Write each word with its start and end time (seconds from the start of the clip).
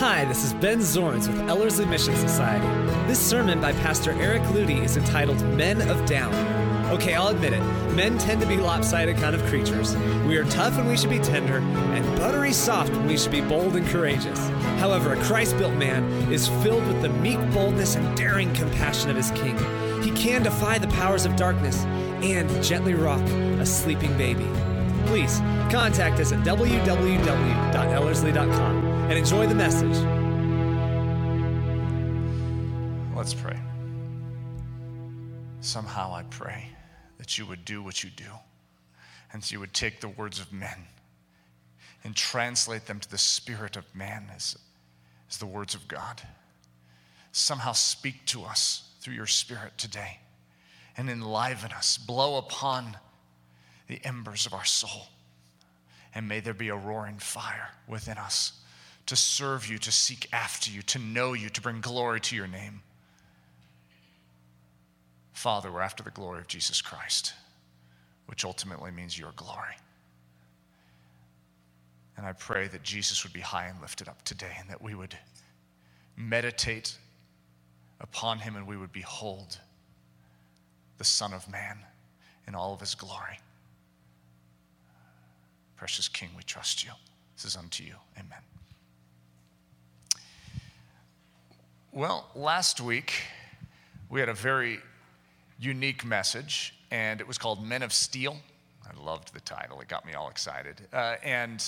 Hi, 0.00 0.24
this 0.24 0.44
is 0.44 0.54
Ben 0.54 0.78
Zorns 0.78 1.28
with 1.28 1.46
Ellerslie 1.46 1.84
Mission 1.84 2.16
Society. 2.16 2.66
This 3.06 3.20
sermon 3.20 3.60
by 3.60 3.74
Pastor 3.74 4.12
Eric 4.12 4.40
Ludy 4.44 4.82
is 4.82 4.96
entitled 4.96 5.42
Men 5.58 5.82
of 5.90 6.06
Down. 6.06 6.32
Okay, 6.90 7.12
I'll 7.12 7.28
admit 7.28 7.52
it, 7.52 7.60
men 7.92 8.16
tend 8.16 8.40
to 8.40 8.46
be 8.46 8.56
lopsided 8.56 9.18
kind 9.18 9.34
of 9.34 9.44
creatures. 9.48 9.94
We 10.26 10.38
are 10.38 10.46
tough 10.46 10.78
when 10.78 10.88
we 10.88 10.96
should 10.96 11.10
be 11.10 11.18
tender, 11.18 11.58
and 11.58 12.16
buttery 12.16 12.54
soft 12.54 12.92
when 12.92 13.08
we 13.08 13.18
should 13.18 13.30
be 13.30 13.42
bold 13.42 13.76
and 13.76 13.86
courageous. 13.88 14.48
However, 14.78 15.12
a 15.12 15.22
Christ 15.24 15.58
built 15.58 15.74
man 15.74 16.02
is 16.32 16.48
filled 16.62 16.86
with 16.86 17.02
the 17.02 17.10
meek 17.10 17.38
boldness 17.52 17.96
and 17.96 18.16
daring 18.16 18.50
compassion 18.54 19.10
of 19.10 19.16
his 19.16 19.30
King. 19.32 19.58
He 20.02 20.12
can 20.12 20.42
defy 20.42 20.78
the 20.78 20.88
powers 20.88 21.26
of 21.26 21.36
darkness 21.36 21.84
and 22.22 22.48
gently 22.64 22.94
rock 22.94 23.20
a 23.20 23.66
sleeping 23.66 24.16
baby. 24.16 24.48
Please 25.04 25.40
contact 25.70 26.20
us 26.20 26.32
at 26.32 26.38
www.ellerslie.com 26.38 28.79
and 29.10 29.18
enjoy 29.18 29.44
the 29.44 29.54
message. 29.56 29.96
Let's 33.16 33.34
pray. 33.34 33.58
Somehow 35.60 36.14
I 36.14 36.22
pray 36.30 36.68
that 37.18 37.36
you 37.36 37.44
would 37.46 37.64
do 37.64 37.82
what 37.82 38.04
you 38.04 38.10
do, 38.10 38.30
and 39.32 39.50
you 39.50 39.58
would 39.58 39.74
take 39.74 40.00
the 40.00 40.08
words 40.08 40.38
of 40.38 40.52
men 40.52 40.86
and 42.04 42.14
translate 42.14 42.86
them 42.86 43.00
to 43.00 43.10
the 43.10 43.18
spirit 43.18 43.76
of 43.76 43.84
man 43.96 44.26
as, 44.32 44.56
as 45.28 45.38
the 45.38 45.46
words 45.46 45.74
of 45.74 45.88
God. 45.88 46.22
Somehow 47.32 47.72
speak 47.72 48.24
to 48.26 48.44
us 48.44 48.92
through 49.00 49.14
your 49.14 49.26
spirit 49.26 49.76
today 49.76 50.20
and 50.96 51.10
enliven 51.10 51.72
us, 51.72 51.98
blow 51.98 52.38
upon 52.38 52.96
the 53.88 54.00
embers 54.04 54.46
of 54.46 54.54
our 54.54 54.64
soul, 54.64 55.08
and 56.14 56.28
may 56.28 56.38
there 56.38 56.54
be 56.54 56.68
a 56.68 56.76
roaring 56.76 57.18
fire 57.18 57.70
within 57.88 58.16
us 58.16 58.59
to 59.10 59.16
serve 59.16 59.66
you, 59.66 59.76
to 59.76 59.90
seek 59.90 60.28
after 60.32 60.70
you, 60.70 60.82
to 60.82 60.96
know 61.00 61.32
you, 61.32 61.48
to 61.48 61.60
bring 61.60 61.80
glory 61.80 62.20
to 62.20 62.36
your 62.36 62.46
name. 62.46 62.80
Father, 65.32 65.72
we're 65.72 65.80
after 65.80 66.04
the 66.04 66.12
glory 66.12 66.38
of 66.38 66.46
Jesus 66.46 66.80
Christ, 66.80 67.32
which 68.26 68.44
ultimately 68.44 68.92
means 68.92 69.18
your 69.18 69.32
glory. 69.34 69.74
And 72.16 72.24
I 72.24 72.34
pray 72.34 72.68
that 72.68 72.84
Jesus 72.84 73.24
would 73.24 73.32
be 73.32 73.40
high 73.40 73.66
and 73.66 73.80
lifted 73.80 74.06
up 74.06 74.22
today 74.22 74.52
and 74.60 74.70
that 74.70 74.80
we 74.80 74.94
would 74.94 75.18
meditate 76.16 76.96
upon 78.00 78.38
him 78.38 78.54
and 78.54 78.64
we 78.64 78.76
would 78.76 78.92
behold 78.92 79.58
the 80.98 81.04
Son 81.04 81.32
of 81.32 81.50
Man 81.50 81.78
in 82.46 82.54
all 82.54 82.74
of 82.74 82.78
his 82.78 82.94
glory. 82.94 83.40
Precious 85.74 86.06
King, 86.06 86.28
we 86.36 86.44
trust 86.44 86.84
you. 86.84 86.92
This 87.34 87.44
is 87.44 87.56
unto 87.56 87.82
you. 87.82 87.94
Amen. 88.16 88.49
Well, 91.92 92.28
last 92.36 92.80
week 92.80 93.14
we 94.08 94.20
had 94.20 94.28
a 94.28 94.34
very 94.34 94.78
unique 95.58 96.04
message, 96.04 96.72
and 96.92 97.20
it 97.20 97.26
was 97.26 97.36
called 97.36 97.66
Men 97.66 97.82
of 97.82 97.92
Steel. 97.92 98.36
I 98.88 99.02
loved 99.02 99.34
the 99.34 99.40
title, 99.40 99.80
it 99.80 99.88
got 99.88 100.06
me 100.06 100.14
all 100.14 100.28
excited. 100.28 100.80
Uh, 100.92 101.16
and 101.24 101.60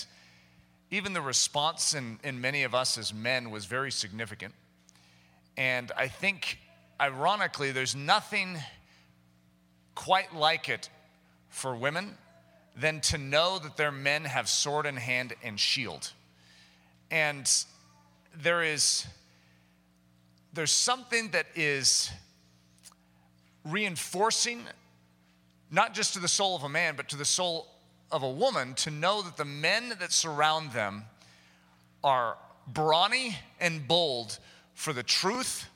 even 0.93 1.13
the 1.13 1.21
response 1.21 1.95
in, 1.95 2.21
in 2.23 2.41
many 2.41 2.63
of 2.63 2.73
us 2.73 2.99
as 2.99 3.13
men 3.13 3.51
was 3.51 3.65
very 3.65 3.91
significant. 3.91 4.55
And 5.57 5.91
I 5.97 6.07
think, 6.07 6.61
ironically, 7.01 7.73
there's 7.73 7.97
nothing 7.97 8.59
quite 9.97 10.33
like 10.33 10.69
it 10.69 10.89
for 11.49 11.75
women 11.75 12.17
than 12.77 13.01
to 13.01 13.19
know 13.19 13.59
that 13.59 13.77
their 13.77 13.91
men 13.91 14.23
have 14.27 14.49
sword 14.49 14.87
in 14.87 14.95
hand 14.95 15.35
and 15.43 15.59
shield. 15.59 16.13
And 17.11 17.51
there 18.41 18.63
is 18.63 19.05
there's 20.53 20.73
something 20.73 21.31
that 21.31 21.47
is 21.55 22.11
reinforcing, 23.65 24.63
not 25.71 25.95
just 25.95 26.15
to 26.15 26.21
the 26.21 26.29
soul 26.29 26.57
of 26.57 26.65
a 26.65 26.69
man, 26.69 26.95
but 26.97 27.09
to 27.09 27.17
the 27.17 27.25
soul 27.25 27.69
of 28.11 28.23
a 28.23 28.31
woman, 28.31 28.75
to 28.75 28.91
know 28.91 29.23
that 29.23 29.37
the 29.37 29.45
men 29.45 29.95
that 30.01 30.13
surround 30.13 30.73
them 30.73 31.05
are 32.05 32.37
brawny 32.67 33.37
and 33.61 33.87
bold 33.89 34.39
for 34.75 34.93
the 34.93 35.03
truth, 35.03 35.67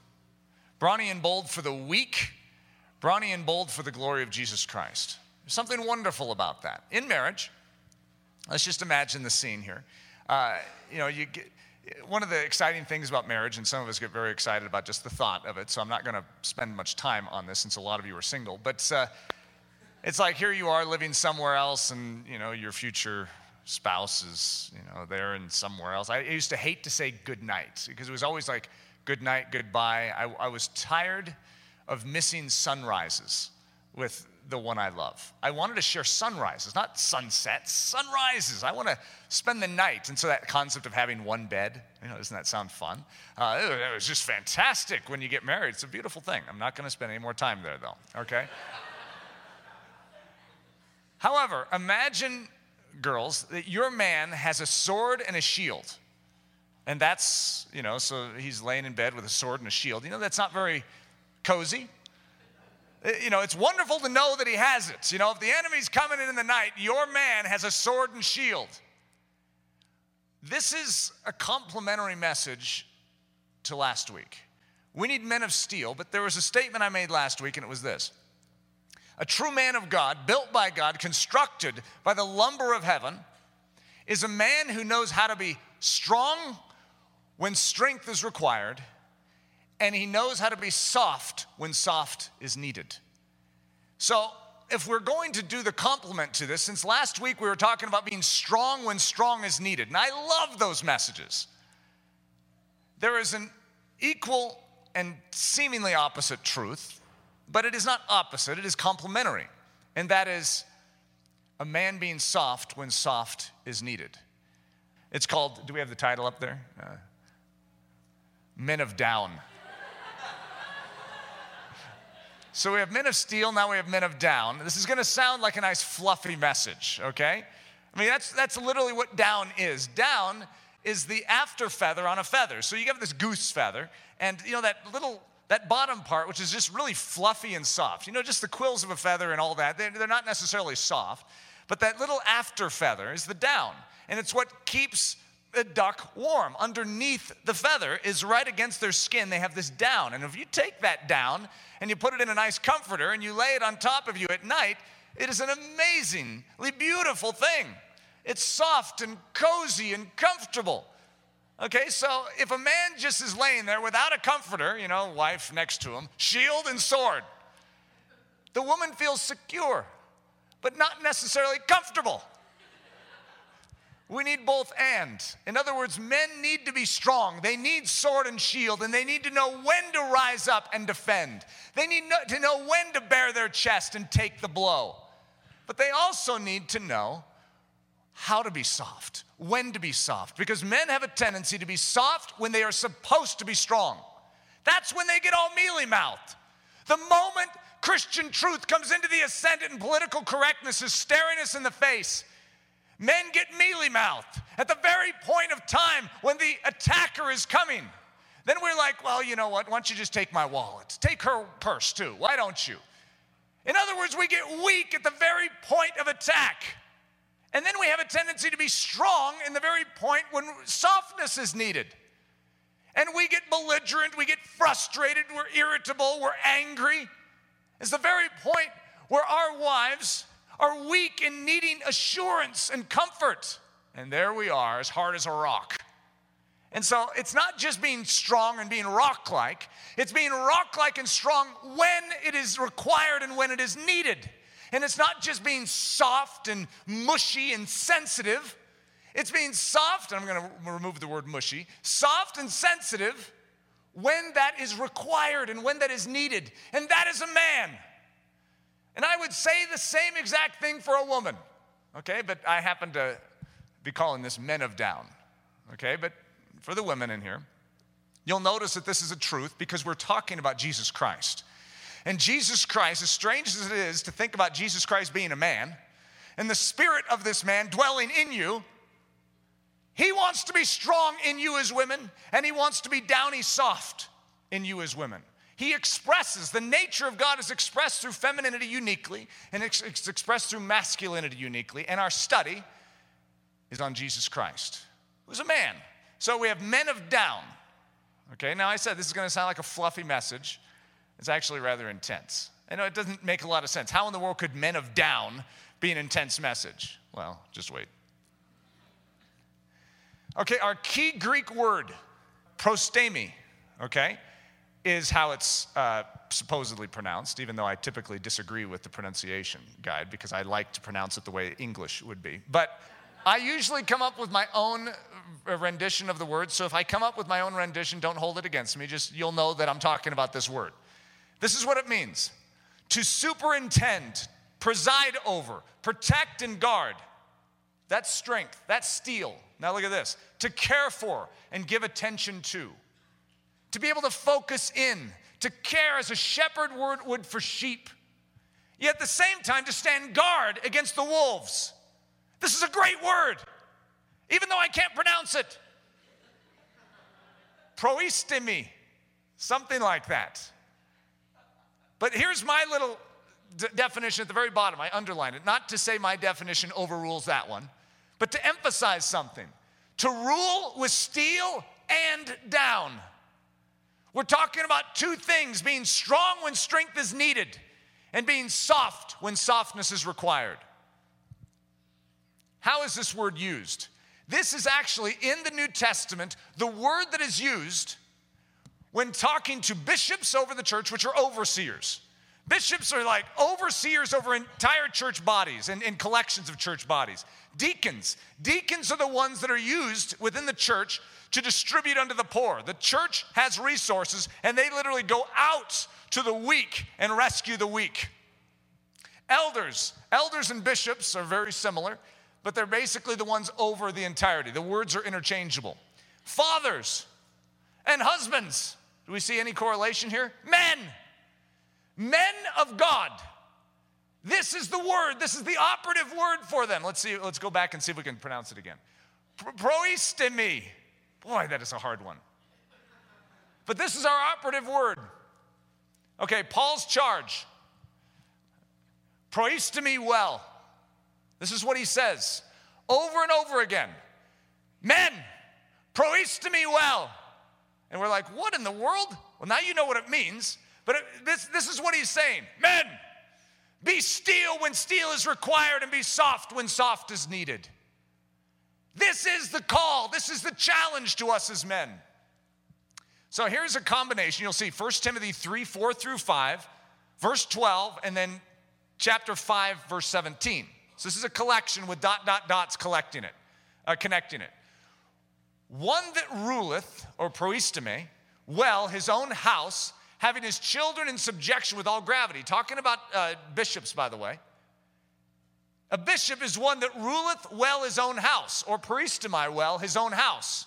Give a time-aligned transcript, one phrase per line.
[0.78, 2.32] brawny and bold for the weak,
[3.00, 5.19] brawny and bold for the glory of Jesus Christ.
[5.44, 6.84] There's something wonderful about that.
[6.91, 7.50] In marriage,
[8.50, 9.84] let's just imagine the scene here.
[10.28, 10.59] Uh,
[10.91, 11.47] you know, you get,
[12.08, 14.84] one of the exciting things about marriage, and some of us get very excited about
[14.84, 17.58] just the thought of it, so I'm not going to spend much time on this
[17.60, 19.06] since a lot of you are single, but uh,
[20.02, 23.28] it's like here you are living somewhere else, and you know your future
[23.64, 26.10] spouse is you know there and somewhere else.
[26.10, 28.68] I used to hate to say good night because it was always like
[29.04, 30.12] good night, goodbye.
[30.16, 31.34] I, I was tired
[31.88, 33.50] of missing sunrises
[33.94, 35.33] with the one I love.
[35.43, 38.62] I wanted to share sunrises, not sunsets, sunrises.
[38.62, 38.99] I want to
[39.29, 40.09] spend the night.
[40.09, 43.05] And so that concept of having one bed, you know, doesn't that sound fun?
[43.37, 45.71] Uh, it, was just fantastic when you get married.
[45.71, 46.43] It's a beautiful thing.
[46.49, 48.47] I'm not going to spend any more time there, though, okay?
[51.19, 52.49] However, imagine,
[53.03, 55.97] girls, that your man has a sword and a shield.
[56.87, 60.05] And that's, you know, so he's laying in bed with a sword and a shield.
[60.05, 60.84] You know, that's not very
[61.43, 61.89] cozy.
[63.05, 65.12] Uh, you know, it's wonderful to know that he has it.
[65.12, 68.11] You know, if the enemy's coming in in the night, your man has a sword
[68.15, 68.69] and shield.
[70.43, 72.87] This is a complementary message
[73.65, 74.39] to last week.
[74.95, 77.65] We need men of steel, but there was a statement I made last week, and
[77.65, 78.12] it was this
[79.19, 81.75] A true man of God, built by God, constructed
[82.05, 83.19] by the lumber of heaven,
[84.07, 86.57] is a man who knows how to be strong
[87.37, 88.81] when strength is required
[89.81, 92.97] and he knows how to be soft when soft is needed.
[93.98, 94.28] So,
[94.70, 97.88] if we're going to do the complement to this, since last week we were talking
[97.88, 101.47] about being strong when strong is needed, and I love those messages,
[102.98, 103.50] there is an
[104.00, 104.60] equal
[104.94, 107.00] and seemingly opposite truth,
[107.50, 109.47] but it is not opposite, it is complementary,
[109.94, 110.65] and that is
[111.60, 114.19] a man being soft when soft is needed.
[115.12, 116.60] It's called, do we have the title up there?
[116.80, 116.97] Uh,
[118.56, 119.30] Men of Down.
[122.56, 124.60] So we have men of steel, now we have men of down.
[124.64, 127.44] This is gonna sound like a nice fluffy message, okay?
[127.94, 129.88] I mean, that's, that's literally what down is.
[129.88, 130.42] Down
[130.82, 132.62] is the after feather on a feather.
[132.62, 136.41] So you have this goose feather, and you know that little, that bottom part, which
[136.41, 138.06] is just really fluffy and soft.
[138.06, 140.76] You know, just the quills of a feather and all that, they're, they're not necessarily
[140.76, 141.30] soft,
[141.68, 143.74] but that little after feather is the down.
[144.08, 145.16] And it's what keeps
[145.53, 146.56] the duck warm.
[146.58, 149.28] Underneath the feather is right against their skin.
[149.28, 150.14] They have this down.
[150.14, 151.48] And if you take that down
[151.81, 154.17] and you put it in a nice comforter and you lay it on top of
[154.17, 154.77] you at night,
[155.17, 157.67] it is an amazingly beautiful thing.
[158.25, 160.87] It's soft and cozy and comfortable.
[161.63, 165.53] Okay, so if a man just is laying there without a comforter, you know, wife
[165.55, 167.23] next to him, shield and sword,
[168.53, 169.87] the woman feels secure,
[170.61, 172.23] but not necessarily comfortable.
[174.08, 175.20] We need both and.
[175.47, 177.41] In other words, men need to be strong.
[177.42, 180.86] They need sword and shield, and they need to know when to rise up and
[180.86, 181.44] defend.
[181.74, 184.94] They need to know when to bare their chest and take the blow.
[185.66, 187.24] But they also need to know
[188.12, 191.76] how to be soft, when to be soft, because men have a tendency to be
[191.76, 193.98] soft when they are supposed to be strong.
[194.64, 196.36] That's when they get all mealy mouthed.
[196.86, 197.50] The moment
[197.82, 202.24] Christian truth comes into the ascendant and political correctness is staring us in the face,
[202.98, 207.83] Men get mealy mouthed at the very point of time when the attacker is coming.
[208.47, 209.66] Then we're like, well, you know what?
[209.69, 210.97] Why don't you just take my wallet?
[211.01, 212.15] Take her purse too.
[212.19, 212.77] Why don't you?
[213.66, 216.63] In other words, we get weak at the very point of attack.
[217.53, 221.37] And then we have a tendency to be strong in the very point when softness
[221.39, 221.87] is needed.
[222.95, 227.09] And we get belligerent, we get frustrated, we're irritable, we're angry.
[227.81, 228.69] It's the very point
[229.09, 230.25] where our wives
[230.58, 233.58] are weak and needing assurance and comfort.
[233.94, 235.80] And there we are, as hard as a rock.
[236.72, 240.98] And so it's not just being strong and being rock like, it's being rock like
[240.98, 244.18] and strong when it is required and when it is needed.
[244.72, 248.56] And it's not just being soft and mushy and sensitive,
[249.14, 253.32] it's being soft, and I'm gonna remove the word mushy, soft and sensitive
[253.94, 256.52] when that is required and when that is needed.
[256.75, 257.70] And that is a man.
[258.97, 261.37] And I would say the same exact thing for a woman,
[261.99, 262.23] okay?
[262.26, 263.16] But I happen to
[263.85, 265.07] be calling this men of down,
[265.75, 265.97] okay?
[266.00, 266.12] But
[266.62, 267.43] for the women in here,
[268.25, 271.45] you'll notice that this is a truth because we're talking about Jesus Christ.
[272.07, 275.37] And Jesus Christ, as strange as it is to think about Jesus Christ being a
[275.37, 275.76] man,
[276.38, 278.62] and the spirit of this man dwelling in you,
[279.95, 283.42] he wants to be strong in you as women, and he wants to be downy
[283.42, 284.09] soft
[284.50, 285.23] in you as women.
[285.56, 290.61] He expresses, the nature of God is expressed through femininity uniquely, and it's expressed through
[290.61, 291.88] masculinity uniquely.
[291.88, 292.62] And our study
[293.70, 294.80] is on Jesus Christ,
[295.26, 295.75] who's a man.
[296.18, 297.42] So we have men of down.
[298.35, 300.61] Okay, now I said this is going to sound like a fluffy message.
[301.18, 302.50] It's actually rather intense.
[302.70, 303.90] I know it doesn't make a lot of sense.
[303.90, 305.42] How in the world could men of down
[305.80, 306.99] be an intense message?
[307.14, 307.87] Well, just wait.
[310.38, 311.92] Okay, our key Greek word,
[312.58, 313.30] proistemi,
[313.80, 314.18] okay?
[314.87, 320.11] Is how it's uh, supposedly pronounced, even though I typically disagree with the pronunciation guide
[320.11, 322.40] because I like to pronounce it the way English would be.
[322.52, 322.80] But
[323.26, 324.90] I usually come up with my own
[325.49, 326.52] uh, rendition of the word.
[326.52, 328.87] So if I come up with my own rendition, don't hold it against me.
[328.87, 330.71] Just you'll know that I'm talking about this word.
[331.40, 332.30] This is what it means
[332.90, 334.28] to superintend,
[334.61, 336.94] preside over, protect, and guard.
[337.88, 339.35] That's strength, that's steel.
[339.59, 342.71] Now look at this to care for and give attention to
[343.73, 346.71] to be able to focus in, to care as a shepherd
[347.07, 347.90] would for sheep,
[348.78, 351.73] yet at the same time to stand guard against the wolves.
[352.40, 353.37] This is a great word,
[354.30, 355.59] even though I can't pronounce it.
[357.76, 358.66] Proistemi,
[359.37, 360.50] something like that.
[361.99, 362.99] But here's my little
[363.57, 364.80] d- definition at the very bottom.
[364.80, 367.68] I underline it, not to say my definition overrules that one,
[368.18, 369.47] but to emphasize something.
[369.99, 372.92] To rule with steel and down.
[374.16, 377.58] We're talking about two things being strong when strength is needed,
[378.14, 380.56] and being soft when softness is required.
[382.61, 383.88] How is this word used?
[384.26, 387.96] This is actually in the New Testament the word that is used
[388.90, 392.00] when talking to bishops over the church, which are overseers.
[392.48, 397.24] Bishops are like overseers over entire church bodies and, and collections of church bodies.
[397.56, 398.16] Deacons.
[398.40, 401.00] Deacons are the ones that are used within the church
[401.32, 402.62] to distribute unto the poor.
[402.64, 407.66] The church has resources and they literally go out to the weak and rescue the
[407.66, 408.08] weak.
[409.28, 411.98] Elders, elders and bishops are very similar,
[412.44, 414.52] but they're basically the ones over the entirety.
[414.52, 415.76] The words are interchangeable.
[416.22, 417.06] Fathers
[417.86, 418.76] and husbands.
[419.06, 420.32] Do we see any correlation here?
[420.48, 420.78] Men.
[421.96, 423.10] Men of God.
[424.24, 425.14] This is the word.
[425.20, 426.82] This is the operative word for them.
[426.82, 427.16] Let's see.
[427.16, 428.76] Let's go back and see if we can pronounce it again.
[429.38, 430.64] Proistemi.
[431.20, 432.16] Boy, that is a hard one.
[433.66, 434.98] But this is our operative word.
[436.20, 437.46] Okay, Paul's charge.
[439.30, 440.42] Proistemi well.
[441.38, 442.42] This is what he says
[442.88, 443.90] over and over again.
[444.82, 445.12] Men,
[445.94, 447.10] proistemi well.
[447.90, 449.16] And we're like, what in the world?
[449.38, 450.58] Well, now you know what it means.
[450.87, 452.85] But this, this is what he's saying Men,
[453.85, 457.69] be steel when steel is required and be soft when soft is needed.
[458.95, 460.09] This is the call.
[460.09, 461.90] This is the challenge to us as men.
[463.28, 464.45] So here's a combination.
[464.45, 466.66] You'll see 1 Timothy 3 4 through 5,
[467.19, 468.40] verse 12, and then
[468.97, 470.64] chapter 5, verse 17.
[470.97, 473.33] So this is a collection with dot, dot, dots collecting it,
[473.87, 474.50] uh, connecting it.
[475.69, 478.05] One that ruleth, or proistemi,
[478.47, 482.42] well his own house, having his children in subjection with all gravity.
[482.42, 484.38] Talking about uh, bishops, by the way.
[485.90, 490.12] A bishop is one that ruleth well his own house, or proistemi well his own
[490.12, 490.66] house,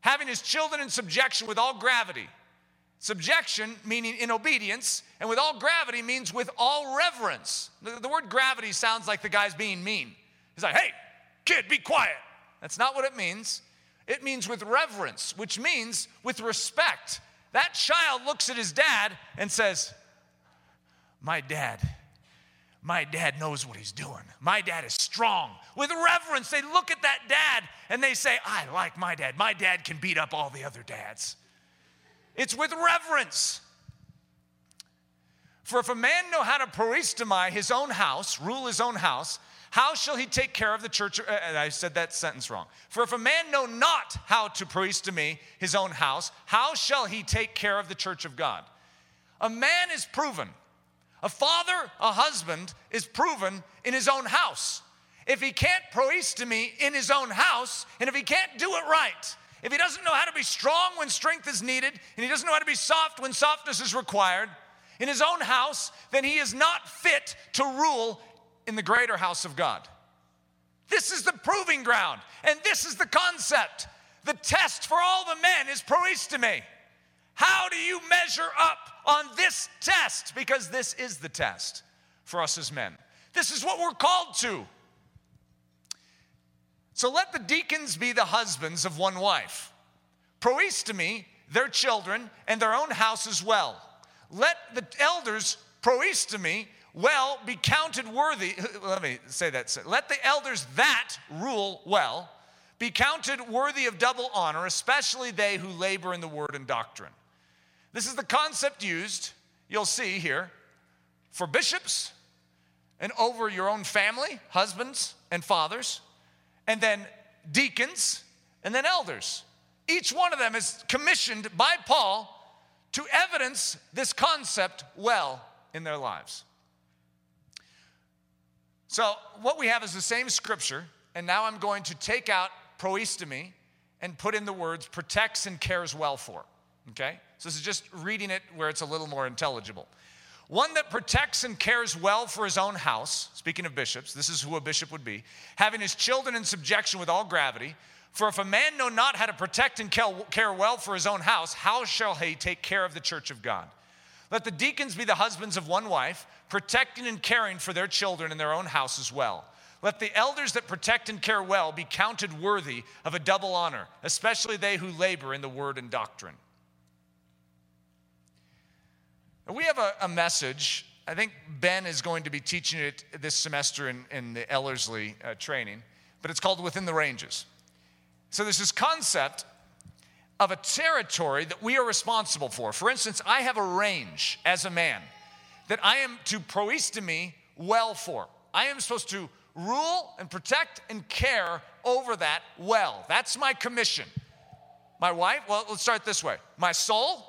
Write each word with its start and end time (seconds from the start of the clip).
having 0.00 0.28
his 0.28 0.40
children 0.40 0.80
in 0.80 0.90
subjection 0.90 1.48
with 1.48 1.58
all 1.58 1.74
gravity. 1.74 2.28
Subjection 3.00 3.76
meaning 3.84 4.16
in 4.16 4.30
obedience, 4.30 5.02
and 5.20 5.28
with 5.28 5.38
all 5.38 5.58
gravity 5.58 6.02
means 6.02 6.34
with 6.34 6.50
all 6.56 6.96
reverence. 6.96 7.70
The, 7.82 8.08
word 8.08 8.28
gravity 8.28 8.72
sounds 8.72 9.06
like 9.06 9.22
the 9.22 9.28
guy's 9.28 9.54
being 9.54 9.82
mean. 9.82 10.12
He's 10.54 10.64
like, 10.64 10.76
hey, 10.76 10.90
kid, 11.44 11.66
be 11.68 11.78
quiet. 11.78 12.16
That's 12.60 12.78
not 12.78 12.96
what 12.96 13.04
it 13.04 13.16
means. 13.16 13.62
It 14.08 14.24
means 14.24 14.48
with 14.48 14.62
reverence, 14.62 15.36
which 15.36 15.60
means 15.60 16.08
with 16.24 16.40
respect. 16.40 17.20
That 17.52 17.74
child 17.74 18.22
looks 18.26 18.50
at 18.50 18.56
his 18.56 18.72
dad 18.72 19.12
and 19.36 19.50
says, 19.50 19.92
My 21.22 21.40
dad 21.40 21.80
my 22.82 23.04
dad 23.04 23.38
knows 23.40 23.66
what 23.66 23.76
he's 23.76 23.92
doing. 23.92 24.22
My 24.40 24.60
dad 24.60 24.84
is 24.84 24.94
strong. 24.94 25.50
With 25.76 25.90
reverence, 25.90 26.50
they 26.50 26.62
look 26.62 26.90
at 26.90 27.02
that 27.02 27.18
dad 27.28 27.68
and 27.88 28.02
they 28.02 28.14
say, 28.14 28.38
I 28.44 28.70
like 28.72 28.96
my 28.96 29.14
dad. 29.14 29.36
My 29.36 29.52
dad 29.52 29.84
can 29.84 29.98
beat 29.98 30.16
up 30.16 30.32
all 30.32 30.50
the 30.50 30.64
other 30.64 30.82
dads. 30.86 31.36
It's 32.36 32.56
with 32.56 32.72
reverence. 32.72 33.60
For 35.64 35.80
if 35.80 35.88
a 35.88 35.94
man 35.94 36.30
know 36.30 36.42
how 36.42 36.58
to 36.58 36.66
proistemi 36.66 37.50
his 37.50 37.70
own 37.70 37.90
house, 37.90 38.40
rule 38.40 38.66
his 38.66 38.80
own 38.80 38.94
house, 38.94 39.38
how 39.70 39.94
shall 39.94 40.16
he 40.16 40.26
take 40.26 40.54
care 40.54 40.74
of 40.74 40.82
the 40.82 40.88
church? 40.88 41.20
Uh, 41.20 41.38
and 41.46 41.56
I 41.58 41.68
said 41.68 41.94
that 41.94 42.12
sentence 42.12 42.50
wrong. 42.50 42.66
For 42.88 43.02
if 43.02 43.12
a 43.12 43.18
man 43.18 43.50
know 43.50 43.66
not 43.66 44.16
how 44.26 44.48
to 44.48 44.66
proistemi 44.66 45.38
his 45.58 45.74
own 45.74 45.90
house, 45.90 46.32
how 46.46 46.74
shall 46.74 47.06
he 47.06 47.22
take 47.22 47.54
care 47.54 47.78
of 47.78 47.88
the 47.88 47.94
church 47.94 48.24
of 48.24 48.36
God? 48.36 48.64
A 49.40 49.50
man 49.50 49.88
is 49.94 50.06
proven 50.06 50.48
a 51.22 51.28
father, 51.28 51.90
a 52.00 52.12
husband, 52.12 52.74
is 52.90 53.04
proven 53.04 53.64
in 53.84 53.92
his 53.92 54.08
own 54.08 54.24
house. 54.24 54.82
If 55.26 55.42
he 55.42 55.50
can't 55.50 55.82
proistemi 55.92 56.70
in 56.80 56.94
his 56.94 57.10
own 57.10 57.30
house, 57.30 57.86
and 58.00 58.08
if 58.08 58.14
he 58.14 58.22
can't 58.22 58.56
do 58.56 58.70
it 58.70 58.84
right, 58.88 59.36
if 59.62 59.72
he 59.72 59.78
doesn't 59.78 60.04
know 60.04 60.14
how 60.14 60.24
to 60.24 60.32
be 60.32 60.44
strong 60.44 60.92
when 60.96 61.08
strength 61.08 61.48
is 61.48 61.62
needed, 61.62 61.92
and 62.16 62.24
he 62.24 62.28
doesn't 62.28 62.46
know 62.46 62.52
how 62.52 62.60
to 62.60 62.64
be 62.64 62.76
soft 62.76 63.20
when 63.20 63.32
softness 63.32 63.80
is 63.80 63.94
required 63.94 64.48
in 65.00 65.08
his 65.08 65.22
own 65.22 65.40
house, 65.40 65.92
then 66.10 66.24
he 66.24 66.38
is 66.38 66.54
not 66.54 66.88
fit 66.88 67.36
to 67.54 67.64
rule 67.64 68.20
in 68.68 68.76
the 68.76 68.82
greater 68.82 69.16
house 69.16 69.46
of 69.46 69.56
God. 69.56 69.88
This 70.90 71.10
is 71.10 71.22
the 71.22 71.32
proving 71.32 71.82
ground, 71.82 72.20
and 72.44 72.60
this 72.62 72.84
is 72.84 72.96
the 72.96 73.06
concept. 73.06 73.88
The 74.24 74.34
test 74.34 74.86
for 74.86 74.98
all 75.02 75.24
the 75.24 75.40
men 75.40 75.68
is 75.72 75.82
proistemi. 75.82 76.60
How 77.34 77.68
do 77.70 77.76
you 77.76 77.98
measure 78.10 78.48
up 78.60 78.78
on 79.06 79.24
this 79.36 79.70
test? 79.80 80.34
Because 80.34 80.68
this 80.68 80.92
is 80.94 81.16
the 81.16 81.30
test 81.30 81.82
for 82.24 82.42
us 82.42 82.58
as 82.58 82.70
men. 82.70 82.92
This 83.32 83.50
is 83.50 83.64
what 83.64 83.80
we're 83.80 83.92
called 83.92 84.34
to. 84.40 84.66
So 86.92 87.10
let 87.10 87.32
the 87.32 87.38
deacons 87.38 87.96
be 87.96 88.12
the 88.12 88.24
husbands 88.24 88.84
of 88.84 88.98
one 88.98 89.18
wife. 89.18 89.72
Proistemi, 90.40 91.24
their 91.50 91.68
children, 91.68 92.28
and 92.46 92.60
their 92.60 92.74
own 92.74 92.90
house 92.90 93.26
as 93.26 93.42
well. 93.42 93.80
Let 94.30 94.56
the 94.74 94.84
elders 95.00 95.56
proistemi 95.80 96.66
well 96.94 97.38
be 97.46 97.58
counted 97.60 98.06
worthy. 98.08 98.54
Let 98.82 99.02
me 99.02 99.18
say 99.26 99.50
that. 99.50 99.76
Let 99.86 100.08
the 100.08 100.24
elders 100.26 100.66
that 100.76 101.14
rule 101.30 101.80
well 101.84 102.30
be 102.78 102.90
counted 102.90 103.40
worthy 103.48 103.86
of 103.86 103.98
double 103.98 104.30
honor, 104.34 104.66
especially 104.66 105.30
they 105.30 105.56
who 105.56 105.68
labor 105.68 106.14
in 106.14 106.20
the 106.20 106.28
word 106.28 106.54
and 106.54 106.66
doctrine. 106.66 107.12
This 107.92 108.06
is 108.06 108.14
the 108.14 108.24
concept 108.24 108.84
used, 108.84 109.32
you'll 109.68 109.84
see 109.84 110.18
here, 110.18 110.50
for 111.32 111.46
bishops 111.46 112.12
and 113.00 113.12
over 113.18 113.48
your 113.48 113.68
own 113.68 113.84
family, 113.84 114.38
husbands 114.50 115.14
and 115.30 115.44
fathers, 115.44 116.00
and 116.66 116.80
then 116.80 117.06
deacons, 117.50 118.22
and 118.62 118.74
then 118.74 118.84
elders. 118.84 119.44
Each 119.88 120.12
one 120.12 120.32
of 120.32 120.38
them 120.38 120.54
is 120.54 120.84
commissioned 120.88 121.48
by 121.56 121.76
Paul 121.86 122.34
to 122.92 123.04
evidence 123.12 123.76
this 123.92 124.12
concept 124.12 124.84
well 124.96 125.44
in 125.74 125.84
their 125.84 125.96
lives. 125.96 126.44
So, 128.88 129.12
what 129.42 129.58
we 129.58 129.66
have 129.68 129.84
is 129.84 129.92
the 129.92 130.00
same 130.00 130.30
scripture, 130.30 130.84
and 131.14 131.26
now 131.26 131.44
I'm 131.44 131.58
going 131.58 131.82
to 131.84 131.94
take 131.94 132.28
out 132.28 132.50
proistemi 132.78 133.52
and 134.00 134.16
put 134.16 134.34
in 134.34 134.44
the 134.44 134.52
words 134.52 134.86
protects 134.86 135.46
and 135.46 135.60
cares 135.60 135.94
well 135.94 136.16
for. 136.16 136.44
Okay? 136.90 137.18
So 137.38 137.48
this 137.48 137.56
is 137.56 137.62
just 137.62 137.84
reading 137.92 138.30
it 138.30 138.42
where 138.56 138.68
it's 138.68 138.80
a 138.80 138.86
little 138.86 139.06
more 139.06 139.26
intelligible. 139.26 139.86
One 140.48 140.72
that 140.74 140.90
protects 140.90 141.44
and 141.44 141.58
cares 141.58 142.00
well 142.00 142.26
for 142.26 142.44
his 142.44 142.56
own 142.56 142.74
house, 142.74 143.28
speaking 143.34 143.66
of 143.66 143.74
bishops, 143.74 144.14
this 144.14 144.30
is 144.30 144.40
who 144.40 144.56
a 144.56 144.60
bishop 144.60 144.90
would 144.90 145.04
be, 145.04 145.22
having 145.56 145.80
his 145.80 145.94
children 145.94 146.34
in 146.34 146.44
subjection 146.44 146.98
with 146.98 147.10
all 147.10 147.24
gravity. 147.24 147.76
For 148.12 148.28
if 148.28 148.38
a 148.38 148.44
man 148.44 148.78
know 148.78 148.88
not 148.88 149.16
how 149.16 149.26
to 149.26 149.34
protect 149.34 149.78
and 149.78 149.90
care 149.90 150.52
well 150.52 150.78
for 150.78 150.94
his 150.94 151.06
own 151.06 151.20
house, 151.20 151.52
how 151.52 151.84
shall 151.84 152.14
he 152.14 152.34
take 152.34 152.62
care 152.62 152.86
of 152.86 152.94
the 152.94 153.00
church 153.00 153.30
of 153.30 153.42
God? 153.42 153.68
Let 154.30 154.44
the 154.44 154.50
deacons 154.50 154.94
be 154.94 155.04
the 155.04 155.14
husbands 155.14 155.56
of 155.58 155.68
one 155.68 155.88
wife, 155.88 156.26
protecting 156.48 157.06
and 157.06 157.22
caring 157.22 157.58
for 157.58 157.72
their 157.72 157.86
children 157.86 158.32
in 158.32 158.38
their 158.38 158.52
own 158.52 158.66
house 158.66 158.98
as 158.98 159.12
well. 159.12 159.44
Let 159.80 160.00
the 160.00 160.14
elders 160.16 160.52
that 160.52 160.66
protect 160.66 161.08
and 161.08 161.22
care 161.22 161.42
well 161.42 161.70
be 161.70 161.86
counted 161.88 162.40
worthy 162.40 162.82
of 163.04 163.14
a 163.14 163.18
double 163.18 163.54
honor, 163.54 163.86
especially 164.02 164.56
they 164.56 164.76
who 164.76 164.88
labor 164.88 165.34
in 165.34 165.40
the 165.40 165.48
word 165.48 165.78
and 165.78 165.90
doctrine. 165.90 166.34
We 169.48 169.64
have 169.64 169.78
a, 169.78 169.92
a, 170.02 170.08
message. 170.08 170.84
I 171.06 171.14
think 171.14 171.32
Ben 171.60 171.86
is 171.86 172.02
going 172.02 172.24
to 172.24 172.30
be 172.30 172.40
teaching 172.40 172.80
it 172.80 173.04
this 173.20 173.34
semester 173.34 173.88
in, 173.88 174.04
in 174.10 174.34
the 174.34 174.50
Ellerslie 174.52 175.14
uh, 175.24 175.34
training, 175.38 175.82
but 176.20 176.30
it's 176.30 176.40
called 176.40 176.62
Within 176.62 176.84
the 176.84 176.92
Ranges. 176.92 177.46
So 178.30 178.42
there's 178.42 178.58
this 178.58 178.72
concept 178.72 179.46
of 180.38 180.50
a 180.50 180.56
territory 180.56 181.44
that 181.46 181.62
we 181.62 181.78
are 181.78 181.86
responsible 181.86 182.50
for. 182.50 182.72
For 182.72 182.90
instance, 182.90 183.22
I 183.24 183.40
have 183.40 183.56
a 183.56 183.62
range 183.62 184.38
as 184.44 184.64
a 184.64 184.70
man 184.70 185.00
that 185.68 185.80
I 185.82 185.98
am 185.98 186.18
to 186.26 186.40
proistemi 186.40 187.34
well 187.56 187.94
for. 187.94 188.28
I 188.52 188.64
am 188.64 188.80
supposed 188.80 189.08
to 189.10 189.28
rule 189.54 190.10
and 190.18 190.30
protect 190.30 190.80
and 190.90 191.06
care 191.08 191.62
over 191.84 192.16
that 192.16 192.42
well. 192.58 193.04
That's 193.08 193.38
my 193.38 193.52
commission. 193.52 194.06
My 195.00 195.12
wife, 195.12 195.40
well, 195.48 195.64
let's 195.68 195.82
start 195.82 196.04
this 196.04 196.24
way. 196.24 196.36
My 196.56 196.72
soul, 196.72 197.24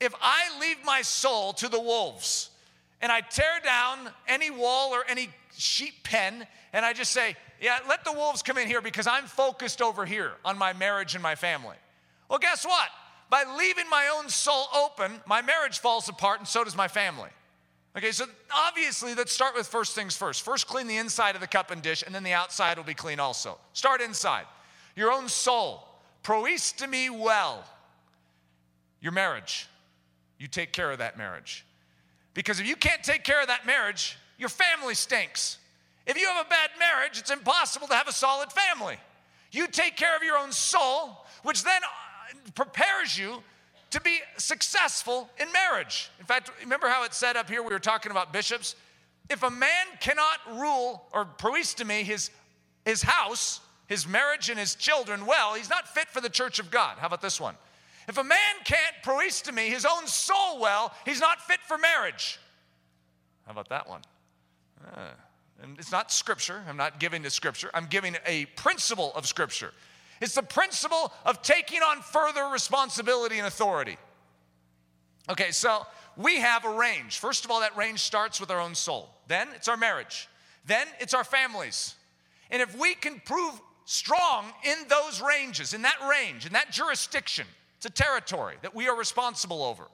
if 0.00 0.14
I 0.20 0.58
leave 0.60 0.76
my 0.84 1.02
soul 1.02 1.52
to 1.54 1.68
the 1.68 1.80
wolves 1.80 2.50
and 3.00 3.10
I 3.10 3.20
tear 3.20 3.60
down 3.64 4.10
any 4.28 4.50
wall 4.50 4.92
or 4.92 5.04
any 5.08 5.30
sheep 5.56 6.04
pen 6.04 6.46
and 6.72 6.84
I 6.84 6.92
just 6.92 7.12
say, 7.12 7.36
yeah, 7.60 7.78
let 7.88 8.04
the 8.04 8.12
wolves 8.12 8.42
come 8.42 8.56
in 8.56 8.66
here 8.66 8.80
because 8.80 9.06
I'm 9.06 9.24
focused 9.24 9.82
over 9.82 10.06
here 10.06 10.32
on 10.44 10.56
my 10.56 10.72
marriage 10.72 11.14
and 11.14 11.22
my 11.22 11.34
family. 11.34 11.76
Well, 12.28 12.38
guess 12.38 12.64
what? 12.64 12.88
By 13.30 13.44
leaving 13.56 13.88
my 13.88 14.10
own 14.14 14.28
soul 14.28 14.66
open, 14.74 15.20
my 15.26 15.40
marriage 15.40 15.78
falls 15.78 16.08
apart 16.08 16.40
and 16.40 16.48
so 16.48 16.64
does 16.64 16.76
my 16.76 16.88
family. 16.88 17.30
Okay, 17.96 18.12
so 18.12 18.26
obviously, 18.54 19.14
let's 19.14 19.32
start 19.32 19.54
with 19.54 19.66
first 19.66 19.94
things 19.94 20.16
first. 20.16 20.42
First, 20.42 20.66
clean 20.66 20.86
the 20.86 20.98
inside 20.98 21.34
of 21.34 21.40
the 21.40 21.46
cup 21.46 21.70
and 21.70 21.82
dish, 21.82 22.04
and 22.04 22.14
then 22.14 22.22
the 22.22 22.32
outside 22.32 22.76
will 22.76 22.84
be 22.84 22.94
clean 22.94 23.18
also. 23.18 23.58
Start 23.72 24.00
inside. 24.00 24.44
Your 24.94 25.10
own 25.10 25.28
soul. 25.28 25.82
Proistemi 26.22 27.10
well. 27.10 27.64
Your 29.00 29.12
marriage 29.12 29.66
you 30.40 30.48
take 30.48 30.72
care 30.72 30.90
of 30.90 30.98
that 30.98 31.16
marriage. 31.18 31.64
Because 32.34 32.58
if 32.58 32.66
you 32.66 32.74
can't 32.74 33.04
take 33.04 33.22
care 33.22 33.40
of 33.42 33.48
that 33.48 33.66
marriage, 33.66 34.16
your 34.38 34.48
family 34.48 34.94
stinks. 34.94 35.58
If 36.06 36.18
you 36.18 36.26
have 36.26 36.46
a 36.46 36.48
bad 36.48 36.70
marriage, 36.78 37.18
it's 37.18 37.30
impossible 37.30 37.86
to 37.88 37.94
have 37.94 38.08
a 38.08 38.12
solid 38.12 38.50
family. 38.50 38.96
You 39.52 39.68
take 39.68 39.96
care 39.96 40.16
of 40.16 40.22
your 40.22 40.38
own 40.38 40.50
soul, 40.50 41.26
which 41.42 41.62
then 41.62 41.82
prepares 42.54 43.18
you 43.18 43.42
to 43.90 44.00
be 44.00 44.20
successful 44.36 45.28
in 45.40 45.50
marriage. 45.52 46.10
In 46.20 46.26
fact, 46.26 46.50
remember 46.62 46.88
how 46.88 47.04
it 47.04 47.12
said 47.14 47.36
up 47.36 47.48
here, 47.48 47.62
we 47.62 47.70
were 47.72 47.78
talking 47.78 48.12
about 48.12 48.32
bishops? 48.32 48.76
If 49.28 49.42
a 49.42 49.50
man 49.50 49.86
cannot 50.00 50.38
rule 50.58 51.04
or 51.12 51.24
proistemi 51.24 52.02
his, 52.02 52.30
his 52.84 53.02
house, 53.02 53.60
his 53.86 54.06
marriage, 54.06 54.48
and 54.50 54.58
his 54.58 54.74
children 54.74 55.26
well, 55.26 55.54
he's 55.54 55.70
not 55.70 55.88
fit 55.88 56.08
for 56.08 56.20
the 56.20 56.28
church 56.28 56.58
of 56.58 56.70
God. 56.70 56.98
How 56.98 57.06
about 57.06 57.22
this 57.22 57.40
one? 57.40 57.56
If 58.08 58.18
a 58.18 58.24
man 58.24 58.38
can't 58.64 58.94
proistemi 59.04 59.68
his 59.68 59.84
own 59.84 60.06
soul 60.06 60.60
well, 60.60 60.92
he's 61.04 61.20
not 61.20 61.40
fit 61.40 61.60
for 61.66 61.78
marriage. 61.78 62.38
How 63.46 63.52
about 63.52 63.68
that 63.68 63.88
one? 63.88 64.02
Uh, 64.94 65.10
And 65.62 65.78
it's 65.78 65.92
not 65.92 66.10
scripture. 66.10 66.62
I'm 66.68 66.76
not 66.76 66.98
giving 66.98 67.22
the 67.22 67.30
scripture. 67.30 67.70
I'm 67.74 67.86
giving 67.86 68.16
a 68.26 68.46
principle 68.56 69.12
of 69.14 69.26
scripture. 69.26 69.72
It's 70.20 70.34
the 70.34 70.42
principle 70.42 71.12
of 71.24 71.42
taking 71.42 71.80
on 71.80 72.02
further 72.02 72.44
responsibility 72.46 73.38
and 73.38 73.46
authority. 73.46 73.96
Okay, 75.28 75.50
so 75.50 75.86
we 76.16 76.40
have 76.40 76.64
a 76.64 76.76
range. 76.76 77.18
First 77.18 77.44
of 77.44 77.50
all, 77.50 77.60
that 77.60 77.76
range 77.76 78.00
starts 78.00 78.40
with 78.40 78.50
our 78.50 78.60
own 78.60 78.74
soul. 78.74 79.10
Then 79.28 79.48
it's 79.54 79.68
our 79.68 79.76
marriage. 79.76 80.28
Then 80.66 80.86
it's 80.98 81.14
our 81.14 81.24
families. 81.24 81.94
And 82.50 82.60
if 82.60 82.76
we 82.78 82.94
can 82.94 83.20
prove 83.24 83.60
strong 83.84 84.52
in 84.64 84.76
those 84.88 85.22
ranges, 85.22 85.72
in 85.72 85.82
that 85.82 85.96
range, 86.08 86.46
in 86.46 86.52
that 86.52 86.70
jurisdiction, 86.70 87.46
it's 87.76 87.86
a 87.86 87.90
territory 87.90 88.56
that 88.62 88.74
we 88.74 88.88
are 88.88 88.96
responsible 88.96 89.62
over. 89.62 89.84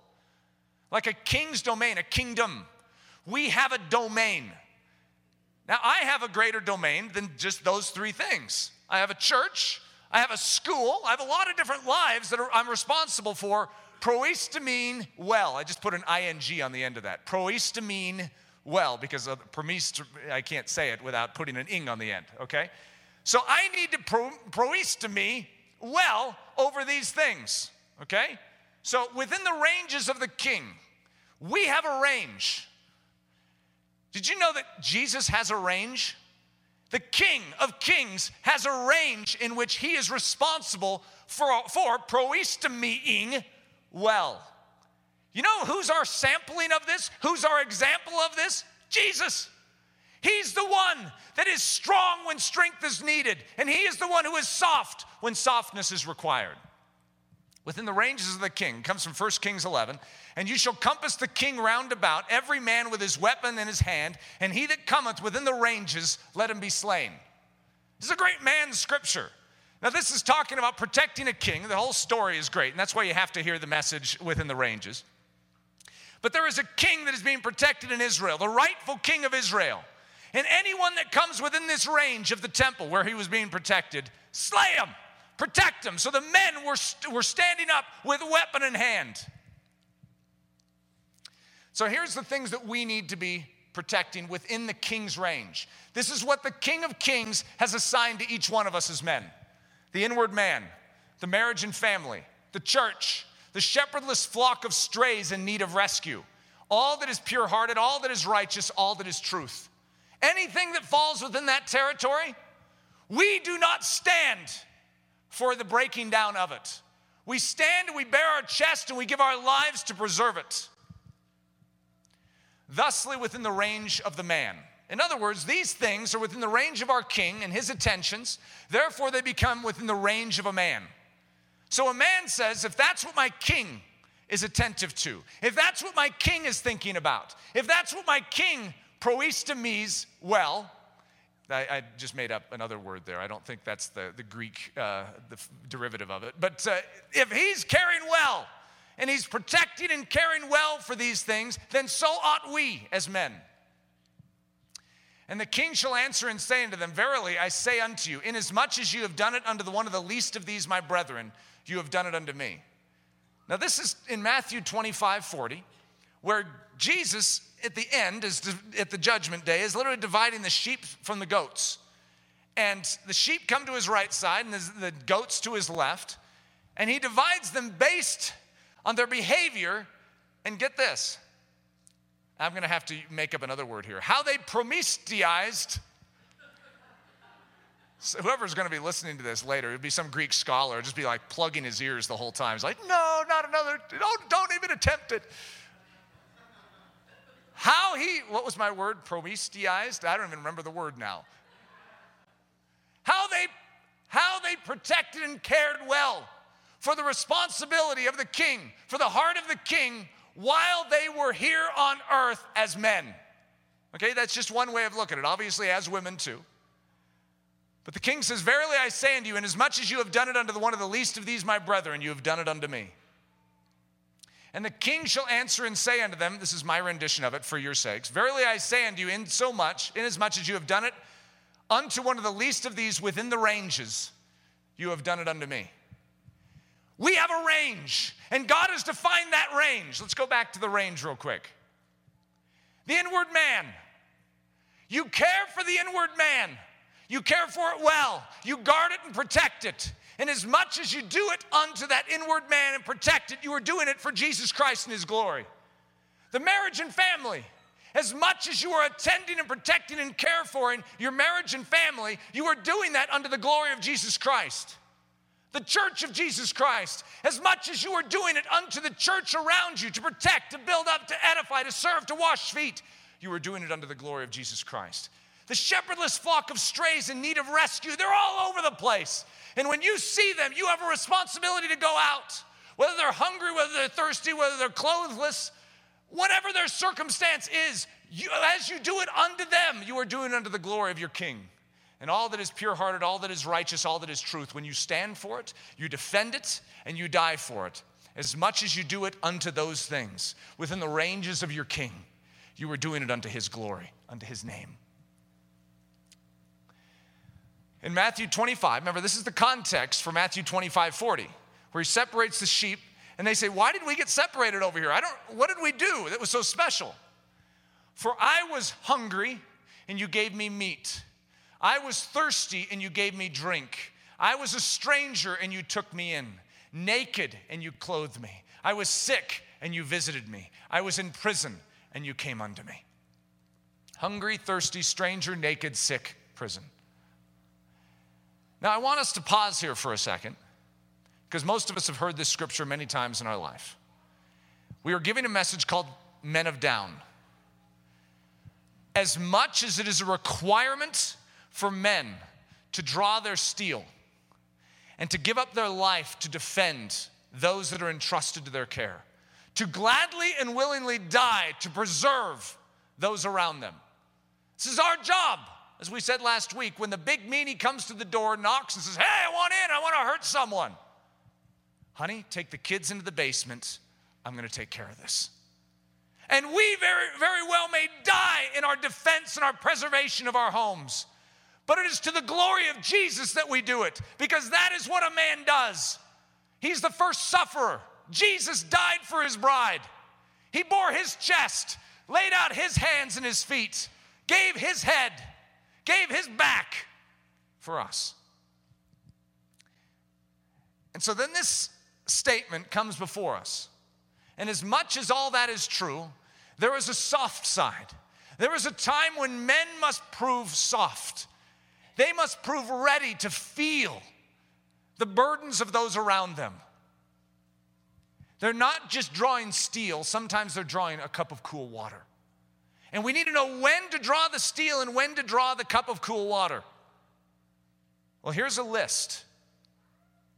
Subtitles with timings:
[0.91, 2.67] Like a king's domain, a kingdom.
[3.27, 4.51] We have a domain.
[5.69, 8.71] Now, I have a greater domain than just those three things.
[8.89, 9.81] I have a church,
[10.11, 13.69] I have a school, I have a lot of different lives that I'm responsible for.
[14.01, 15.57] Proistamine well.
[15.57, 17.27] I just put an ing on the end of that.
[17.27, 18.31] Proistamine
[18.65, 19.39] well, because of
[20.31, 22.69] I can't say it without putting an ing on the end, okay?
[23.25, 24.31] So I need to pro,
[25.81, 27.71] well over these things,
[28.03, 28.39] okay?
[28.83, 30.65] So within the ranges of the king,
[31.41, 32.69] we have a range.
[34.13, 36.17] Did you know that Jesus has a range?
[36.91, 43.43] The King of Kings has a range in which he is responsible for, for proistamiing
[43.91, 44.41] well.
[45.33, 47.11] You know who's our sampling of this?
[47.23, 48.65] Who's our example of this?
[48.89, 49.51] Jesus.
[50.21, 54.25] He's the one that is strong when strength is needed, and he is the one
[54.25, 56.57] who is soft when softness is required
[57.65, 58.83] within the ranges of the king.
[58.83, 59.99] Comes from 1 Kings 11.
[60.37, 63.81] And you shall compass the king round about, every man with his weapon in his
[63.81, 67.11] hand, and he that cometh within the ranges, let him be slain.
[67.99, 69.31] This is a great man's scripture.
[69.83, 71.67] Now, this is talking about protecting a king.
[71.67, 74.47] The whole story is great, and that's why you have to hear the message within
[74.47, 75.05] the ranges.
[76.21, 79.33] But there is a king that is being protected in Israel, the rightful king of
[79.33, 79.81] Israel.
[80.35, 84.11] And anyone that comes within this range of the temple where he was being protected,
[84.33, 84.89] slay him
[85.37, 85.99] protect him.
[85.99, 86.77] So the men were,
[87.13, 89.25] were standing up with weapon in hand.
[91.77, 95.69] So here's the things that we need to be protecting within the king's range.
[95.93, 99.03] This is what the king of kings has assigned to each one of us as
[99.03, 99.23] men
[99.93, 100.63] the inward man,
[101.21, 106.25] the marriage and family, the church, the shepherdless flock of strays in need of rescue,
[106.71, 109.69] all that is pure hearted, all that is righteous, all that is truth.
[110.23, 112.35] Anything that falls within that territory,
[113.11, 114.49] we do not stand
[115.29, 116.81] for the breaking down of it.
[117.27, 120.71] We stand and we bear our chest and we give our lives to preserve it.
[122.69, 124.57] Thusly, within the range of the man.
[124.89, 128.39] In other words, these things are within the range of our king and his attentions,
[128.71, 130.83] therefore, they become within the range of a man.
[131.71, 133.81] So a man says, if that's what my king
[134.29, 138.21] is attentive to, if that's what my king is thinking about, if that's what my
[138.31, 140.71] king proistemes well,
[141.51, 143.21] I, I, just made up another word there.
[143.21, 145.37] I don't think that's the, the Greek uh, the
[145.69, 146.35] derivative of it.
[146.41, 146.79] But uh,
[147.13, 148.47] if he's caring well
[148.99, 153.33] and he's protecting and caring well for these things, then so ought we as men.
[155.29, 158.79] And the king shall answer and say unto them, Verily I say unto you, inasmuch
[158.79, 161.33] as you have done it unto the one of the least of these my brethren,
[161.67, 162.63] you have done it unto me.
[163.49, 165.65] Now, this is in Matthew 25 40,
[166.23, 166.47] where
[166.79, 168.43] Jesus at the end, is
[168.79, 171.79] at the judgment day, is literally dividing the sheep from the goats.
[172.57, 176.17] And the sheep come to his right side and the goats to his left.
[176.77, 178.33] And he divides them based
[178.87, 179.87] on their behavior.
[180.47, 181.19] And get this
[182.39, 184.01] I'm going to have to make up another word here.
[184.01, 185.81] How they promiscuized.
[187.99, 190.95] So whoever's going to be listening to this later, it'd be some Greek scholar, just
[190.95, 192.55] be like plugging his ears the whole time.
[192.55, 195.23] He's like, no, not another, don't, don't even attempt it.
[197.55, 198.99] How he, what was my word?
[199.07, 200.07] Promiscuized?
[200.07, 201.25] I don't even remember the word now.
[203.03, 203.47] How they,
[204.09, 206.29] how they protected and cared well
[206.87, 211.33] for the responsibility of the king, for the heart of the king, while they were
[211.33, 213.05] here on earth as men.
[213.97, 216.39] Okay, that's just one way of looking at it, obviously, as women too.
[217.83, 220.37] But the king says, Verily I say unto you, inasmuch as you have done it
[220.37, 222.91] unto one of the least of these my brethren, you have done it unto me.
[224.55, 227.45] And the king shall answer and say unto them, This is my rendition of it
[227.45, 228.11] for your sakes.
[228.11, 230.95] Verily I say unto you, in so much, inasmuch as you have done it
[231.69, 234.13] unto one of the least of these within the ranges,
[234.77, 235.69] you have done it unto me.
[236.99, 240.01] We have a range, and God has defined that range.
[240.01, 241.49] Let's go back to the range real quick.
[242.87, 243.67] The inward man.
[244.89, 246.51] You care for the inward man.
[247.09, 248.25] You care for it well.
[248.45, 249.93] You guard it and protect it.
[250.19, 253.53] And as much as you do it unto that inward man and protect it, you
[253.53, 255.45] are doing it for Jesus Christ and his glory.
[256.33, 257.45] The marriage and family,
[257.95, 261.67] as much as you are attending and protecting and care for in your marriage and
[261.67, 264.77] family, you are doing that under the glory of Jesus Christ.
[265.53, 269.35] The church of Jesus Christ, as much as you are doing it unto the church
[269.35, 272.83] around you to protect, to build up, to edify, to serve, to wash feet,
[273.21, 275.09] you are doing it under the glory of Jesus Christ.
[275.47, 277.93] the shepherdless flock of strays in need of rescue.
[277.97, 279.25] They're all over the place.
[279.57, 282.43] And when you see them, you have a responsibility to go out.
[282.77, 285.53] Whether they're hungry, whether they're thirsty, whether they're clothless,
[286.11, 290.51] whatever their circumstance is, you, as you do it unto them, you are doing unto
[290.51, 291.41] the glory of your King.
[292.01, 294.65] And all that is pure hearted, all that is righteous, all that is truth, when
[294.65, 297.83] you stand for it, you defend it, and you die for it.
[298.17, 301.93] As much as you do it unto those things within the ranges of your King,
[302.57, 304.77] you are doing it unto his glory, unto his name.
[307.83, 311.29] In Matthew 25, remember, this is the context for Matthew 25 40,
[311.73, 312.79] where he separates the sheep,
[313.19, 314.91] and they say, Why did we get separated over here?
[314.91, 316.95] I don't, what did we do that was so special?
[317.95, 319.41] For I was hungry,
[319.89, 321.03] and you gave me meat.
[321.61, 323.93] I was thirsty, and you gave me drink.
[324.19, 326.27] I was a stranger, and you took me in.
[326.73, 328.43] Naked, and you clothed me.
[328.63, 330.51] I was sick, and you visited me.
[330.71, 331.57] I was in prison,
[331.93, 332.85] and you came unto me.
[333.97, 336.63] Hungry, thirsty, stranger, naked, sick, prison.
[338.61, 340.37] Now, I want us to pause here for a second
[341.29, 343.77] because most of us have heard this scripture many times in our life.
[344.83, 345.87] We are giving a message called
[346.23, 346.93] Men of Down.
[348.95, 351.17] As much as it is a requirement
[351.57, 352.07] for men
[352.73, 353.83] to draw their steel
[354.99, 359.03] and to give up their life to defend those that are entrusted to their care,
[359.55, 362.59] to gladly and willingly die to preserve
[362.99, 363.73] those around them.
[364.59, 365.39] This is our job.
[365.81, 368.85] As we said last week, when the big meanie comes to the door, knocks, and
[368.85, 370.73] says, Hey, I want in, I want to hurt someone.
[371.95, 373.79] Honey, take the kids into the basement.
[374.27, 375.31] I'm going to take care of this.
[376.29, 380.51] And we very, very well may die in our defense and our preservation of our
[380.51, 381.07] homes.
[381.67, 384.89] But it is to the glory of Jesus that we do it, because that is
[384.89, 385.99] what a man does.
[386.61, 387.81] He's the first sufferer.
[388.11, 389.81] Jesus died for his bride.
[390.53, 393.89] He bore his chest, laid out his hands and his feet,
[394.27, 395.13] gave his head,
[395.85, 396.87] gave his back
[397.59, 398.15] for us.
[400.95, 401.69] And so then this
[402.07, 403.69] statement comes before us.
[404.39, 406.05] And as much as all that is true,
[406.59, 407.89] there is a soft side.
[408.39, 411.27] There is a time when men must prove soft.
[411.97, 414.01] They must prove ready to feel
[414.99, 416.55] the burdens of those around them.
[418.39, 422.03] They're not just drawing steel, sometimes they're drawing a cup of cool water.
[422.93, 425.65] And we need to know when to draw the steel and when to draw the
[425.65, 426.63] cup of cool water.
[428.23, 429.25] Well, here's a list.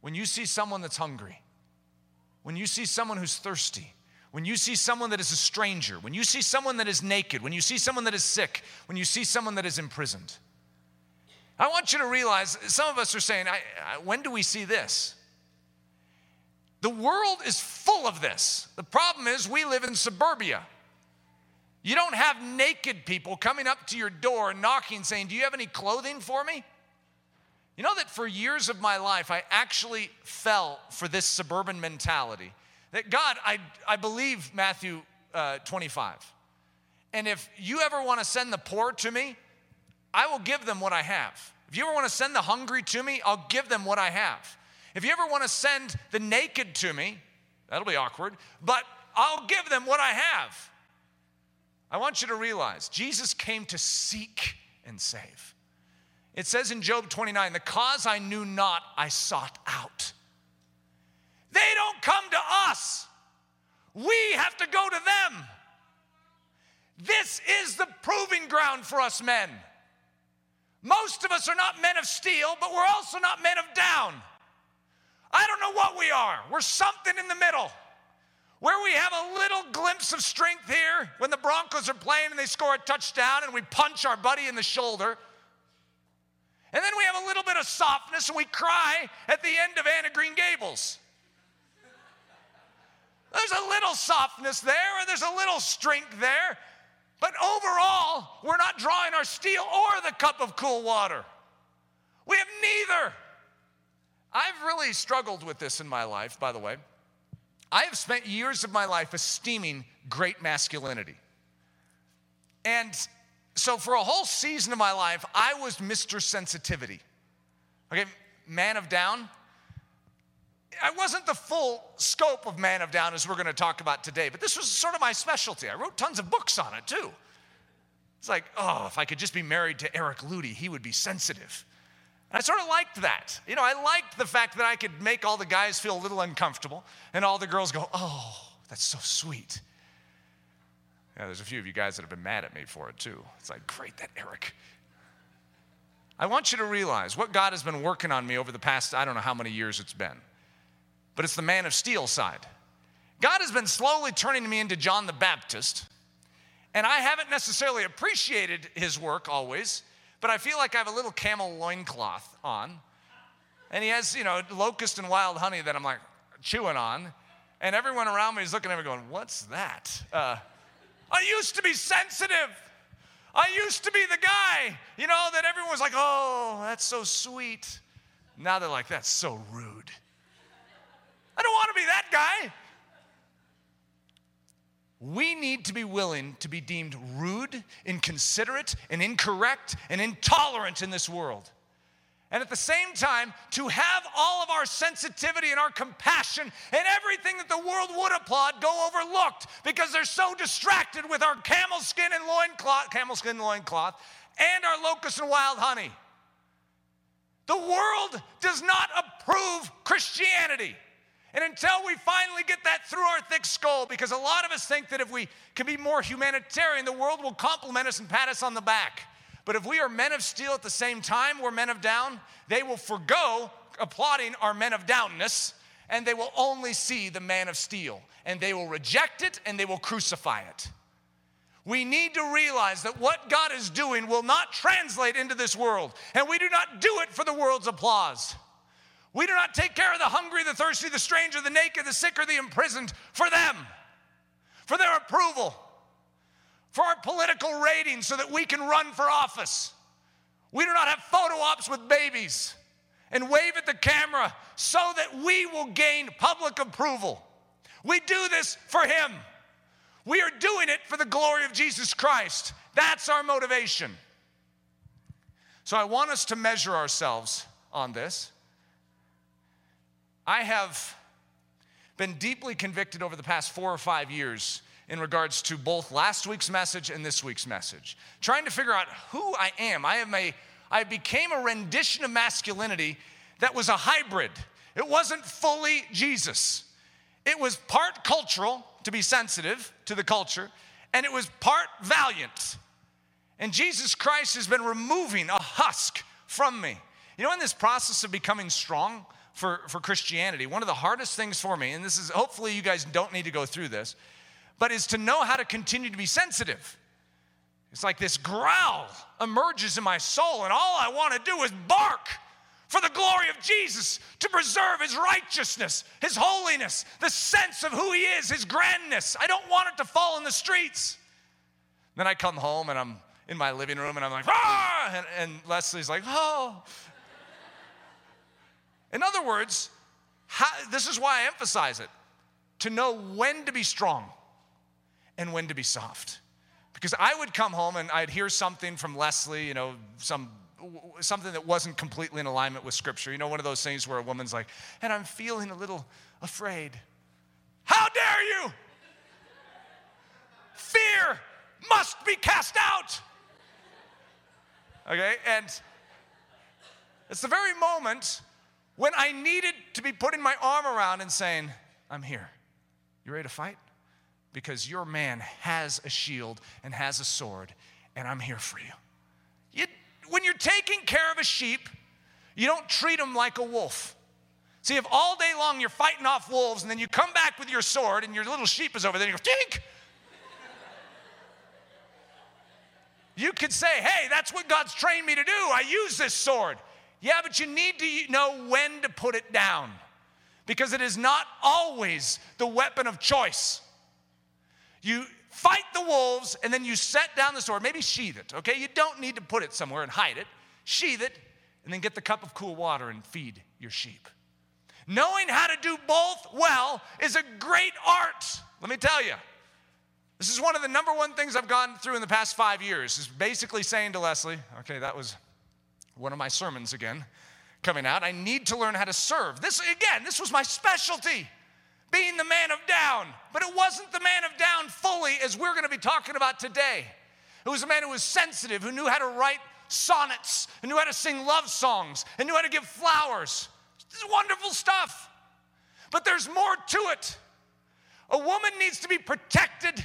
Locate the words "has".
147.53-147.63, 153.41-153.51, 163.91-164.15, 294.35-294.45, 365.41-365.81, 366.73-366.99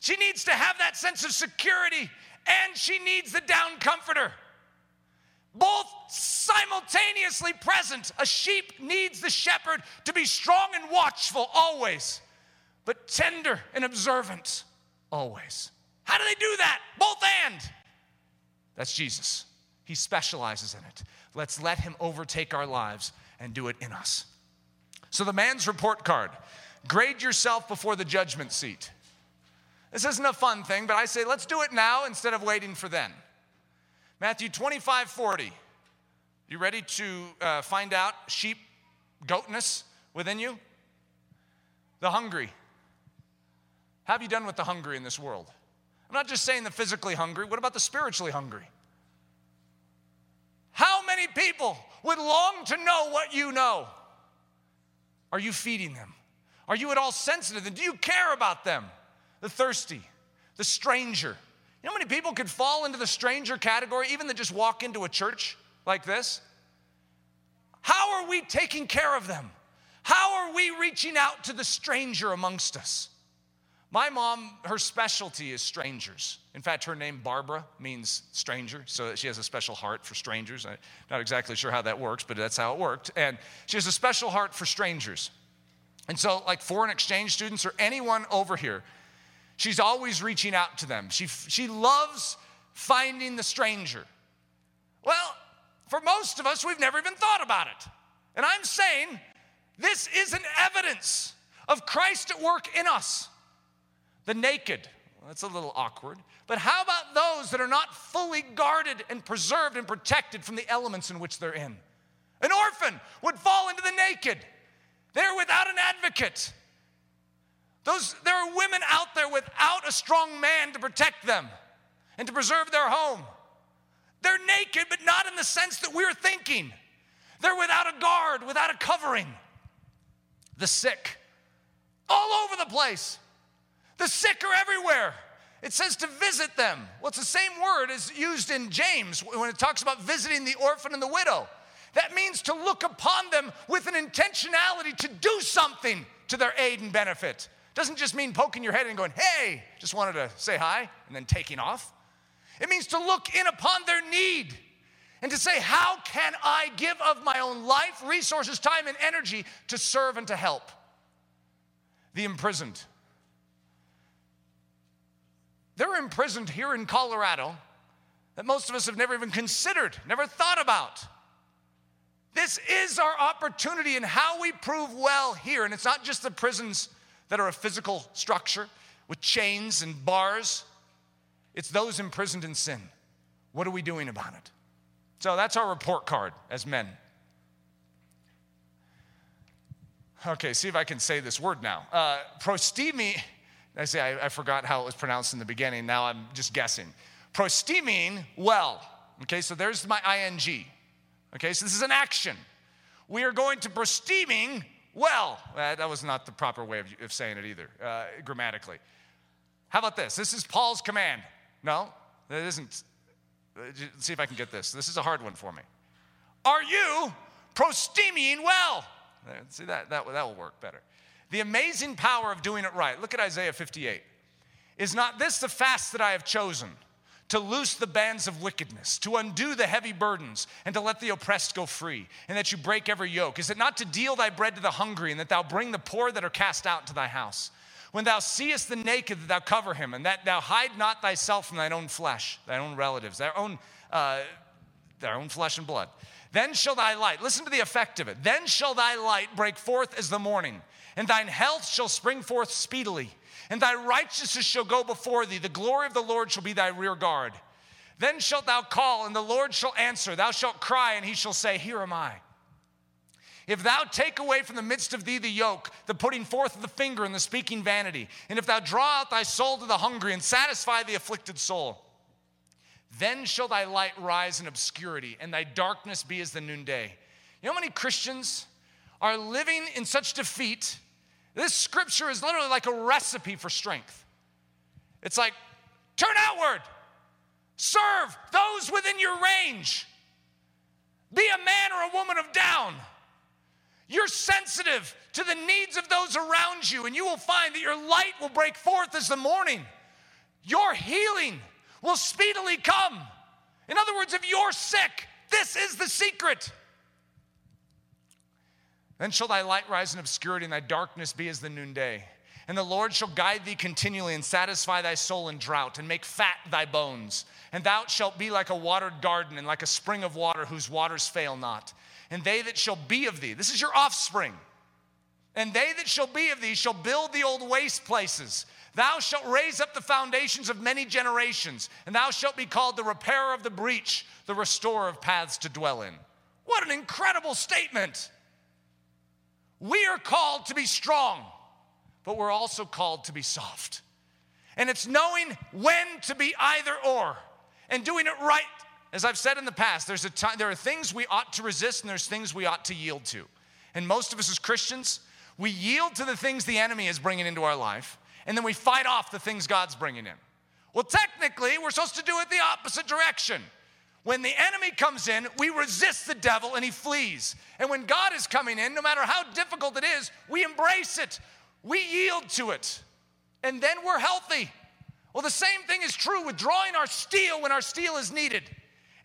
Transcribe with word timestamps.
She 0.00 0.16
needs 0.16 0.44
to 0.44 0.52
have 0.52 0.78
that 0.78 0.96
sense 0.96 1.24
of 1.24 1.32
security, 1.32 2.10
and 2.46 2.76
she 2.76 2.98
needs 2.98 3.32
the 3.32 3.40
down 3.40 3.78
comforter. 3.80 4.32
Both 5.54 5.86
simultaneously 6.08 7.52
present. 7.52 8.12
A 8.18 8.26
sheep 8.26 8.80
needs 8.80 9.20
the 9.20 9.30
shepherd 9.30 9.82
to 10.04 10.12
be 10.12 10.24
strong 10.24 10.68
and 10.74 10.90
watchful 10.90 11.48
always, 11.54 12.20
but 12.84 13.08
tender 13.08 13.60
and 13.72 13.84
observant 13.84 14.64
always. 15.10 15.70
How 16.04 16.18
do 16.18 16.24
they 16.24 16.34
do 16.34 16.56
that? 16.58 16.80
Both 16.98 17.22
and. 17.46 17.60
That's 18.76 18.94
Jesus. 18.94 19.46
He 19.84 19.94
specializes 19.94 20.74
in 20.74 20.84
it. 20.86 21.02
Let's 21.34 21.62
let 21.62 21.78
him 21.80 21.94
overtake 22.00 22.54
our 22.54 22.66
lives 22.66 23.12
and 23.40 23.54
do 23.54 23.68
it 23.68 23.76
in 23.80 23.92
us. 23.92 24.26
So, 25.10 25.24
the 25.24 25.32
man's 25.32 25.68
report 25.68 26.04
card 26.04 26.30
grade 26.88 27.22
yourself 27.22 27.68
before 27.68 27.96
the 27.96 28.04
judgment 28.04 28.52
seat. 28.52 28.90
This 29.92 30.04
isn't 30.04 30.24
a 30.24 30.32
fun 30.32 30.64
thing, 30.64 30.86
but 30.86 30.96
I 30.96 31.04
say 31.04 31.24
let's 31.24 31.46
do 31.46 31.62
it 31.62 31.72
now 31.72 32.04
instead 32.04 32.34
of 32.34 32.42
waiting 32.42 32.74
for 32.74 32.88
then. 32.88 33.12
Matthew 34.24 34.48
25 34.48 35.10
40. 35.10 35.52
You 36.48 36.56
ready 36.56 36.80
to 36.80 37.04
uh, 37.42 37.60
find 37.60 37.92
out 37.92 38.14
sheep 38.26 38.56
goatness 39.26 39.84
within 40.14 40.38
you? 40.38 40.58
The 42.00 42.10
hungry. 42.10 42.48
Have 44.04 44.22
you 44.22 44.28
done 44.28 44.46
with 44.46 44.56
the 44.56 44.64
hungry 44.64 44.96
in 44.96 45.02
this 45.02 45.18
world? 45.18 45.50
I'm 46.08 46.14
not 46.14 46.26
just 46.26 46.42
saying 46.42 46.64
the 46.64 46.70
physically 46.70 47.14
hungry. 47.14 47.44
What 47.44 47.58
about 47.58 47.74
the 47.74 47.80
spiritually 47.80 48.32
hungry? 48.32 48.66
How 50.72 51.04
many 51.04 51.26
people 51.26 51.76
would 52.02 52.16
long 52.16 52.64
to 52.64 52.78
know 52.78 53.10
what 53.10 53.34
you 53.34 53.52
know? 53.52 53.86
Are 55.32 55.38
you 55.38 55.52
feeding 55.52 55.92
them? 55.92 56.14
Are 56.66 56.76
you 56.76 56.90
at 56.92 56.96
all 56.96 57.12
sensitive? 57.12 57.66
And 57.66 57.76
do 57.76 57.82
you 57.82 57.92
care 57.92 58.32
about 58.32 58.64
them? 58.64 58.86
The 59.42 59.50
thirsty, 59.50 60.00
the 60.56 60.64
stranger. 60.64 61.36
You 61.84 61.90
know 61.90 61.96
how 61.96 61.98
many 61.98 62.08
people 62.08 62.32
could 62.32 62.48
fall 62.48 62.86
into 62.86 62.98
the 62.98 63.06
stranger 63.06 63.58
category, 63.58 64.06
even 64.10 64.26
that 64.28 64.38
just 64.38 64.52
walk 64.52 64.82
into 64.82 65.04
a 65.04 65.08
church 65.10 65.58
like 65.84 66.02
this? 66.06 66.40
How 67.82 68.14
are 68.14 68.26
we 68.26 68.40
taking 68.40 68.86
care 68.86 69.14
of 69.14 69.26
them? 69.26 69.50
How 70.02 70.46
are 70.46 70.54
we 70.54 70.70
reaching 70.80 71.18
out 71.18 71.44
to 71.44 71.52
the 71.52 71.62
stranger 71.62 72.32
amongst 72.32 72.78
us? 72.78 73.10
My 73.90 74.08
mom, 74.08 74.52
her 74.64 74.78
specialty 74.78 75.52
is 75.52 75.60
strangers. 75.60 76.38
In 76.54 76.62
fact, 76.62 76.84
her 76.84 76.94
name, 76.94 77.20
Barbara, 77.22 77.66
means 77.78 78.22
stranger, 78.32 78.82
so 78.86 79.14
she 79.14 79.26
has 79.26 79.36
a 79.36 79.42
special 79.42 79.74
heart 79.74 80.06
for 80.06 80.14
strangers. 80.14 80.64
I'm 80.64 80.78
not 81.10 81.20
exactly 81.20 81.54
sure 81.54 81.70
how 81.70 81.82
that 81.82 82.00
works, 82.00 82.24
but 82.24 82.38
that's 82.38 82.56
how 82.56 82.72
it 82.72 82.78
worked. 82.78 83.10
And 83.14 83.36
she 83.66 83.76
has 83.76 83.86
a 83.86 83.92
special 83.92 84.30
heart 84.30 84.54
for 84.54 84.64
strangers. 84.64 85.30
And 86.08 86.18
so, 86.18 86.42
like 86.46 86.62
foreign 86.62 86.90
exchange 86.90 87.34
students 87.34 87.66
or 87.66 87.74
anyone 87.78 88.24
over 88.30 88.56
here, 88.56 88.82
she's 89.56 89.80
always 89.80 90.22
reaching 90.22 90.54
out 90.54 90.78
to 90.78 90.86
them. 90.86 91.08
She, 91.10 91.26
she 91.26 91.68
loves 91.68 92.36
finding 92.72 93.36
the 93.36 93.42
stranger. 93.42 94.04
Well, 95.04 95.36
for 95.88 96.00
most 96.00 96.40
of 96.40 96.46
us, 96.46 96.64
we've 96.64 96.80
never 96.80 96.98
even 96.98 97.14
thought 97.14 97.42
about 97.42 97.66
it. 97.66 97.88
And 98.36 98.44
I'm 98.44 98.64
saying 98.64 99.20
this 99.78 100.08
is 100.16 100.32
an 100.32 100.42
evidence 100.60 101.34
of 101.68 101.86
Christ 101.86 102.30
at 102.30 102.42
work 102.42 102.68
in 102.78 102.86
us. 102.86 103.28
The 104.26 104.34
naked, 104.34 104.88
well, 105.20 105.28
that's 105.28 105.42
a 105.42 105.48
little 105.48 105.72
awkward. 105.76 106.18
But 106.46 106.58
how 106.58 106.82
about 106.82 107.14
those 107.14 107.50
that 107.50 107.60
are 107.60 107.68
not 107.68 107.94
fully 107.94 108.42
guarded 108.42 109.04
and 109.08 109.24
preserved 109.24 109.76
and 109.76 109.86
protected 109.86 110.44
from 110.44 110.56
the 110.56 110.68
elements 110.68 111.10
in 111.10 111.18
which 111.18 111.38
they're 111.38 111.52
in? 111.52 111.76
An 112.42 112.50
orphan 112.52 113.00
would 113.22 113.38
fall 113.38 113.68
into 113.68 113.82
the 113.82 113.92
naked. 113.92 114.38
They're 115.12 115.36
without 115.36 115.68
an 115.68 115.76
advocate. 115.78 116.52
Those, 117.84 118.14
there 118.24 118.34
are 118.34 118.56
women 118.56 118.80
out 118.88 119.14
there 119.14 119.28
without 119.28 119.86
a 119.86 119.92
strong 119.92 120.40
man 120.40 120.72
to 120.72 120.78
protect 120.78 121.26
them 121.26 121.48
and 122.18 122.26
to 122.26 122.32
preserve 122.32 122.70
their 122.70 122.88
home. 122.88 123.20
They're 124.22 124.38
naked, 124.38 124.86
but 124.88 125.00
not 125.04 125.26
in 125.26 125.36
the 125.36 125.44
sense 125.44 125.78
that 125.80 125.94
we're 125.94 126.14
thinking. 126.14 126.72
They're 127.40 127.56
without 127.58 127.86
a 127.94 128.00
guard, 128.00 128.46
without 128.46 128.74
a 128.74 128.78
covering. 128.78 129.26
The 130.56 130.66
sick, 130.66 131.18
all 132.08 132.44
over 132.44 132.56
the 132.56 132.70
place. 132.70 133.18
The 133.98 134.06
sick 134.06 134.42
are 134.44 134.54
everywhere. 134.54 135.14
It 135.62 135.72
says 135.72 135.96
to 135.96 136.06
visit 136.06 136.56
them. 136.56 136.88
Well, 137.00 137.08
it's 137.08 137.18
the 137.18 137.24
same 137.24 137.52
word 137.62 137.90
as 137.90 138.16
used 138.16 138.50
in 138.50 138.70
James 138.70 139.20
when 139.20 139.48
it 139.48 139.58
talks 139.58 139.82
about 139.82 140.02
visiting 140.02 140.44
the 140.44 140.54
orphan 140.62 140.92
and 140.94 141.02
the 141.02 141.08
widow. 141.08 141.48
That 141.94 142.14
means 142.14 142.42
to 142.42 142.54
look 142.54 142.82
upon 142.82 143.30
them 143.30 143.52
with 143.68 143.86
an 143.86 143.94
intentionality 143.94 144.96
to 144.98 145.08
do 145.08 145.40
something 145.40 146.04
to 146.28 146.36
their 146.36 146.52
aid 146.58 146.80
and 146.80 146.92
benefit. 146.92 147.48
Doesn't 147.74 147.96
just 147.96 148.14
mean 148.14 148.32
poking 148.32 148.62
your 148.62 148.72
head 148.72 148.86
and 148.86 148.96
going, 148.96 149.12
hey, 149.16 149.62
just 149.78 149.94
wanted 149.94 150.12
to 150.12 150.30
say 150.36 150.56
hi, 150.56 150.88
and 151.06 151.14
then 151.14 151.24
taking 151.24 151.58
off. 151.58 151.92
It 152.60 152.68
means 152.68 152.86
to 152.88 152.98
look 152.98 153.34
in 153.34 153.46
upon 153.46 153.82
their 153.86 154.08
need 154.08 154.54
and 155.22 155.30
to 155.32 155.38
say, 155.38 155.58
how 155.58 155.96
can 156.04 156.34
I 156.44 156.70
give 156.76 156.96
of 157.00 157.24
my 157.24 157.40
own 157.40 157.64
life, 157.64 158.02
resources, 158.06 158.58
time, 158.58 158.86
and 158.86 158.96
energy 159.00 159.44
to 159.68 159.78
serve 159.78 160.16
and 160.16 160.26
to 160.28 160.36
help? 160.36 160.70
The 162.14 162.24
imprisoned. 162.24 162.80
They're 165.76 165.96
imprisoned 165.96 166.48
here 166.48 166.74
in 166.74 166.86
Colorado 166.86 167.56
that 168.36 168.46
most 168.46 168.68
of 168.68 168.76
us 168.76 168.86
have 168.86 168.96
never 168.96 169.14
even 169.14 169.30
considered, 169.30 169.96
never 170.06 170.26
thought 170.26 170.60
about. 170.60 171.04
This 172.34 172.60
is 172.68 172.98
our 172.98 173.18
opportunity 173.18 173.96
and 173.96 174.04
how 174.04 174.40
we 174.40 174.52
prove 174.52 174.92
well 174.94 175.34
here. 175.34 175.64
And 175.64 175.74
it's 175.74 175.84
not 175.84 176.04
just 176.04 176.22
the 176.22 176.30
prisons 176.30 176.88
that 177.28 177.40
are 177.40 177.48
a 177.48 177.52
physical 177.52 178.04
structure 178.12 178.68
with 179.08 179.20
chains 179.20 179.82
and 179.82 180.04
bars, 180.04 180.64
it's 181.54 181.70
those 181.70 182.00
imprisoned 182.00 182.44
in 182.44 182.54
sin. 182.54 182.80
What 183.52 183.66
are 183.66 183.70
we 183.70 183.82
doing 183.82 184.08
about 184.08 184.34
it? 184.34 184.50
So 185.20 185.36
that's 185.36 185.56
our 185.56 185.68
report 185.68 186.06
card 186.06 186.32
as 186.50 186.66
men. 186.66 186.88
Okay, 190.26 190.54
see 190.54 190.68
if 190.68 190.76
I 190.76 190.84
can 190.84 190.98
say 190.98 191.20
this 191.20 191.38
word 191.38 191.62
now. 191.62 191.86
Uh, 191.92 192.18
prostemi 192.40 193.14
I 193.76 193.84
say 193.84 194.00
I, 194.00 194.26
I 194.26 194.28
forgot 194.28 194.64
how 194.64 194.82
it 194.82 194.84
was 194.84 194.94
pronounced 194.94 195.32
in 195.32 195.38
the 195.38 195.44
beginning. 195.44 195.86
Now 195.86 196.04
I'm 196.04 196.26
just 196.32 196.52
guessing. 196.52 196.86
Prostimine, 197.32 198.24
well. 198.36 198.80
Okay, 199.22 199.40
so 199.40 199.54
there's 199.54 199.86
my 199.86 200.00
ing. 200.26 200.64
Okay, 201.34 201.52
so 201.52 201.64
this 201.64 201.74
is 201.74 201.82
an 201.82 201.90
action. 201.90 202.36
We 203.08 203.24
are 203.24 203.32
going 203.32 203.58
to 203.60 203.70
prostiming 203.70 204.64
well. 204.94 205.38
Uh, 205.54 205.74
that 205.74 205.88
was 205.88 206.02
not 206.02 206.26
the 206.26 206.32
proper 206.32 206.64
way 206.64 206.78
of, 206.80 206.86
of 207.02 207.12
saying 207.12 207.36
it 207.36 207.44
either, 207.44 207.68
uh, 207.82 208.04
grammatically. 208.24 208.78
How 209.68 209.80
about 209.80 209.96
this? 209.96 210.16
This 210.16 210.32
is 210.32 210.44
Paul's 210.44 210.80
command. 210.80 211.22
No, 211.62 211.92
that 212.28 212.42
isn't. 212.42 212.84
Let's 213.56 213.80
uh, 213.80 213.84
see 213.98 214.12
if 214.12 214.20
I 214.20 214.26
can 214.26 214.36
get 214.36 214.50
this. 214.50 214.72
This 214.72 214.88
is 214.88 214.96
a 214.96 215.02
hard 215.02 215.22
one 215.22 215.34
for 215.34 215.52
me. 215.52 215.62
Are 216.44 216.62
you 216.62 217.12
prostiming 217.54 218.42
well? 218.42 218.84
See, 219.48 219.64
that, 219.64 219.90
that, 219.90 220.06
that 220.06 220.26
will 220.26 220.34
work 220.34 220.60
better. 220.60 220.80
The 221.30 221.40
amazing 221.40 221.96
power 221.96 222.30
of 222.30 222.42
doing 222.42 222.64
it 222.64 222.74
right. 222.74 223.00
Look 223.00 223.14
at 223.14 223.20
Isaiah 223.20 223.52
58. 223.52 224.02
Is 224.76 224.94
not 224.94 225.18
this 225.18 225.38
the 225.38 225.48
fast 225.48 225.92
that 225.92 226.00
I 226.00 226.12
have 226.12 226.24
chosen? 226.24 226.68
To 227.28 227.38
loose 227.38 227.74
the 227.74 227.86
bands 227.86 228.28
of 228.28 228.42
wickedness, 228.42 228.98
to 228.98 229.16
undo 229.16 229.54
the 229.54 229.66
heavy 229.66 229.92
burdens, 229.92 230.46
and 230.64 230.74
to 230.74 230.80
let 230.80 231.00
the 231.00 231.08
oppressed 231.08 231.54
go 231.54 231.66
free, 231.66 232.06
and 232.28 232.36
that 232.36 232.52
you 232.52 232.58
break 232.58 232.88
every 232.88 233.10
yoke? 233.10 233.38
Is 233.38 233.50
it 233.50 233.56
not 233.56 233.78
to 233.78 233.84
deal 233.84 234.14
thy 234.14 234.30
bread 234.30 234.56
to 234.56 234.62
the 234.62 234.72
hungry, 234.72 235.10
and 235.10 235.18
that 235.18 235.30
thou 235.30 235.42
bring 235.42 235.72
the 235.72 235.78
poor 235.78 236.12
that 236.12 236.22
are 236.22 236.30
cast 236.30 236.66
out 236.66 236.86
to 236.88 236.94
thy 236.94 237.08
house? 237.08 237.50
When 237.92 238.04
thou 238.04 238.18
seest 238.18 238.68
the 238.68 238.76
naked, 238.76 239.20
that 239.20 239.28
thou 239.28 239.40
cover 239.40 239.72
him, 239.72 239.94
and 239.94 240.04
that 240.04 240.24
thou 240.24 240.40
hide 240.40 240.76
not 240.76 241.00
thyself 241.00 241.46
from 241.48 241.56
thine 241.56 241.72
own 241.72 241.88
flesh, 241.88 242.38
thy 242.46 242.58
own 242.58 242.76
relatives, 242.76 243.18
thy 243.18 243.30
own, 243.34 243.58
uh, 243.90 244.20
their 245.00 245.14
own 245.14 245.28
flesh 245.28 245.58
and 245.58 245.66
blood. 245.66 245.88
Then 246.32 246.52
shall 246.52 246.74
thy 246.74 246.94
light, 246.94 247.22
listen 247.22 247.44
to 247.44 247.50
the 247.50 247.60
effect 247.60 248.00
of 248.00 248.08
it, 248.08 248.22
then 248.22 248.46
shall 248.46 248.74
thy 248.74 248.96
light 248.96 249.34
break 249.36 249.56
forth 249.56 249.96
as 249.96 250.10
the 250.10 250.18
morning 250.18 250.60
and 250.96 251.08
thine 251.08 251.28
health 251.28 251.68
shall 251.68 251.88
spring 251.88 252.22
forth 252.22 252.50
speedily, 252.50 253.10
and 253.50 253.60
thy 253.60 253.74
righteousness 253.74 254.44
shall 254.44 254.64
go 254.64 254.84
before 254.84 255.26
thee. 255.26 255.38
The 255.38 255.48
glory 255.48 255.86
of 255.86 255.94
the 255.94 256.00
Lord 256.00 256.30
shall 256.30 256.42
be 256.42 256.52
thy 256.52 256.68
rear 256.68 256.94
guard. 256.94 257.32
Then 257.98 258.20
shalt 258.20 258.46
thou 258.46 258.62
call, 258.62 259.06
and 259.06 259.14
the 259.14 259.20
Lord 259.20 259.54
shall 259.54 259.74
answer. 259.78 260.16
Thou 260.16 260.30
shalt 260.30 260.60
cry, 260.60 260.94
and 260.94 261.04
he 261.04 261.14
shall 261.14 261.32
say, 261.32 261.58
Here 261.58 261.80
am 261.80 261.92
I. 261.92 262.14
If 263.46 263.62
thou 263.62 263.84
take 263.84 264.18
away 264.18 264.42
from 264.42 264.56
the 264.56 264.62
midst 264.62 264.94
of 264.94 265.04
thee 265.04 265.18
the 265.18 265.28
yoke, 265.28 265.70
the 265.86 265.94
putting 265.94 266.24
forth 266.24 266.56
of 266.56 266.62
the 266.62 266.68
finger 266.68 267.04
and 267.04 267.14
the 267.14 267.20
speaking 267.20 267.62
vanity, 267.62 268.08
and 268.28 268.38
if 268.38 268.46
thou 268.46 268.58
draw 268.58 269.00
out 269.00 269.10
thy 269.10 269.22
soul 269.22 269.58
to 269.58 269.66
the 269.66 269.78
hungry 269.78 270.14
and 270.14 270.22
satisfy 270.22 270.82
the 270.82 270.94
afflicted 270.94 271.38
soul, 271.38 271.84
then 272.98 273.24
shall 273.24 273.48
thy 273.48 273.64
light 273.64 273.92
rise 273.98 274.40
in 274.40 274.46
obscurity, 274.46 275.16
and 275.20 275.32
thy 275.32 275.44
darkness 275.44 276.02
be 276.02 276.20
as 276.20 276.30
the 276.30 276.40
noonday. 276.40 276.92
You 277.42 277.48
know 277.48 277.52
how 277.52 277.60
many 277.60 277.70
Christians 277.70 278.46
are 279.00 279.18
living 279.18 279.64
in 279.74 279.84
such 279.84 280.14
defeat 280.14 280.78
this 281.34 281.52
scripture 281.52 282.10
is 282.10 282.22
literally 282.22 282.48
like 282.48 282.66
a 282.66 282.72
recipe 282.72 283.36
for 283.36 283.50
strength. 283.50 284.04
It's 285.02 285.18
like, 285.18 285.32
turn 285.96 286.14
outward, 286.16 286.62
serve 287.56 288.16
those 288.32 288.70
within 288.72 288.98
your 288.98 289.16
range, 289.20 289.86
be 291.12 291.22
a 291.22 291.38
man 291.38 291.72
or 291.72 291.90
a 291.90 291.94
woman 291.94 292.18
of 292.18 292.32
down. 292.32 292.74
You're 293.88 294.08
sensitive 294.08 294.96
to 295.12 295.24
the 295.24 295.34
needs 295.34 295.76
of 295.76 295.88
those 295.88 296.16
around 296.16 296.70
you, 296.70 296.86
and 296.86 296.96
you 296.96 297.04
will 297.04 297.16
find 297.16 297.54
that 297.54 297.60
your 297.60 297.76
light 297.76 298.14
will 298.20 298.30
break 298.30 298.56
forth 298.56 298.94
as 298.94 299.08
the 299.08 299.16
morning. 299.16 299.60
Your 300.42 300.74
healing 300.74 301.40
will 301.82 301.96
speedily 301.96 302.56
come. 302.56 302.98
In 303.68 303.76
other 303.78 303.94
words, 303.94 304.14
if 304.14 304.28
you're 304.28 304.52
sick, 304.52 305.06
This 305.30 305.56
is 305.56 305.76
the 305.76 305.88
secret. 305.88 306.52
Then 308.98 309.10
shall 309.10 309.28
thy 309.28 309.42
light 309.42 309.68
rise 309.68 309.92
in 309.94 310.00
obscurity, 310.00 310.44
and 310.44 310.52
thy 310.52 310.60
darkness 310.60 311.12
be 311.12 311.28
as 311.28 311.40
the 311.40 311.48
noonday. 311.48 312.04
And 312.46 312.58
the 312.58 312.62
Lord 312.62 312.92
shall 312.92 313.08
guide 313.08 313.44
thee 313.44 313.54
continually 313.54 314.14
and 314.14 314.24
satisfy 314.24 314.82
thy 314.82 314.94
soul 314.94 315.30
in 315.30 315.38
drought 315.38 315.78
and 315.78 315.88
make 315.88 316.04
fat 316.04 316.36
thy 316.50 316.66
bones. 316.66 317.24
And 317.52 317.64
thou 317.64 317.84
shalt 317.86 318.18
be 318.18 318.30
like 318.30 318.50
a 318.50 318.56
watered 318.56 319.00
garden 319.00 319.38
and 319.38 319.46
like 319.46 319.62
a 319.62 319.66
spring 319.66 320.04
of 320.04 320.14
water 320.14 320.44
whose 320.44 320.68
waters 320.68 321.08
fail 321.08 321.36
not. 321.36 321.72
And 322.10 322.22
they 322.22 322.42
that 322.42 322.58
shall 322.58 322.76
be 322.76 323.06
of 323.06 323.20
thee, 323.20 323.32
this 323.32 323.52
is 323.52 323.60
your 323.60 323.74
offspring. 323.74 324.34
And 325.34 325.54
they 325.54 325.72
that 325.78 325.88
shall 325.88 326.06
be 326.06 326.30
of 326.30 326.40
thee 326.40 326.54
shall 326.54 326.74
build 326.74 327.12
the 327.12 327.24
old 327.24 327.48
waste 327.48 327.84
places. 327.84 328.44
Thou 328.74 328.98
shalt 328.98 329.26
raise 329.26 329.60
up 329.60 329.72
the 329.72 329.80
foundations 329.80 330.50
of 330.50 330.60
many 330.60 330.84
generations, 330.84 331.70
and 331.86 331.94
thou 331.94 332.10
shalt 332.10 332.36
be 332.36 332.46
called 332.46 332.76
the 332.76 332.84
repairer 332.84 333.32
of 333.32 333.42
the 333.42 333.50
breach, 333.50 334.04
the 334.26 334.34
restorer 334.34 334.88
of 334.88 335.00
paths 335.00 335.38
to 335.38 335.48
dwell 335.48 335.82
in. 335.82 335.94
What 336.44 336.64
an 336.64 336.72
incredible 336.72 337.34
statement! 337.34 338.10
We 339.60 339.86
are 339.86 339.98
called 339.98 340.46
to 340.46 340.54
be 340.54 340.66
strong 340.66 341.24
but 342.04 342.18
we're 342.18 342.30
also 342.30 342.64
called 342.64 343.04
to 343.04 343.12
be 343.12 343.22
soft. 343.22 343.80
And 344.56 344.70
it's 344.70 344.86
knowing 344.86 345.36
when 345.52 345.86
to 346.02 346.14
be 346.14 346.34
either 346.38 346.74
or 346.86 347.16
and 347.68 347.84
doing 347.84 348.06
it 348.06 348.12
right. 348.22 348.42
As 348.92 349.04
I've 349.04 349.18
said 349.18 349.38
in 349.38 349.44
the 349.44 349.52
past, 349.52 349.88
there's 349.88 350.04
a 350.04 350.10
time, 350.10 350.36
there 350.38 350.50
are 350.50 350.54
things 350.54 350.94
we 350.94 351.06
ought 351.06 351.32
to 351.34 351.42
resist 351.42 351.82
and 351.82 351.90
there's 351.90 352.06
things 352.06 352.34
we 352.34 352.46
ought 352.46 352.66
to 352.66 352.74
yield 352.74 353.04
to. 353.06 353.24
And 353.74 353.88
most 353.88 354.12
of 354.12 354.18
us 354.20 354.30
as 354.30 354.38
Christians, 354.38 355.00
we 355.36 355.50
yield 355.50 355.96
to 355.96 356.04
the 356.04 356.16
things 356.16 356.44
the 356.44 356.58
enemy 356.58 356.86
is 356.86 357.00
bringing 357.00 357.26
into 357.26 357.42
our 357.42 357.56
life, 357.56 357.98
and 358.24 358.36
then 358.36 358.44
we 358.44 358.52
fight 358.52 358.86
off 358.86 359.10
the 359.10 359.18
things 359.18 359.48
God's 359.48 359.74
bringing 359.74 360.06
in. 360.06 360.12
Well, 360.72 360.84
technically, 360.84 361.58
we're 361.58 361.70
supposed 361.70 361.96
to 361.96 362.04
do 362.04 362.20
it 362.20 362.30
the 362.30 362.38
opposite 362.52 362.86
direction. 362.86 363.42
When 364.04 364.22
the 364.22 364.32
enemy 364.38 364.70
comes 364.70 365.08
in, 365.08 365.26
we 365.38 365.48
resist 365.48 366.06
the 366.06 366.14
devil 366.14 366.54
and 366.54 366.64
he 366.64 366.70
flees. 366.70 367.34
And 367.58 367.68
when 367.68 367.84
God 367.84 368.12
is 368.14 368.26
coming 368.26 368.58
in, 368.58 368.74
no 368.74 368.82
matter 368.82 369.00
how 369.02 369.24
difficult 369.32 369.76
it 369.76 369.84
is, 369.84 370.10
we 370.28 370.44
embrace 370.44 370.98
it 370.98 371.18
we 371.64 371.80
yield 371.80 372.28
to 372.30 372.50
it, 372.50 372.82
and 373.42 373.60
then 373.60 373.78
we're 373.84 373.98
healthy. 373.98 374.50
Well, 375.12 375.22
the 375.22 375.30
same 375.30 375.62
thing 375.66 375.80
is 375.82 375.94
true 375.94 376.24
with 376.26 376.36
drawing 376.36 376.76
our 376.76 376.86
steel 376.86 377.40
when 377.40 377.52
our 377.52 377.62
steel 377.62 377.96
is 377.96 378.12
needed, 378.12 378.42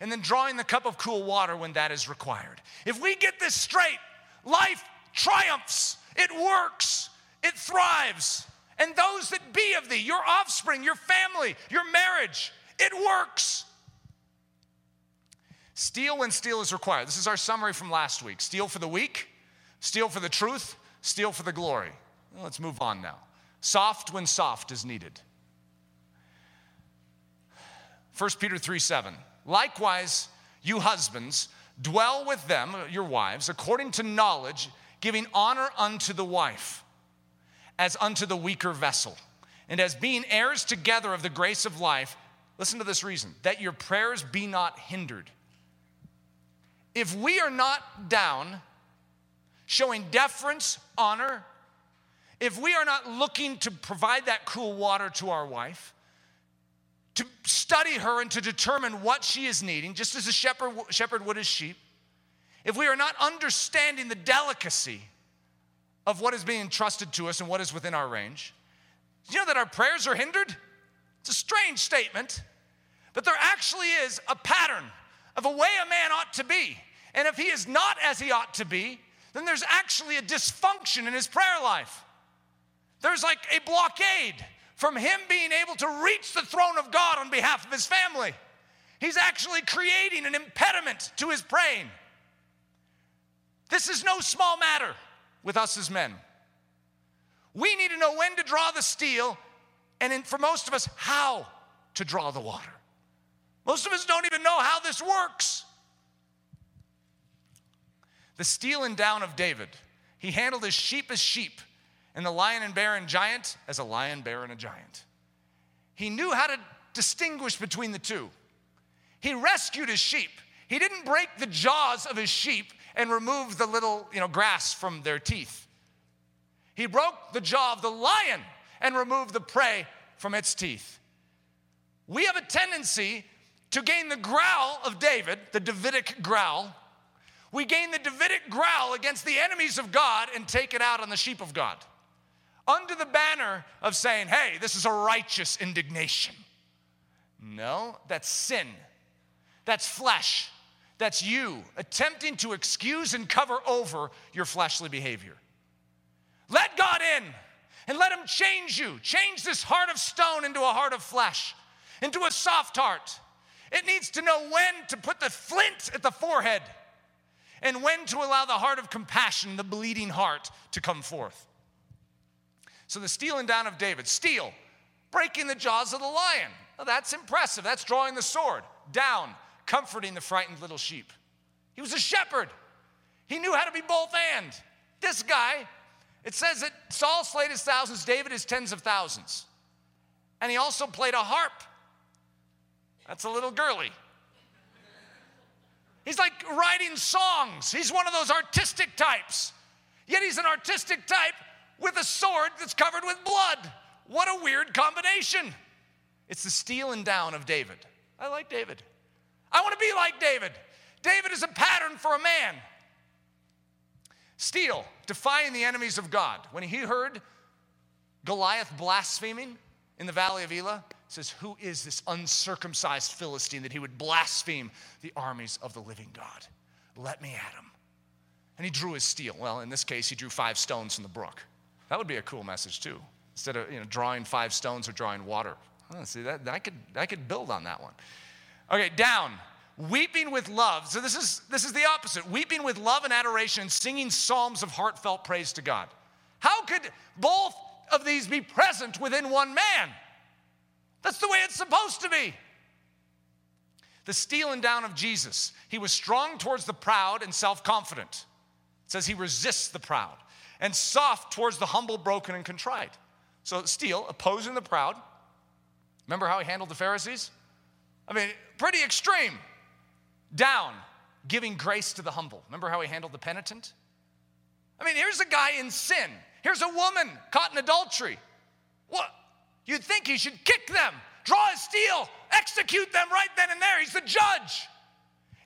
and 0.00 0.12
then 0.12 0.20
drawing 0.20 0.56
the 0.56 0.64
cup 0.64 0.86
of 0.86 0.98
cool 0.98 1.24
water 1.24 1.56
when 1.56 1.72
that 1.72 1.90
is 1.90 2.08
required. 2.08 2.60
If 2.84 3.00
we 3.00 3.16
get 3.16 3.40
this 3.40 3.54
straight, 3.54 3.98
life 4.44 4.84
triumphs, 5.14 5.96
it 6.16 6.30
works, 6.30 7.08
it 7.42 7.54
thrives. 7.54 8.46
And 8.78 8.94
those 8.94 9.30
that 9.30 9.52
be 9.52 9.74
of 9.74 9.88
thee, 9.88 10.00
your 10.00 10.20
offspring, 10.26 10.84
your 10.84 10.94
family, 10.94 11.54
your 11.70 11.90
marriage, 11.90 12.52
it 12.78 12.92
works. 12.94 13.64
Steel 15.80 16.18
when 16.18 16.30
steel 16.30 16.60
is 16.60 16.74
required. 16.74 17.08
This 17.08 17.16
is 17.16 17.26
our 17.26 17.38
summary 17.38 17.72
from 17.72 17.90
last 17.90 18.22
week. 18.22 18.42
Steel 18.42 18.68
for 18.68 18.78
the 18.78 18.86
weak, 18.86 19.28
steel 19.80 20.10
for 20.10 20.20
the 20.20 20.28
truth, 20.28 20.76
steel 21.00 21.32
for 21.32 21.42
the 21.42 21.54
glory. 21.54 21.88
Well, 22.34 22.44
let's 22.44 22.60
move 22.60 22.82
on 22.82 23.00
now. 23.00 23.16
Soft 23.62 24.12
when 24.12 24.26
soft 24.26 24.72
is 24.72 24.84
needed. 24.84 25.22
1 28.18 28.30
Peter 28.38 28.58
3 28.58 28.78
7. 28.78 29.14
Likewise, 29.46 30.28
you 30.62 30.80
husbands, 30.80 31.48
dwell 31.80 32.26
with 32.26 32.46
them, 32.46 32.76
your 32.90 33.04
wives, 33.04 33.48
according 33.48 33.92
to 33.92 34.02
knowledge, 34.02 34.68
giving 35.00 35.26
honor 35.32 35.70
unto 35.78 36.12
the 36.12 36.26
wife 36.26 36.84
as 37.78 37.96
unto 38.02 38.26
the 38.26 38.36
weaker 38.36 38.72
vessel, 38.72 39.16
and 39.66 39.80
as 39.80 39.94
being 39.94 40.26
heirs 40.28 40.62
together 40.62 41.14
of 41.14 41.22
the 41.22 41.30
grace 41.30 41.64
of 41.64 41.80
life. 41.80 42.18
Listen 42.58 42.78
to 42.78 42.84
this 42.84 43.02
reason 43.02 43.34
that 43.44 43.62
your 43.62 43.72
prayers 43.72 44.22
be 44.22 44.46
not 44.46 44.78
hindered. 44.78 45.30
If 46.94 47.14
we 47.14 47.40
are 47.40 47.50
not 47.50 48.08
down, 48.08 48.60
showing 49.66 50.06
deference, 50.10 50.78
honor, 50.98 51.44
if 52.40 52.60
we 52.60 52.74
are 52.74 52.84
not 52.84 53.08
looking 53.08 53.58
to 53.58 53.70
provide 53.70 54.26
that 54.26 54.44
cool 54.46 54.74
water 54.74 55.10
to 55.16 55.30
our 55.30 55.46
wife, 55.46 55.94
to 57.14 57.24
study 57.44 57.94
her 57.94 58.20
and 58.20 58.30
to 58.30 58.40
determine 58.40 59.02
what 59.02 59.22
she 59.22 59.46
is 59.46 59.62
needing, 59.62 59.94
just 59.94 60.16
as 60.16 60.26
a 60.26 60.32
shepherd, 60.32 60.72
shepherd 60.88 61.24
would 61.24 61.36
his 61.36 61.46
sheep, 61.46 61.76
if 62.64 62.76
we 62.76 62.86
are 62.86 62.96
not 62.96 63.14
understanding 63.20 64.08
the 64.08 64.14
delicacy 64.14 65.02
of 66.06 66.20
what 66.20 66.34
is 66.34 66.44
being 66.44 66.60
entrusted 66.60 67.12
to 67.12 67.28
us 67.28 67.40
and 67.40 67.48
what 67.48 67.60
is 67.60 67.72
within 67.72 67.94
our 67.94 68.08
range, 68.08 68.54
you 69.30 69.38
know 69.38 69.44
that 69.44 69.56
our 69.56 69.66
prayers 69.66 70.06
are 70.06 70.14
hindered? 70.14 70.56
It's 71.20 71.30
a 71.30 71.34
strange 71.34 71.78
statement, 71.78 72.42
but 73.12 73.24
there 73.24 73.34
actually 73.38 73.88
is 73.88 74.20
a 74.28 74.34
pattern 74.34 74.84
of 75.40 75.46
a 75.46 75.56
way 75.56 75.68
a 75.82 75.88
man 75.88 76.12
ought 76.12 76.34
to 76.34 76.44
be. 76.44 76.76
And 77.14 77.26
if 77.26 77.36
he 77.36 77.44
is 77.44 77.66
not 77.66 77.96
as 78.04 78.20
he 78.20 78.30
ought 78.30 78.54
to 78.54 78.66
be, 78.66 79.00
then 79.32 79.46
there's 79.46 79.64
actually 79.66 80.18
a 80.18 80.22
dysfunction 80.22 81.08
in 81.08 81.14
his 81.14 81.26
prayer 81.26 81.62
life. 81.62 82.04
There's 83.00 83.22
like 83.22 83.38
a 83.50 83.58
blockade 83.64 84.44
from 84.74 84.96
him 84.96 85.18
being 85.28 85.50
able 85.50 85.76
to 85.76 86.02
reach 86.04 86.34
the 86.34 86.42
throne 86.42 86.78
of 86.78 86.90
God 86.90 87.18
on 87.18 87.30
behalf 87.30 87.64
of 87.64 87.72
his 87.72 87.86
family. 87.86 88.32
He's 88.98 89.16
actually 89.16 89.62
creating 89.62 90.26
an 90.26 90.34
impediment 90.34 91.10
to 91.16 91.30
his 91.30 91.40
praying. 91.40 91.86
This 93.70 93.88
is 93.88 94.04
no 94.04 94.20
small 94.20 94.58
matter 94.58 94.94
with 95.42 95.56
us 95.56 95.78
as 95.78 95.90
men. 95.90 96.14
We 97.54 97.74
need 97.76 97.90
to 97.92 97.96
know 97.96 98.14
when 98.14 98.36
to 98.36 98.42
draw 98.42 98.72
the 98.72 98.82
steel, 98.82 99.38
and 100.00 100.12
in, 100.12 100.22
for 100.22 100.38
most 100.38 100.68
of 100.68 100.74
us, 100.74 100.86
how 100.96 101.46
to 101.94 102.04
draw 102.04 102.30
the 102.30 102.40
water. 102.40 102.70
Most 103.66 103.86
of 103.86 103.92
us 103.92 104.04
don't 104.04 104.26
even 104.26 104.42
know 104.42 104.58
how 104.58 104.80
this 104.80 105.02
works. 105.02 105.64
The 108.36 108.44
stealing 108.44 108.94
down 108.94 109.22
of 109.22 109.36
David, 109.36 109.68
he 110.18 110.30
handled 110.30 110.64
his 110.64 110.74
sheep 110.74 111.10
as 111.10 111.20
sheep 111.20 111.60
and 112.14 112.24
the 112.24 112.30
lion 112.30 112.62
and 112.62 112.74
bear 112.74 112.96
and 112.96 113.06
giant 113.06 113.56
as 113.68 113.78
a 113.78 113.84
lion, 113.84 114.22
bear, 114.22 114.42
and 114.42 114.52
a 114.52 114.56
giant. 114.56 115.04
He 115.94 116.10
knew 116.10 116.32
how 116.32 116.46
to 116.46 116.56
distinguish 116.94 117.56
between 117.56 117.92
the 117.92 117.98
two. 117.98 118.30
He 119.20 119.34
rescued 119.34 119.88
his 119.88 120.00
sheep. 120.00 120.30
He 120.66 120.78
didn't 120.78 121.04
break 121.04 121.28
the 121.38 121.46
jaws 121.46 122.06
of 122.06 122.16
his 122.16 122.30
sheep 122.30 122.72
and 122.96 123.10
remove 123.10 123.58
the 123.58 123.66
little 123.66 124.08
you 124.12 124.20
know, 124.20 124.28
grass 124.28 124.72
from 124.72 125.02
their 125.02 125.18
teeth. 125.18 125.66
He 126.74 126.86
broke 126.86 127.32
the 127.32 127.40
jaw 127.40 127.74
of 127.74 127.82
the 127.82 127.90
lion 127.90 128.40
and 128.80 128.96
removed 128.96 129.34
the 129.34 129.40
prey 129.40 129.86
from 130.16 130.34
its 130.34 130.54
teeth. 130.54 130.98
We 132.06 132.24
have 132.24 132.36
a 132.36 132.42
tendency 132.42 133.24
to 133.70 133.82
gain 133.82 134.08
the 134.08 134.16
growl 134.16 134.80
of 134.84 134.98
David, 134.98 135.38
the 135.52 135.60
Davidic 135.60 136.22
growl. 136.22 136.74
We 137.52 137.64
gain 137.64 137.90
the 137.90 137.98
Davidic 137.98 138.48
growl 138.48 138.94
against 138.94 139.24
the 139.24 139.38
enemies 139.38 139.78
of 139.78 139.92
God 139.92 140.28
and 140.34 140.46
take 140.46 140.74
it 140.74 140.80
out 140.80 141.00
on 141.00 141.10
the 141.10 141.16
sheep 141.16 141.40
of 141.40 141.52
God 141.52 141.76
under 142.68 142.94
the 142.94 143.06
banner 143.06 143.64
of 143.82 143.96
saying, 143.96 144.28
hey, 144.28 144.58
this 144.60 144.76
is 144.76 144.86
a 144.86 144.92
righteous 144.92 145.58
indignation. 145.60 146.34
No, 147.42 147.96
that's 148.08 148.28
sin. 148.28 148.66
That's 149.64 149.88
flesh. 149.88 150.50
That's 150.98 151.22
you 151.22 151.62
attempting 151.76 152.36
to 152.36 152.52
excuse 152.52 153.14
and 153.14 153.28
cover 153.28 153.58
over 153.66 154.10
your 154.32 154.44
fleshly 154.44 154.88
behavior. 154.88 155.36
Let 156.48 156.76
God 156.76 157.00
in 157.16 157.24
and 157.86 157.98
let 157.98 158.12
Him 158.12 158.26
change 158.26 158.78
you. 158.78 158.98
Change 159.00 159.42
this 159.42 159.62
heart 159.62 159.88
of 159.90 159.98
stone 159.98 160.44
into 160.44 160.60
a 160.60 160.72
heart 160.72 160.92
of 160.92 161.02
flesh, 161.02 161.54
into 162.02 162.20
a 162.20 162.30
soft 162.30 162.76
heart. 162.76 163.18
It 163.72 163.86
needs 163.86 164.10
to 164.10 164.22
know 164.22 164.40
when 164.50 164.86
to 164.88 164.96
put 164.96 165.20
the 165.20 165.30
flint 165.30 165.90
at 165.94 166.02
the 166.02 166.10
forehead 166.10 166.62
and 167.62 167.82
when 167.82 168.06
to 168.06 168.18
allow 168.18 168.44
the 168.44 168.54
heart 168.54 168.78
of 168.78 168.90
compassion, 168.90 169.56
the 169.56 169.64
bleeding 169.64 170.08
heart, 170.08 170.50
to 170.72 170.80
come 170.80 171.02
forth. 171.02 171.46
So 172.86 172.98
the 172.98 173.08
stealing 173.08 173.46
down 173.46 173.66
of 173.66 173.78
David, 173.78 174.06
steel, 174.08 174.52
breaking 175.10 175.46
the 175.46 175.54
jaws 175.54 175.92
of 175.92 176.00
the 176.00 176.06
lion. 176.06 176.50
Well, 176.76 176.86
that's 176.86 177.12
impressive. 177.12 177.62
That's 177.62 177.84
drawing 177.84 178.14
the 178.14 178.22
sword. 178.22 178.62
Down, 178.90 179.30
comforting 179.66 180.14
the 180.14 180.20
frightened 180.20 180.60
little 180.60 180.78
sheep. 180.78 181.12
He 181.74 181.80
was 181.80 181.92
a 181.92 181.98
shepherd. 181.98 182.48
He 183.26 183.38
knew 183.38 183.52
how 183.52 183.64
to 183.64 183.72
be 183.72 183.82
both 183.86 184.12
and. 184.36 184.52
This 185.00 185.22
guy, 185.22 185.68
it 186.24 186.34
says 186.34 186.62
that 186.62 186.72
Saul 186.88 187.24
slayed 187.24 187.50
his 187.50 187.62
thousands, 187.62 188.04
David 188.04 188.32
his 188.32 188.44
tens 188.44 188.72
of 188.72 188.80
thousands. 188.80 189.44
And 190.40 190.50
he 190.50 190.56
also 190.56 190.86
played 190.86 191.14
a 191.14 191.18
harp. 191.18 191.52
That's 193.10 193.24
a 193.24 193.28
little 193.28 193.50
girly. 193.50 193.90
He's 196.04 196.16
like 196.16 196.48
writing 196.48 196.94
songs. 196.94 197.72
He's 197.72 197.92
one 197.92 198.06
of 198.06 198.12
those 198.12 198.30
artistic 198.30 198.94
types. 198.94 199.52
Yet 200.06 200.22
he's 200.22 200.38
an 200.38 200.46
artistic 200.46 201.08
type 201.08 201.34
with 201.80 201.96
a 201.96 202.04
sword 202.04 202.50
that's 202.60 202.72
covered 202.72 203.02
with 203.04 203.16
blood. 203.24 203.72
What 204.06 204.28
a 204.28 204.44
weird 204.44 204.72
combination. 204.74 205.52
It's 206.28 206.44
the 206.44 206.50
steel 206.50 206.92
and 206.92 207.04
down 207.04 207.34
of 207.34 207.46
David. 207.46 207.78
I 208.16 208.28
like 208.28 208.48
David. 208.48 208.80
I 209.50 209.60
want 209.60 209.72
to 209.72 209.78
be 209.84 209.92
like 209.92 210.20
David. 210.20 210.52
David 211.02 211.32
is 211.32 211.42
a 211.42 211.48
pattern 211.48 211.96
for 211.98 212.14
a 212.14 212.22
man. 212.22 212.54
Steel, 214.36 214.84
defying 215.08 215.52
the 215.52 215.64
enemies 215.64 215.98
of 215.98 216.12
God. 216.12 216.46
When 216.52 216.62
he 216.62 216.76
heard 216.76 217.20
Goliath 218.24 218.72
blaspheming 218.78 219.58
in 219.98 220.06
the 220.06 220.12
valley 220.12 220.44
of 220.44 220.52
Elah, 220.52 220.84
says, 221.12 221.30
Who 221.30 221.56
is 221.60 221.84
this 221.84 222.02
uncircumcised 222.06 223.12
Philistine 223.12 223.62
that 223.62 223.72
he 223.72 223.78
would 223.78 223.98
blaspheme 223.98 224.70
the 225.02 225.12
armies 225.16 225.58
of 225.62 225.74
the 225.74 225.80
living 225.80 226.08
God? 226.12 226.46
Let 226.96 227.20
me 227.20 227.34
at 227.34 227.52
him. 227.54 227.70
And 228.58 228.64
he 228.64 228.70
drew 228.70 228.92
his 228.92 229.04
steel. 229.04 229.34
Well, 229.38 229.60
in 229.60 229.68
this 229.68 229.84
case, 229.84 230.08
he 230.08 230.14
drew 230.14 230.28
five 230.28 230.58
stones 230.58 230.94
from 230.94 231.02
the 231.02 231.08
brook. 231.08 231.42
That 231.88 231.98
would 231.98 232.06
be 232.06 232.16
a 232.16 232.22
cool 232.22 232.44
message, 232.44 232.80
too. 232.80 233.00
Instead 233.34 233.56
of 233.56 233.72
you 233.72 233.78
know, 233.78 233.86
drawing 233.88 234.24
five 234.24 234.52
stones 234.52 234.88
or 234.88 234.92
drawing 234.92 235.24
water. 235.24 235.54
Oh, 235.96 236.04
see, 236.04 236.22
that, 236.22 236.46
I, 236.48 236.58
could, 236.58 236.74
I 236.94 237.06
could 237.06 237.26
build 237.26 237.50
on 237.50 237.64
that 237.64 237.82
one. 237.82 237.92
Okay, 238.70 238.90
down. 238.94 239.32
Weeping 239.76 240.30
with 240.30 240.48
love. 240.48 240.86
So 240.86 241.00
this 241.00 241.16
is, 241.16 241.40
this 241.50 241.64
is 241.64 241.72
the 241.72 241.86
opposite. 241.86 242.30
Weeping 242.30 242.62
with 242.62 242.78
love 242.78 243.04
and 243.04 243.12
adoration, 243.12 243.68
singing 243.68 244.10
psalms 244.10 244.62
of 244.62 244.70
heartfelt 244.70 245.24
praise 245.24 245.52
to 245.54 245.62
God. 245.62 245.88
How 246.38 246.62
could 246.64 246.82
both 247.16 247.54
of 247.90 248.04
these 248.04 248.28
be 248.28 248.40
present 248.40 249.00
within 249.00 249.30
one 249.30 249.54
man? 249.54 249.90
That's 251.02 251.18
the 251.18 251.28
way 251.28 251.38
it's 251.44 251.56
supposed 251.56 252.00
to 252.02 252.08
be. 252.08 252.34
The 254.04 254.12
stealing 254.12 254.60
down 254.60 254.84
of 254.84 254.94
Jesus. 254.94 255.52
He 255.68 255.78
was 255.78 255.92
strong 255.92 256.38
towards 256.38 256.64
the 256.64 256.72
proud 256.72 257.22
and 257.22 257.34
self 257.34 257.62
confident. 257.62 258.24
It 258.86 258.90
says 258.90 259.06
he 259.06 259.14
resists 259.14 259.68
the 259.68 259.78
proud 259.78 260.16
and 260.60 260.74
soft 260.74 261.32
towards 261.32 261.58
the 261.58 261.66
humble, 261.66 261.96
broken, 261.96 262.34
and 262.34 262.44
contrite. 262.44 262.92
So, 263.44 263.64
steel, 263.64 264.06
opposing 264.08 264.54
the 264.54 264.62
proud. 264.62 264.96
Remember 266.06 266.26
how 266.26 266.38
he 266.38 266.44
handled 266.44 266.70
the 266.70 266.74
Pharisees? 266.74 267.30
I 268.06 268.12
mean, 268.12 268.28
pretty 268.58 268.82
extreme. 268.82 269.38
Down, 270.34 270.74
giving 271.28 271.56
grace 271.56 271.92
to 271.94 272.02
the 272.02 272.10
humble. 272.10 272.42
Remember 272.48 272.68
how 272.68 272.80
he 272.80 272.88
handled 272.88 273.12
the 273.12 273.18
penitent? 273.18 273.72
I 274.80 274.84
mean, 274.84 274.96
here's 274.96 275.20
a 275.20 275.24
guy 275.24 275.52
in 275.58 275.70
sin. 275.70 276.10
Here's 276.42 276.62
a 276.62 276.68
woman 276.68 277.10
caught 277.30 277.52
in 277.52 277.58
adultery. 277.58 278.18
What? 278.88 279.10
You'd 279.66 279.84
think 279.84 280.06
he 280.06 280.16
should 280.16 280.44
kick 280.44 280.66
them, 280.68 280.94
draw 281.24 281.50
his 281.50 281.60
steel, 281.60 282.08
execute 282.32 282.92
them 282.92 283.06
right 283.10 283.28
then 283.36 283.50
and 283.50 283.60
there. 283.60 283.80
He's 283.80 283.92
the 283.92 284.00
judge. 284.00 284.68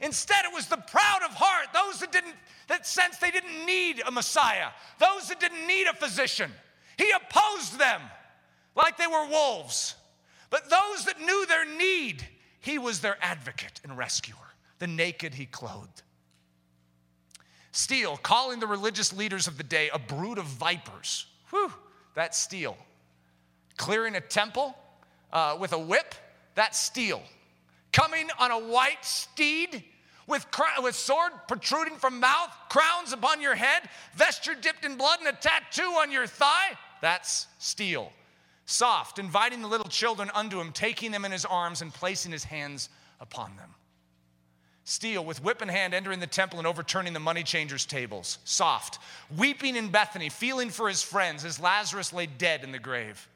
Instead, 0.01 0.45
it 0.45 0.53
was 0.53 0.67
the 0.67 0.77
proud 0.77 1.23
of 1.25 1.31
heart, 1.35 1.69
those 1.73 2.01
that 2.01 2.13
didn't, 2.13 2.35
that 2.69 2.87
sense 2.87 3.19
they 3.19 3.31
didn't 3.31 3.65
need 3.65 4.03
a 4.07 4.11
Messiah, 4.11 4.69
those 4.99 5.29
that 5.29 5.41
didn't 5.41 5.67
need 5.67 5.87
a 5.87 5.95
physician. 5.95 6.51
He 6.99 7.11
opposed 7.11 7.79
them 7.79 8.01
like 8.77 8.97
they 8.97 9.07
were 9.07 9.29
wolves. 9.29 9.95
But 10.51 10.71
those 10.71 11.05
that 11.07 11.21
knew 11.21 11.47
their 11.47 11.65
need, 11.65 12.27
he 12.61 12.79
was 12.79 13.01
their 13.01 13.17
advocate 13.21 13.81
and 13.83 13.97
rescuer. 13.97 14.37
The 14.79 14.87
naked 14.87 15.35
he 15.35 15.47
clothed. 15.47 16.03
Steel, 17.73 18.17
calling 18.17 18.61
the 18.61 18.67
religious 18.67 19.13
leaders 19.13 19.49
of 19.49 19.59
the 19.59 19.65
day 19.65 19.91
a 19.93 19.99
brood 19.99 20.39
of 20.39 20.45
vipers. 20.45 21.27
Whew, 21.51 21.73
that's 22.15 22.39
steel. 22.39 22.77
Clearing 23.77 24.17
a 24.17 24.21
temple 24.21 24.77
uh, 25.33 25.57
with 25.59 25.73
a 25.73 25.79
whip, 25.79 26.15
that's 26.55 26.79
steel. 26.79 27.23
Coming 27.93 28.29
on 28.39 28.51
a 28.51 28.59
white 28.59 29.05
steed 29.05 29.85
with, 30.27 30.47
with 30.83 30.95
sword 30.95 31.33
protruding 31.49 31.97
from 31.97 32.21
mouth, 32.21 32.51
crowns 32.69 33.13
upon 33.13 33.41
your 33.41 33.55
head, 33.55 33.83
vesture 34.15 34.55
dipped 34.55 34.85
in 34.85 34.97
blood, 34.97 35.19
and 35.21 35.29
a 35.29 35.33
tattoo 35.33 35.83
on 35.83 36.11
your 36.11 36.27
thigh, 36.27 36.79
that's 37.01 37.47
steel. 37.59 38.13
Soft, 38.67 39.19
inviting 39.19 39.61
the 39.61 39.69
little 39.69 39.89
children 39.89 40.31
unto 40.35 40.59
him, 40.59 40.73
taking 40.73 41.11
them 41.11 41.25
in 41.25 41.33
his 41.33 41.45
arms 41.45 41.83
and 41.83 41.93
placing 41.93 42.33
his 42.33 42.45
hands 42.45 42.89
upon 43.21 43.57
them. 43.57 43.75
Steel, 44.85 45.25
with 45.25 45.43
whip 45.43 45.63
in 45.63 45.69
hand, 45.69 45.95
entering 45.95 46.21
the 46.21 46.27
temple 46.27 46.59
and 46.59 46.67
overturning 46.67 47.13
the 47.13 47.21
money 47.21 47.43
changers' 47.43 47.87
tables. 47.87 48.39
Soft, 48.45 48.99
weeping 49.37 49.77
in 49.77 49.89
Bethany, 49.89 50.29
feeling 50.29 50.71
for 50.71 50.89
his 50.89 51.03
friends 51.03 51.45
as 51.45 51.61
Lazarus 51.61 52.13
lay 52.13 52.27
dead 52.27 52.65
in 52.65 52.73
the 52.73 52.79
grave. 52.79 53.29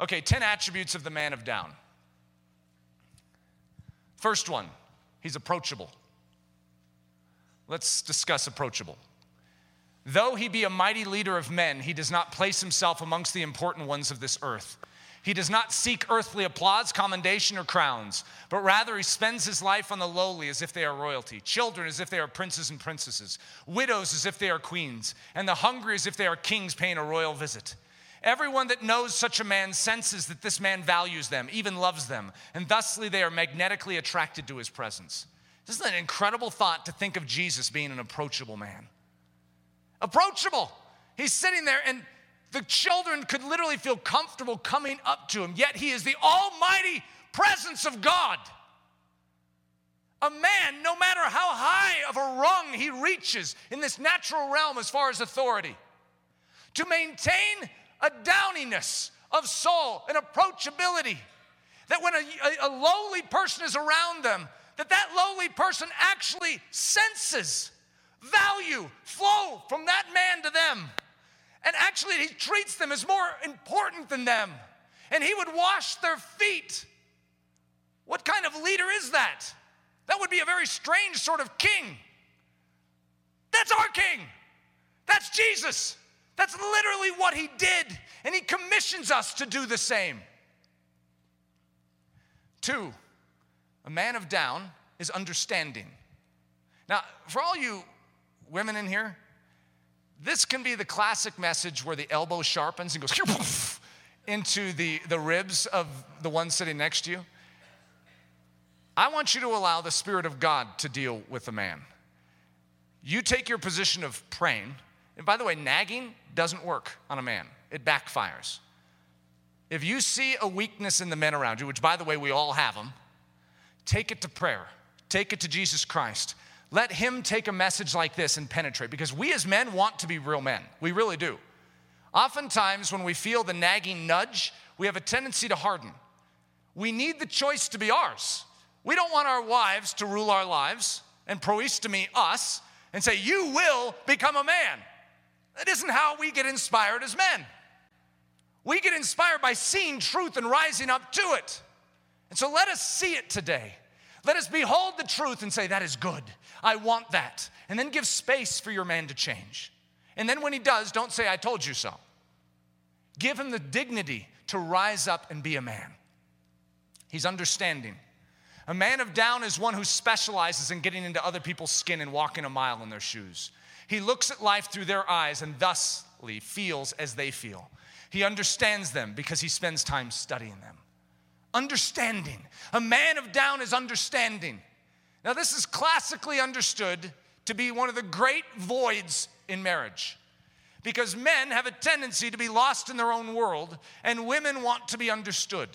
Okay, 0.00 0.20
10 0.20 0.42
attributes 0.42 0.94
of 0.94 1.04
the 1.04 1.10
man 1.10 1.32
of 1.32 1.44
down. 1.44 1.72
First 4.16 4.48
one, 4.48 4.66
he's 5.20 5.36
approachable. 5.36 5.90
Let's 7.68 8.02
discuss 8.02 8.46
approachable. 8.46 8.98
Though 10.06 10.34
he 10.34 10.48
be 10.48 10.64
a 10.64 10.70
mighty 10.70 11.04
leader 11.04 11.36
of 11.36 11.50
men, 11.50 11.80
he 11.80 11.92
does 11.92 12.10
not 12.10 12.32
place 12.32 12.60
himself 12.60 13.00
amongst 13.00 13.34
the 13.34 13.42
important 13.42 13.86
ones 13.86 14.10
of 14.10 14.20
this 14.20 14.38
earth. 14.42 14.78
He 15.22 15.34
does 15.34 15.50
not 15.50 15.70
seek 15.70 16.10
earthly 16.10 16.44
applause, 16.44 16.92
commendation, 16.92 17.58
or 17.58 17.64
crowns, 17.64 18.24
but 18.48 18.64
rather 18.64 18.96
he 18.96 19.02
spends 19.02 19.44
his 19.44 19.60
life 19.60 19.92
on 19.92 19.98
the 19.98 20.08
lowly 20.08 20.48
as 20.48 20.62
if 20.62 20.72
they 20.72 20.86
are 20.86 20.94
royalty, 20.94 21.40
children 21.42 21.86
as 21.86 22.00
if 22.00 22.08
they 22.08 22.18
are 22.18 22.26
princes 22.26 22.70
and 22.70 22.80
princesses, 22.80 23.38
widows 23.66 24.14
as 24.14 24.24
if 24.24 24.38
they 24.38 24.48
are 24.48 24.58
queens, 24.58 25.14
and 25.34 25.46
the 25.46 25.56
hungry 25.56 25.94
as 25.94 26.06
if 26.06 26.16
they 26.16 26.26
are 26.26 26.36
kings 26.36 26.74
paying 26.74 26.96
a 26.96 27.04
royal 27.04 27.34
visit. 27.34 27.74
Everyone 28.22 28.68
that 28.68 28.82
knows 28.82 29.14
such 29.14 29.40
a 29.40 29.44
man 29.44 29.72
senses 29.72 30.26
that 30.26 30.42
this 30.42 30.60
man 30.60 30.82
values 30.82 31.28
them, 31.28 31.48
even 31.52 31.76
loves 31.76 32.06
them, 32.06 32.32
and 32.52 32.68
thusly 32.68 33.08
they 33.08 33.22
are 33.22 33.30
magnetically 33.30 33.96
attracted 33.96 34.46
to 34.48 34.58
his 34.58 34.68
presence. 34.68 35.26
Isn't 35.68 35.82
that 35.82 35.92
an 35.92 35.98
incredible 35.98 36.50
thought 36.50 36.86
to 36.86 36.92
think 36.92 37.16
of 37.16 37.24
Jesus 37.24 37.70
being 37.70 37.90
an 37.90 37.98
approachable 37.98 38.56
man? 38.56 38.88
Approachable. 40.02 40.70
He's 41.16 41.32
sitting 41.32 41.64
there, 41.64 41.80
and 41.86 42.02
the 42.52 42.62
children 42.62 43.22
could 43.22 43.42
literally 43.42 43.78
feel 43.78 43.96
comfortable 43.96 44.58
coming 44.58 44.98
up 45.06 45.28
to 45.28 45.42
him, 45.42 45.54
yet 45.56 45.76
he 45.76 45.90
is 45.90 46.02
the 46.02 46.16
almighty 46.22 47.02
presence 47.32 47.86
of 47.86 48.00
God. 48.00 48.38
A 50.20 50.28
man, 50.28 50.82
no 50.82 50.96
matter 50.96 51.20
how 51.20 51.52
high 51.52 51.96
of 52.08 52.16
a 52.16 52.40
rung 52.40 52.74
he 52.74 52.90
reaches 52.90 53.56
in 53.70 53.80
this 53.80 53.98
natural 53.98 54.52
realm 54.52 54.76
as 54.76 54.90
far 54.90 55.08
as 55.08 55.22
authority, 55.22 55.76
to 56.74 56.86
maintain 56.86 57.70
a 58.02 58.10
downiness 58.10 59.10
of 59.32 59.46
soul, 59.46 60.02
an 60.08 60.16
approachability. 60.16 61.18
That 61.88 62.02
when 62.02 62.14
a, 62.14 62.18
a, 62.18 62.68
a 62.68 62.70
lowly 62.70 63.22
person 63.22 63.64
is 63.64 63.76
around 63.76 64.22
them, 64.22 64.48
that 64.76 64.88
that 64.90 65.10
lowly 65.16 65.48
person 65.48 65.88
actually 65.98 66.60
senses 66.70 67.70
value 68.22 68.88
flow 69.02 69.62
from 69.68 69.86
that 69.86 70.04
man 70.14 70.42
to 70.42 70.50
them. 70.50 70.90
And 71.62 71.74
actually, 71.78 72.14
he 72.14 72.28
treats 72.28 72.76
them 72.76 72.90
as 72.90 73.06
more 73.06 73.28
important 73.44 74.08
than 74.08 74.24
them. 74.24 74.50
And 75.10 75.22
he 75.22 75.34
would 75.34 75.48
wash 75.54 75.96
their 75.96 76.16
feet. 76.16 76.86
What 78.06 78.24
kind 78.24 78.46
of 78.46 78.62
leader 78.62 78.86
is 78.96 79.10
that? 79.10 79.44
That 80.06 80.18
would 80.18 80.30
be 80.30 80.40
a 80.40 80.44
very 80.44 80.66
strange 80.66 81.16
sort 81.16 81.40
of 81.40 81.58
king. 81.58 81.98
That's 83.52 83.72
our 83.72 83.88
king. 83.88 84.20
That's 85.06 85.30
Jesus. 85.30 85.96
That's 86.36 86.54
literally 86.54 87.10
what 87.16 87.34
he 87.34 87.50
did, 87.58 87.86
and 88.24 88.34
he 88.34 88.40
commissions 88.40 89.10
us 89.10 89.34
to 89.34 89.46
do 89.46 89.66
the 89.66 89.78
same. 89.78 90.20
Two, 92.60 92.92
a 93.84 93.90
man 93.90 94.16
of 94.16 94.28
down 94.28 94.70
is 94.98 95.10
understanding. 95.10 95.86
Now, 96.88 97.02
for 97.28 97.40
all 97.40 97.56
you 97.56 97.82
women 98.50 98.76
in 98.76 98.86
here, 98.86 99.16
this 100.22 100.44
can 100.44 100.62
be 100.62 100.74
the 100.74 100.84
classic 100.84 101.38
message 101.38 101.84
where 101.84 101.96
the 101.96 102.10
elbow 102.10 102.42
sharpens 102.42 102.94
and 102.94 103.02
goes 103.02 103.80
into 104.26 104.72
the, 104.72 105.00
the 105.08 105.18
ribs 105.18 105.66
of 105.66 105.86
the 106.22 106.28
one 106.28 106.50
sitting 106.50 106.76
next 106.76 107.02
to 107.02 107.10
you. 107.10 107.24
I 108.96 109.08
want 109.08 109.34
you 109.34 109.40
to 109.40 109.48
allow 109.48 109.80
the 109.80 109.90
Spirit 109.90 110.26
of 110.26 110.38
God 110.40 110.78
to 110.78 110.88
deal 110.88 111.22
with 111.30 111.46
the 111.46 111.52
man. 111.52 111.80
You 113.02 113.22
take 113.22 113.48
your 113.48 113.56
position 113.56 114.04
of 114.04 114.22
praying 114.28 114.74
and 115.20 115.26
by 115.26 115.36
the 115.36 115.44
way, 115.44 115.54
nagging 115.54 116.14
doesn't 116.34 116.64
work 116.64 116.92
on 117.10 117.18
a 117.18 117.22
man, 117.22 117.46
it 117.70 117.84
backfires. 117.84 118.60
If 119.68 119.84
you 119.84 120.00
see 120.00 120.36
a 120.40 120.48
weakness 120.48 121.02
in 121.02 121.10
the 121.10 121.16
men 121.16 121.34
around 121.34 121.60
you, 121.60 121.66
which 121.66 121.82
by 121.82 121.96
the 121.96 122.04
way, 122.04 122.16
we 122.16 122.30
all 122.30 122.54
have 122.54 122.74
them, 122.74 122.94
take 123.84 124.10
it 124.10 124.22
to 124.22 124.30
prayer, 124.30 124.66
take 125.10 125.34
it 125.34 125.40
to 125.40 125.48
Jesus 125.48 125.84
Christ. 125.84 126.36
Let 126.70 126.90
Him 126.90 127.22
take 127.22 127.48
a 127.48 127.52
message 127.52 127.94
like 127.94 128.16
this 128.16 128.38
and 128.38 128.48
penetrate 128.48 128.88
because 128.88 129.12
we 129.12 129.34
as 129.34 129.46
men 129.46 129.74
want 129.74 129.98
to 129.98 130.06
be 130.06 130.18
real 130.18 130.40
men. 130.40 130.62
We 130.80 130.92
really 130.92 131.18
do. 131.18 131.36
Oftentimes, 132.14 132.90
when 132.90 133.04
we 133.04 133.12
feel 133.12 133.44
the 133.44 133.52
nagging 133.52 134.06
nudge, 134.06 134.54
we 134.78 134.86
have 134.86 134.96
a 134.96 135.00
tendency 135.00 135.48
to 135.48 135.54
harden. 135.54 135.90
We 136.74 136.92
need 136.92 137.20
the 137.20 137.26
choice 137.26 137.68
to 137.68 137.78
be 137.78 137.90
ours. 137.90 138.46
We 138.84 138.94
don't 138.94 139.12
want 139.12 139.28
our 139.28 139.42
wives 139.42 139.92
to 139.94 140.06
rule 140.06 140.30
our 140.30 140.46
lives 140.46 141.02
and 141.26 141.42
proistemi 141.42 142.08
us 142.14 142.62
and 142.94 143.04
say, 143.04 143.18
You 143.18 143.52
will 143.54 143.94
become 144.06 144.36
a 144.36 144.44
man. 144.44 144.78
That 145.56 145.68
isn't 145.68 145.90
how 145.90 146.16
we 146.18 146.30
get 146.30 146.46
inspired 146.46 147.02
as 147.02 147.16
men. 147.16 147.46
We 148.64 148.80
get 148.80 148.94
inspired 148.94 149.40
by 149.40 149.54
seeing 149.54 150.00
truth 150.00 150.36
and 150.36 150.48
rising 150.48 150.90
up 150.90 151.12
to 151.12 151.22
it. 151.38 151.62
And 152.28 152.38
so 152.38 152.50
let 152.50 152.68
us 152.68 152.80
see 152.80 153.14
it 153.14 153.30
today. 153.30 153.74
Let 154.24 154.36
us 154.36 154.48
behold 154.48 154.94
the 154.98 155.04
truth 155.04 155.42
and 155.42 155.52
say, 155.52 155.66
That 155.66 155.82
is 155.82 155.96
good. 155.96 156.22
I 156.62 156.76
want 156.76 157.10
that. 157.12 157.48
And 157.68 157.78
then 157.78 157.90
give 157.90 158.06
space 158.06 158.60
for 158.60 158.70
your 158.70 158.84
man 158.84 159.06
to 159.06 159.14
change. 159.14 159.72
And 160.16 160.28
then 160.28 160.42
when 160.42 160.52
he 160.52 160.58
does, 160.58 160.92
don't 160.92 161.12
say, 161.12 161.28
I 161.28 161.36
told 161.36 161.64
you 161.64 161.74
so. 161.74 161.94
Give 163.18 163.38
him 163.38 163.50
the 163.50 163.58
dignity 163.58 164.28
to 164.48 164.58
rise 164.58 165.08
up 165.08 165.30
and 165.30 165.42
be 165.42 165.56
a 165.56 165.62
man. 165.62 165.92
He's 167.10 167.26
understanding. 167.26 167.96
A 168.66 168.74
man 168.74 169.00
of 169.00 169.14
down 169.14 169.42
is 169.42 169.58
one 169.58 169.74
who 169.74 169.84
specializes 169.84 170.70
in 170.70 170.80
getting 170.80 171.04
into 171.04 171.24
other 171.24 171.40
people's 171.40 171.70
skin 171.70 172.00
and 172.00 172.12
walking 172.12 172.44
a 172.44 172.50
mile 172.50 172.82
in 172.82 172.90
their 172.90 173.00
shoes. 173.00 173.50
He 173.90 173.98
looks 173.98 174.30
at 174.30 174.40
life 174.40 174.70
through 174.70 174.84
their 174.84 175.10
eyes 175.10 175.42
and 175.42 175.58
thusly 175.58 176.38
feels 176.38 176.92
as 176.92 177.16
they 177.16 177.32
feel. 177.32 177.68
He 178.10 178.22
understands 178.22 178.92
them 178.92 179.14
because 179.16 179.40
he 179.40 179.48
spends 179.48 179.82
time 179.82 180.12
studying 180.12 180.54
them. 180.60 180.76
Understanding. 181.54 182.46
A 182.72 182.80
man 182.80 183.18
of 183.18 183.32
down 183.32 183.60
is 183.60 183.72
understanding. 183.72 184.60
Now, 185.24 185.32
this 185.32 185.52
is 185.52 185.66
classically 185.66 186.38
understood 186.38 187.12
to 187.46 187.54
be 187.54 187.72
one 187.72 187.88
of 187.88 187.96
the 187.96 188.02
great 188.02 188.44
voids 188.56 189.26
in 189.48 189.60
marriage 189.60 190.16
because 190.84 191.16
men 191.16 191.50
have 191.50 191.66
a 191.66 191.72
tendency 191.72 192.30
to 192.30 192.38
be 192.38 192.48
lost 192.48 192.90
in 192.90 192.96
their 192.96 193.10
own 193.10 193.34
world 193.34 193.76
and 194.04 194.24
women 194.24 194.62
want 194.62 194.86
to 194.86 194.98
be 194.98 195.10
understood. 195.10 195.68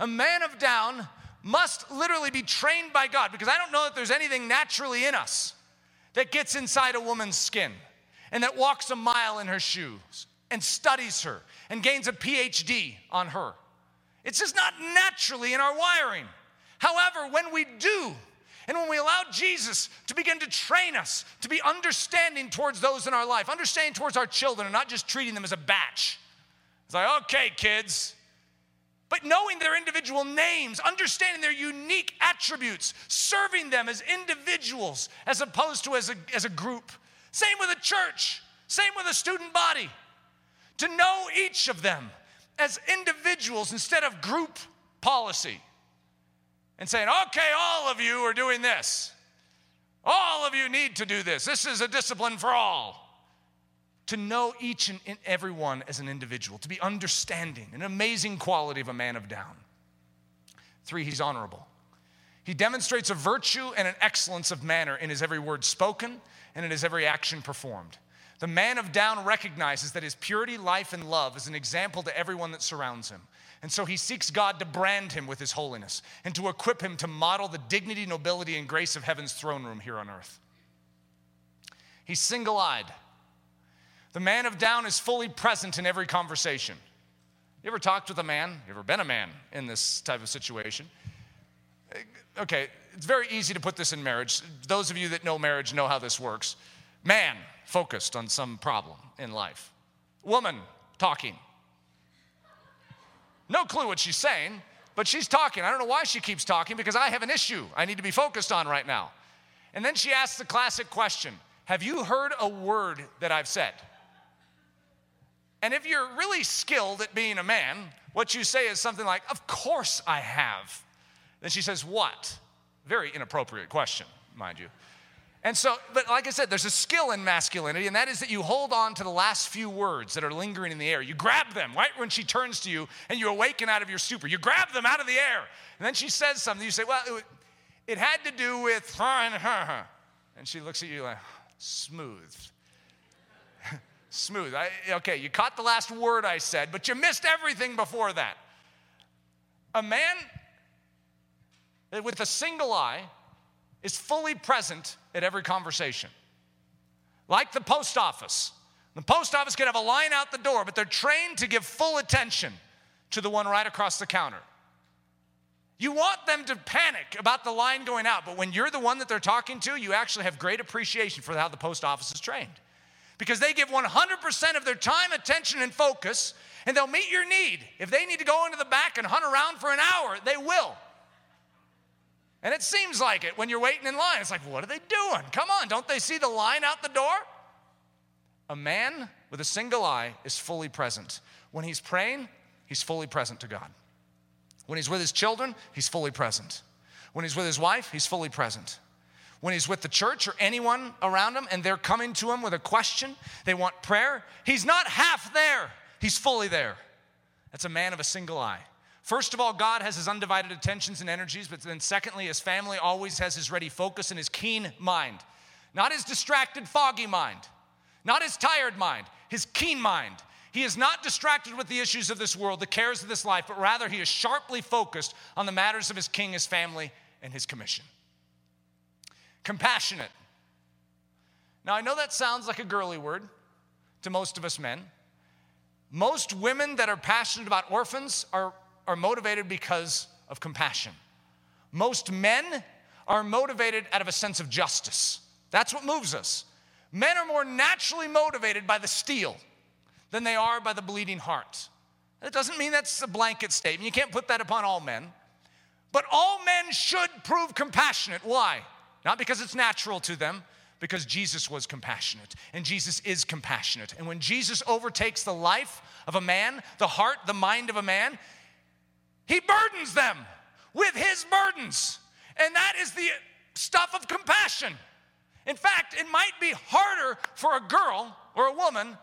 A 0.00 0.06
man 0.08 0.42
of 0.42 0.58
down 0.58 1.06
must 1.44 1.88
literally 1.92 2.32
be 2.32 2.42
trained 2.42 2.92
by 2.92 3.06
God 3.06 3.30
because 3.30 3.46
I 3.46 3.56
don't 3.56 3.70
know 3.70 3.84
that 3.84 3.94
there's 3.94 4.10
anything 4.10 4.48
naturally 4.48 5.04
in 5.04 5.14
us 5.14 5.54
that 6.14 6.32
gets 6.32 6.54
inside 6.54 6.94
a 6.94 7.00
woman's 7.00 7.36
skin 7.36 7.72
and 8.32 8.42
that 8.42 8.56
walks 8.56 8.90
a 8.90 8.96
mile 8.96 9.38
in 9.38 9.46
her 9.46 9.60
shoes 9.60 10.26
and 10.50 10.62
studies 10.62 11.22
her 11.22 11.42
and 11.70 11.82
gains 11.82 12.08
a 12.08 12.12
PhD 12.12 12.94
on 13.10 13.28
her. 13.28 13.52
It's 14.24 14.38
just 14.38 14.56
not 14.56 14.74
naturally 14.94 15.52
in 15.52 15.60
our 15.60 15.76
wiring. 15.76 16.24
However, 16.78 17.32
when 17.32 17.52
we 17.52 17.66
do, 17.78 18.14
and 18.66 18.78
when 18.78 18.88
we 18.88 18.96
allow 18.96 19.22
Jesus 19.30 19.90
to 20.06 20.14
begin 20.14 20.38
to 20.40 20.48
train 20.48 20.96
us 20.96 21.24
to 21.42 21.48
be 21.48 21.60
understanding 21.62 22.48
towards 22.48 22.80
those 22.80 23.06
in 23.06 23.12
our 23.14 23.26
life, 23.26 23.50
understanding 23.50 23.92
towards 23.92 24.16
our 24.16 24.26
children, 24.26 24.66
and 24.66 24.72
not 24.72 24.88
just 24.88 25.06
treating 25.06 25.34
them 25.34 25.44
as 25.44 25.52
a 25.52 25.56
batch. 25.56 26.18
It's 26.86 26.94
like, 26.94 27.22
okay, 27.22 27.52
kids. 27.56 28.14
But 29.14 29.24
knowing 29.24 29.60
their 29.60 29.76
individual 29.76 30.24
names, 30.24 30.80
understanding 30.80 31.40
their 31.40 31.52
unique 31.52 32.14
attributes, 32.20 32.94
serving 33.06 33.70
them 33.70 33.88
as 33.88 34.02
individuals 34.12 35.08
as 35.24 35.40
opposed 35.40 35.84
to 35.84 35.94
as 35.94 36.10
a, 36.10 36.16
as 36.34 36.44
a 36.44 36.48
group. 36.48 36.90
Same 37.30 37.56
with 37.60 37.70
a 37.70 37.80
church, 37.80 38.42
same 38.66 38.90
with 38.96 39.06
a 39.06 39.14
student 39.14 39.52
body. 39.52 39.88
To 40.78 40.88
know 40.96 41.28
each 41.40 41.68
of 41.68 41.80
them 41.80 42.10
as 42.58 42.80
individuals 42.92 43.70
instead 43.70 44.02
of 44.02 44.20
group 44.20 44.58
policy 45.00 45.60
and 46.80 46.88
saying, 46.88 47.06
okay, 47.28 47.52
all 47.56 47.88
of 47.88 48.00
you 48.00 48.16
are 48.16 48.34
doing 48.34 48.62
this. 48.62 49.12
All 50.04 50.44
of 50.44 50.56
you 50.56 50.68
need 50.68 50.96
to 50.96 51.06
do 51.06 51.22
this. 51.22 51.44
This 51.44 51.66
is 51.66 51.80
a 51.80 51.86
discipline 51.86 52.36
for 52.36 52.50
all. 52.50 53.03
To 54.08 54.16
know 54.16 54.52
each 54.60 54.90
and 54.90 55.00
every 55.24 55.50
one 55.50 55.82
as 55.88 55.98
an 55.98 56.08
individual, 56.08 56.58
to 56.58 56.68
be 56.68 56.80
understanding, 56.80 57.68
an 57.72 57.82
amazing 57.82 58.36
quality 58.36 58.80
of 58.80 58.88
a 58.88 58.92
man 58.92 59.16
of 59.16 59.28
down. 59.28 59.56
Three, 60.84 61.04
he's 61.04 61.20
honorable. 61.20 61.66
He 62.44 62.52
demonstrates 62.52 63.08
a 63.08 63.14
virtue 63.14 63.70
and 63.76 63.88
an 63.88 63.94
excellence 64.02 64.50
of 64.50 64.62
manner 64.62 64.96
in 64.96 65.08
his 65.08 65.22
every 65.22 65.38
word 65.38 65.64
spoken 65.64 66.20
and 66.54 66.64
in 66.64 66.70
his 66.70 66.84
every 66.84 67.06
action 67.06 67.40
performed. 67.40 67.96
The 68.40 68.46
man 68.46 68.76
of 68.76 68.92
down 68.92 69.24
recognizes 69.24 69.92
that 69.92 70.02
his 70.02 70.16
purity, 70.16 70.58
life, 70.58 70.92
and 70.92 71.08
love 71.08 71.36
is 71.36 71.46
an 71.46 71.54
example 71.54 72.02
to 72.02 72.18
everyone 72.18 72.52
that 72.52 72.60
surrounds 72.60 73.08
him. 73.08 73.22
And 73.62 73.72
so 73.72 73.86
he 73.86 73.96
seeks 73.96 74.30
God 74.30 74.58
to 74.58 74.66
brand 74.66 75.12
him 75.12 75.26
with 75.26 75.38
his 75.38 75.52
holiness 75.52 76.02
and 76.24 76.34
to 76.34 76.48
equip 76.48 76.82
him 76.82 76.98
to 76.98 77.06
model 77.06 77.48
the 77.48 77.60
dignity, 77.70 78.04
nobility, 78.04 78.58
and 78.58 78.68
grace 78.68 78.96
of 78.96 79.04
heaven's 79.04 79.32
throne 79.32 79.64
room 79.64 79.80
here 79.80 79.96
on 79.96 80.10
earth. 80.10 80.38
He's 82.04 82.20
single 82.20 82.58
eyed. 82.58 82.84
The 84.14 84.20
man 84.20 84.46
of 84.46 84.58
down 84.58 84.86
is 84.86 84.96
fully 84.96 85.28
present 85.28 85.76
in 85.76 85.86
every 85.86 86.06
conversation. 86.06 86.76
You 87.64 87.68
ever 87.68 87.80
talked 87.80 88.08
with 88.08 88.18
a 88.18 88.22
man? 88.22 88.50
You 88.64 88.72
ever 88.72 88.84
been 88.84 89.00
a 89.00 89.04
man 89.04 89.28
in 89.52 89.66
this 89.66 90.00
type 90.02 90.22
of 90.22 90.28
situation? 90.28 90.86
Okay, 92.38 92.68
it's 92.94 93.06
very 93.06 93.26
easy 93.28 93.54
to 93.54 93.60
put 93.60 93.74
this 93.74 93.92
in 93.92 94.00
marriage. 94.04 94.40
Those 94.68 94.92
of 94.92 94.96
you 94.96 95.08
that 95.08 95.24
know 95.24 95.36
marriage 95.36 95.74
know 95.74 95.88
how 95.88 95.98
this 95.98 96.20
works. 96.20 96.54
Man 97.02 97.36
focused 97.64 98.14
on 98.14 98.28
some 98.28 98.56
problem 98.58 98.98
in 99.18 99.32
life, 99.32 99.72
woman 100.22 100.58
talking. 100.96 101.34
No 103.48 103.64
clue 103.64 103.88
what 103.88 103.98
she's 103.98 104.16
saying, 104.16 104.62
but 104.94 105.08
she's 105.08 105.26
talking. 105.26 105.64
I 105.64 105.70
don't 105.70 105.80
know 105.80 105.86
why 105.86 106.04
she 106.04 106.20
keeps 106.20 106.44
talking 106.44 106.76
because 106.76 106.94
I 106.94 107.08
have 107.08 107.24
an 107.24 107.30
issue 107.30 107.64
I 107.76 107.84
need 107.84 107.96
to 107.96 108.02
be 108.02 108.12
focused 108.12 108.52
on 108.52 108.68
right 108.68 108.86
now. 108.86 109.10
And 109.74 109.84
then 109.84 109.96
she 109.96 110.12
asks 110.12 110.38
the 110.38 110.44
classic 110.44 110.88
question 110.88 111.34
Have 111.64 111.82
you 111.82 112.04
heard 112.04 112.32
a 112.38 112.48
word 112.48 113.04
that 113.18 113.32
I've 113.32 113.48
said? 113.48 113.72
And 115.64 115.72
if 115.72 115.86
you're 115.86 116.06
really 116.18 116.42
skilled 116.42 117.00
at 117.00 117.14
being 117.14 117.38
a 117.38 117.42
man, 117.42 117.78
what 118.12 118.34
you 118.34 118.44
say 118.44 118.68
is 118.68 118.78
something 118.78 119.06
like, 119.06 119.22
Of 119.30 119.46
course 119.46 120.02
I 120.06 120.20
have. 120.20 120.82
Then 121.40 121.48
she 121.48 121.62
says, 121.62 121.82
What? 121.82 122.38
Very 122.86 123.10
inappropriate 123.14 123.70
question, 123.70 124.06
mind 124.36 124.58
you. 124.58 124.66
And 125.42 125.56
so, 125.56 125.76
but 125.94 126.06
like 126.06 126.26
I 126.26 126.30
said, 126.30 126.50
there's 126.50 126.66
a 126.66 126.70
skill 126.70 127.12
in 127.12 127.24
masculinity, 127.24 127.86
and 127.86 127.96
that 127.96 128.08
is 128.08 128.20
that 128.20 128.30
you 128.30 128.42
hold 128.42 128.74
on 128.74 128.92
to 128.96 129.04
the 129.04 129.10
last 129.10 129.48
few 129.48 129.70
words 129.70 130.12
that 130.12 130.22
are 130.22 130.34
lingering 130.34 130.70
in 130.70 130.76
the 130.76 130.90
air. 130.90 131.00
You 131.00 131.14
grab 131.14 131.54
them 131.54 131.72
right 131.74 131.96
when 131.96 132.10
she 132.10 132.24
turns 132.24 132.60
to 132.60 132.70
you 132.70 132.86
and 133.08 133.18
you 133.18 133.30
awaken 133.30 133.70
out 133.70 133.80
of 133.80 133.88
your 133.88 133.98
stupor. 133.98 134.26
You 134.26 134.36
grab 134.36 134.70
them 134.74 134.84
out 134.84 135.00
of 135.00 135.06
the 135.06 135.14
air. 135.14 135.44
And 135.78 135.86
then 135.86 135.94
she 135.94 136.10
says 136.10 136.42
something. 136.42 136.62
You 136.62 136.72
say, 136.72 136.84
Well, 136.84 137.00
it, 137.06 137.24
it 137.86 137.96
had 137.96 138.18
to 138.26 138.36
do 138.36 138.60
with, 138.60 138.94
her 138.96 139.02
and 139.02 139.32
her. 139.32 139.86
and 140.36 140.46
she 140.46 140.60
looks 140.60 140.82
at 140.82 140.90
you 140.90 141.04
like, 141.04 141.16
smooth. 141.56 142.36
Smooth. 144.14 144.54
I, 144.54 144.68
okay, 144.90 145.16
you 145.16 145.28
caught 145.28 145.56
the 145.56 145.62
last 145.62 145.90
word 145.90 146.24
I 146.24 146.38
said, 146.38 146.70
but 146.70 146.88
you 146.88 146.94
missed 146.94 147.24
everything 147.24 147.76
before 147.76 148.12
that. 148.12 148.36
A 149.74 149.82
man 149.82 150.16
with 152.02 152.20
a 152.20 152.26
single 152.26 152.72
eye 152.72 153.02
is 153.82 153.98
fully 153.98 154.34
present 154.34 154.96
at 155.14 155.24
every 155.24 155.42
conversation. 155.42 156.10
Like 157.28 157.52
the 157.52 157.60
post 157.60 157.98
office. 157.98 158.52
The 158.94 159.02
post 159.02 159.34
office 159.34 159.56
can 159.56 159.66
have 159.66 159.74
a 159.74 159.80
line 159.80 160.12
out 160.12 160.30
the 160.30 160.38
door, 160.38 160.64
but 160.64 160.74
they're 160.76 160.84
trained 160.84 161.38
to 161.38 161.48
give 161.48 161.64
full 161.64 161.98
attention 161.98 162.52
to 163.10 163.20
the 163.20 163.30
one 163.30 163.46
right 163.46 163.66
across 163.66 163.98
the 163.98 164.06
counter. 164.06 164.38
You 165.78 165.92
want 165.92 166.24
them 166.26 166.44
to 166.44 166.56
panic 166.56 167.16
about 167.18 167.42
the 167.42 167.50
line 167.50 167.84
going 167.84 168.06
out, 168.06 168.24
but 168.24 168.36
when 168.36 168.52
you're 168.52 168.70
the 168.70 168.78
one 168.78 168.98
that 169.00 169.08
they're 169.08 169.18
talking 169.18 169.58
to, 169.60 169.74
you 169.74 169.92
actually 169.92 170.24
have 170.24 170.38
great 170.38 170.60
appreciation 170.60 171.22
for 171.22 171.36
how 171.36 171.48
the 171.48 171.56
post 171.56 171.84
office 171.84 172.12
is 172.12 172.20
trained. 172.20 172.60
Because 173.18 173.40
they 173.40 173.52
give 173.52 173.68
100% 173.68 174.56
of 174.56 174.64
their 174.64 174.74
time, 174.74 175.12
attention, 175.12 175.62
and 175.62 175.72
focus, 175.72 176.34
and 176.66 176.76
they'll 176.76 176.86
meet 176.86 177.10
your 177.10 177.28
need. 177.28 177.60
If 177.78 177.90
they 177.90 178.06
need 178.06 178.18
to 178.18 178.24
go 178.24 178.46
into 178.46 178.58
the 178.58 178.64
back 178.64 178.98
and 178.98 179.06
hunt 179.06 179.24
around 179.24 179.58
for 179.58 179.72
an 179.72 179.78
hour, 179.78 180.16
they 180.24 180.36
will. 180.36 180.74
And 182.42 182.52
it 182.52 182.62
seems 182.62 183.00
like 183.00 183.24
it 183.24 183.38
when 183.38 183.48
you're 183.48 183.60
waiting 183.60 183.86
in 183.86 183.96
line. 183.96 184.20
It's 184.20 184.30
like, 184.30 184.42
what 184.42 184.64
are 184.64 184.66
they 184.66 184.80
doing? 184.88 185.22
Come 185.32 185.48
on, 185.50 185.68
don't 185.68 185.88
they 185.88 185.98
see 185.98 186.18
the 186.18 186.28
line 186.28 186.64
out 186.64 186.82
the 186.82 186.90
door? 186.90 187.14
A 188.50 188.56
man 188.56 189.08
with 189.30 189.40
a 189.40 189.44
single 189.44 189.84
eye 189.84 190.14
is 190.24 190.38
fully 190.38 190.68
present. 190.68 191.20
When 191.52 191.64
he's 191.64 191.80
praying, 191.80 192.28
he's 192.66 192.82
fully 192.82 193.06
present 193.06 193.40
to 193.40 193.48
God. 193.48 193.70
When 194.66 194.76
he's 194.76 194.90
with 194.90 195.00
his 195.00 195.12
children, 195.12 195.54
he's 195.72 195.88
fully 195.88 196.10
present. 196.10 196.62
When 197.14 197.24
he's 197.24 197.36
with 197.36 197.46
his 197.46 197.58
wife, 197.58 197.90
he's 197.92 198.06
fully 198.06 198.28
present. 198.28 198.78
When 199.44 199.52
he's 199.52 199.68
with 199.68 199.82
the 199.82 199.88
church 199.88 200.26
or 200.26 200.34
anyone 200.40 200.94
around 201.02 201.36
him 201.36 201.46
and 201.50 201.62
they're 201.62 201.76
coming 201.76 202.14
to 202.14 202.32
him 202.32 202.40
with 202.40 202.54
a 202.54 202.58
question, 202.58 203.14
they 203.44 203.52
want 203.52 203.74
prayer, 203.82 204.24
he's 204.46 204.64
not 204.64 204.86
half 204.86 205.34
there, 205.34 205.70
he's 206.00 206.16
fully 206.16 206.48
there. 206.48 206.76
That's 207.52 207.66
a 207.66 207.68
man 207.68 207.92
of 207.92 208.00
a 208.00 208.04
single 208.04 208.38
eye. 208.38 208.60
First 209.02 209.34
of 209.34 209.40
all, 209.42 209.52
God 209.52 209.82
has 209.82 209.96
his 209.96 210.08
undivided 210.08 210.50
attentions 210.50 211.02
and 211.02 211.10
energies, 211.10 211.46
but 211.46 211.60
then 211.60 211.78
secondly, 211.78 212.24
his 212.24 212.40
family 212.40 212.78
always 212.78 213.18
has 213.18 213.34
his 213.34 213.50
ready 213.50 213.68
focus 213.68 214.10
and 214.10 214.16
his 214.16 214.30
keen 214.30 214.72
mind. 214.78 215.18
Not 215.74 215.92
his 215.92 216.04
distracted, 216.04 216.66
foggy 216.66 217.06
mind, 217.06 217.40
not 218.02 218.22
his 218.22 218.38
tired 218.38 218.78
mind, 218.78 219.04
his 219.28 219.44
keen 219.44 219.78
mind. 219.78 220.14
He 220.52 220.62
is 220.62 220.78
not 220.78 221.02
distracted 221.02 221.54
with 221.54 221.68
the 221.68 221.80
issues 221.80 222.08
of 222.08 222.18
this 222.18 222.34
world, 222.34 222.60
the 222.60 222.66
cares 222.66 223.02
of 223.02 223.10
this 223.10 223.26
life, 223.26 223.44
but 223.46 223.60
rather 223.60 223.90
he 223.90 224.00
is 224.00 224.08
sharply 224.08 224.62
focused 224.62 225.12
on 225.36 225.44
the 225.44 225.52
matters 225.52 225.90
of 225.90 225.96
his 225.96 226.08
king, 226.08 226.32
his 226.32 226.46
family, 226.46 226.90
and 227.20 227.30
his 227.30 227.44
commission. 227.44 227.84
Compassionate. 229.44 230.10
Now, 231.64 231.74
I 231.74 231.80
know 231.80 231.94
that 231.96 232.12
sounds 232.12 232.46
like 232.46 232.58
a 232.58 232.64
girly 232.64 232.98
word 232.98 233.22
to 234.02 234.10
most 234.10 234.36
of 234.36 234.44
us 234.44 234.58
men. 234.58 234.80
Most 235.90 236.34
women 236.34 236.76
that 236.76 236.88
are 236.88 236.96
passionate 236.96 237.46
about 237.46 237.70
orphans 237.70 238.26
are 238.32 238.52
are 238.86 238.96
motivated 238.96 239.48
because 239.48 240.06
of 240.28 240.40
compassion. 240.40 240.92
Most 241.72 242.12
men 242.12 242.62
are 243.08 243.22
motivated 243.22 243.86
out 243.92 244.00
of 244.00 244.08
a 244.08 244.12
sense 244.12 244.40
of 244.40 244.48
justice. 244.48 245.20
That's 245.50 245.74
what 245.74 245.84
moves 245.84 246.14
us. 246.14 246.44
Men 246.92 247.16
are 247.18 247.26
more 247.26 247.44
naturally 247.44 248.08
motivated 248.08 248.66
by 248.66 248.78
the 248.78 248.88
steel 248.88 249.36
than 250.10 250.24
they 250.24 250.36
are 250.36 250.60
by 250.60 250.72
the 250.72 250.82
bleeding 250.82 251.18
heart. 251.18 251.68
That 252.20 252.32
doesn't 252.32 252.56
mean 252.56 252.72
that's 252.72 253.02
a 253.02 253.06
blanket 253.06 253.52
statement. 253.52 253.84
You 253.84 253.92
can't 253.92 254.12
put 254.12 254.28
that 254.28 254.40
upon 254.40 254.64
all 254.64 254.80
men. 254.80 255.12
But 255.92 256.04
all 256.10 256.40
men 256.44 256.72
should 256.72 257.10
prove 257.24 257.54
compassionate. 257.54 258.24
Why? 258.24 258.60
Not 259.04 259.18
because 259.18 259.40
it's 259.40 259.54
natural 259.54 260.00
to 260.00 260.16
them, 260.16 260.42
because 260.80 261.06
Jesus 261.06 261.50
was 261.50 261.66
compassionate 261.66 262.34
and 262.52 262.64
Jesus 262.64 263.00
is 263.00 263.24
compassionate. 263.24 263.94
And 263.96 264.06
when 264.06 264.20
Jesus 264.20 264.62
overtakes 264.66 265.22
the 265.22 265.32
life 265.32 265.80
of 266.06 266.14
a 266.14 266.20
man, 266.20 266.62
the 266.78 266.86
heart, 266.86 267.16
the 267.26 267.34
mind 267.34 267.70
of 267.70 267.76
a 267.76 267.82
man, 267.82 268.18
he 269.26 269.40
burdens 269.40 269.94
them 269.94 270.18
with 270.74 270.94
his 270.94 271.24
burdens. 271.30 271.98
And 272.36 272.54
that 272.54 272.74
is 272.80 272.92
the 272.92 273.08
stuff 273.54 273.94
of 273.94 274.08
compassion. 274.08 274.74
In 275.46 275.56
fact, 275.56 275.94
it 275.98 276.06
might 276.10 276.32
be 276.40 276.52
harder 276.68 277.18
for 277.34 277.56
a 277.56 277.60
girl 277.60 278.16
or 278.34 278.48
a 278.48 278.52
woman 278.52 278.98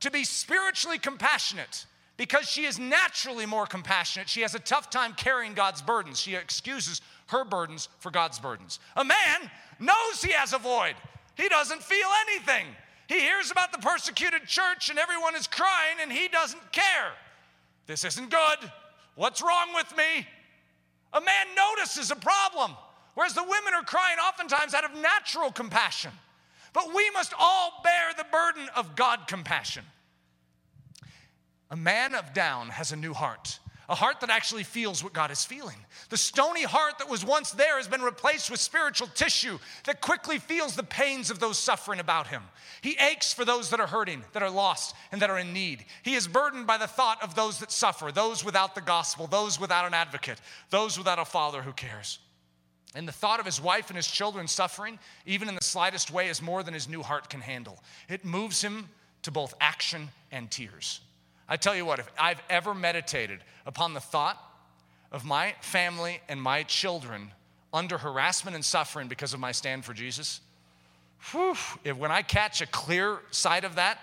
to 0.00 0.10
be 0.10 0.24
spiritually 0.24 0.98
compassionate 0.98 1.86
because 2.20 2.46
she 2.46 2.66
is 2.66 2.78
naturally 2.78 3.46
more 3.46 3.64
compassionate. 3.64 4.28
She 4.28 4.42
has 4.42 4.54
a 4.54 4.58
tough 4.58 4.90
time 4.90 5.14
carrying 5.14 5.54
God's 5.54 5.80
burdens. 5.80 6.20
She 6.20 6.34
excuses 6.34 7.00
her 7.28 7.46
burdens 7.46 7.88
for 7.98 8.10
God's 8.10 8.38
burdens. 8.38 8.78
A 8.94 9.02
man 9.02 9.50
knows 9.78 10.22
he 10.22 10.32
has 10.32 10.52
a 10.52 10.58
void, 10.58 10.96
he 11.34 11.48
doesn't 11.48 11.82
feel 11.82 12.08
anything. 12.28 12.66
He 13.06 13.20
hears 13.20 13.50
about 13.50 13.72
the 13.72 13.78
persecuted 13.78 14.46
church 14.46 14.90
and 14.90 14.98
everyone 14.98 15.34
is 15.34 15.46
crying 15.46 15.96
and 16.02 16.12
he 16.12 16.28
doesn't 16.28 16.60
care. 16.72 17.12
This 17.86 18.04
isn't 18.04 18.28
good. 18.28 18.70
What's 19.14 19.40
wrong 19.40 19.68
with 19.74 19.90
me? 19.96 20.26
A 21.14 21.22
man 21.22 21.46
notices 21.56 22.10
a 22.10 22.16
problem, 22.16 22.76
whereas 23.14 23.32
the 23.32 23.42
women 23.42 23.72
are 23.74 23.82
crying 23.82 24.18
oftentimes 24.18 24.74
out 24.74 24.84
of 24.84 24.94
natural 25.00 25.50
compassion. 25.50 26.12
But 26.74 26.94
we 26.94 27.08
must 27.12 27.32
all 27.38 27.80
bear 27.82 28.12
the 28.14 28.26
burden 28.30 28.68
of 28.76 28.94
God 28.94 29.26
compassion. 29.26 29.84
A 31.70 31.76
man 31.76 32.14
of 32.14 32.34
down 32.34 32.68
has 32.70 32.90
a 32.90 32.96
new 32.96 33.14
heart, 33.14 33.60
a 33.88 33.94
heart 33.94 34.20
that 34.20 34.30
actually 34.30 34.64
feels 34.64 35.04
what 35.04 35.12
God 35.12 35.30
is 35.30 35.44
feeling. 35.44 35.76
The 36.08 36.16
stony 36.16 36.64
heart 36.64 36.98
that 36.98 37.08
was 37.08 37.24
once 37.24 37.52
there 37.52 37.76
has 37.76 37.86
been 37.86 38.02
replaced 38.02 38.50
with 38.50 38.58
spiritual 38.58 39.06
tissue 39.08 39.58
that 39.84 40.00
quickly 40.00 40.38
feels 40.38 40.74
the 40.74 40.82
pains 40.82 41.30
of 41.30 41.38
those 41.38 41.58
suffering 41.58 42.00
about 42.00 42.26
him. 42.26 42.42
He 42.82 42.96
aches 42.98 43.32
for 43.32 43.44
those 43.44 43.70
that 43.70 43.78
are 43.78 43.86
hurting, 43.86 44.24
that 44.32 44.42
are 44.42 44.50
lost, 44.50 44.96
and 45.12 45.22
that 45.22 45.30
are 45.30 45.38
in 45.38 45.52
need. 45.52 45.84
He 46.02 46.14
is 46.14 46.26
burdened 46.26 46.66
by 46.66 46.78
the 46.78 46.88
thought 46.88 47.22
of 47.22 47.34
those 47.36 47.60
that 47.60 47.70
suffer, 47.70 48.10
those 48.10 48.44
without 48.44 48.74
the 48.74 48.80
gospel, 48.80 49.28
those 49.28 49.60
without 49.60 49.86
an 49.86 49.94
advocate, 49.94 50.40
those 50.70 50.98
without 50.98 51.18
a 51.20 51.24
father 51.24 51.62
who 51.62 51.72
cares. 51.72 52.18
And 52.96 53.06
the 53.06 53.12
thought 53.12 53.38
of 53.38 53.46
his 53.46 53.60
wife 53.60 53.90
and 53.90 53.96
his 53.96 54.08
children 54.08 54.48
suffering, 54.48 54.98
even 55.24 55.48
in 55.48 55.54
the 55.54 55.62
slightest 55.62 56.10
way, 56.10 56.28
is 56.28 56.42
more 56.42 56.64
than 56.64 56.74
his 56.74 56.88
new 56.88 57.02
heart 57.02 57.30
can 57.30 57.40
handle. 57.40 57.78
It 58.08 58.24
moves 58.24 58.60
him 58.60 58.88
to 59.22 59.30
both 59.30 59.54
action 59.60 60.08
and 60.32 60.50
tears. 60.50 61.00
I 61.50 61.56
tell 61.56 61.74
you 61.74 61.84
what, 61.84 61.98
if 61.98 62.08
I've 62.16 62.40
ever 62.48 62.74
meditated 62.74 63.40
upon 63.66 63.92
the 63.92 64.00
thought 64.00 64.38
of 65.10 65.24
my 65.24 65.54
family 65.60 66.20
and 66.28 66.40
my 66.40 66.62
children 66.62 67.32
under 67.72 67.98
harassment 67.98 68.54
and 68.54 68.64
suffering 68.64 69.08
because 69.08 69.34
of 69.34 69.40
my 69.40 69.50
stand 69.50 69.84
for 69.84 69.92
Jesus, 69.92 70.40
whew, 71.32 71.56
if 71.82 71.96
when 71.96 72.12
I 72.12 72.22
catch 72.22 72.60
a 72.60 72.66
clear 72.66 73.18
sight 73.32 73.64
of 73.64 73.74
that, 73.74 73.98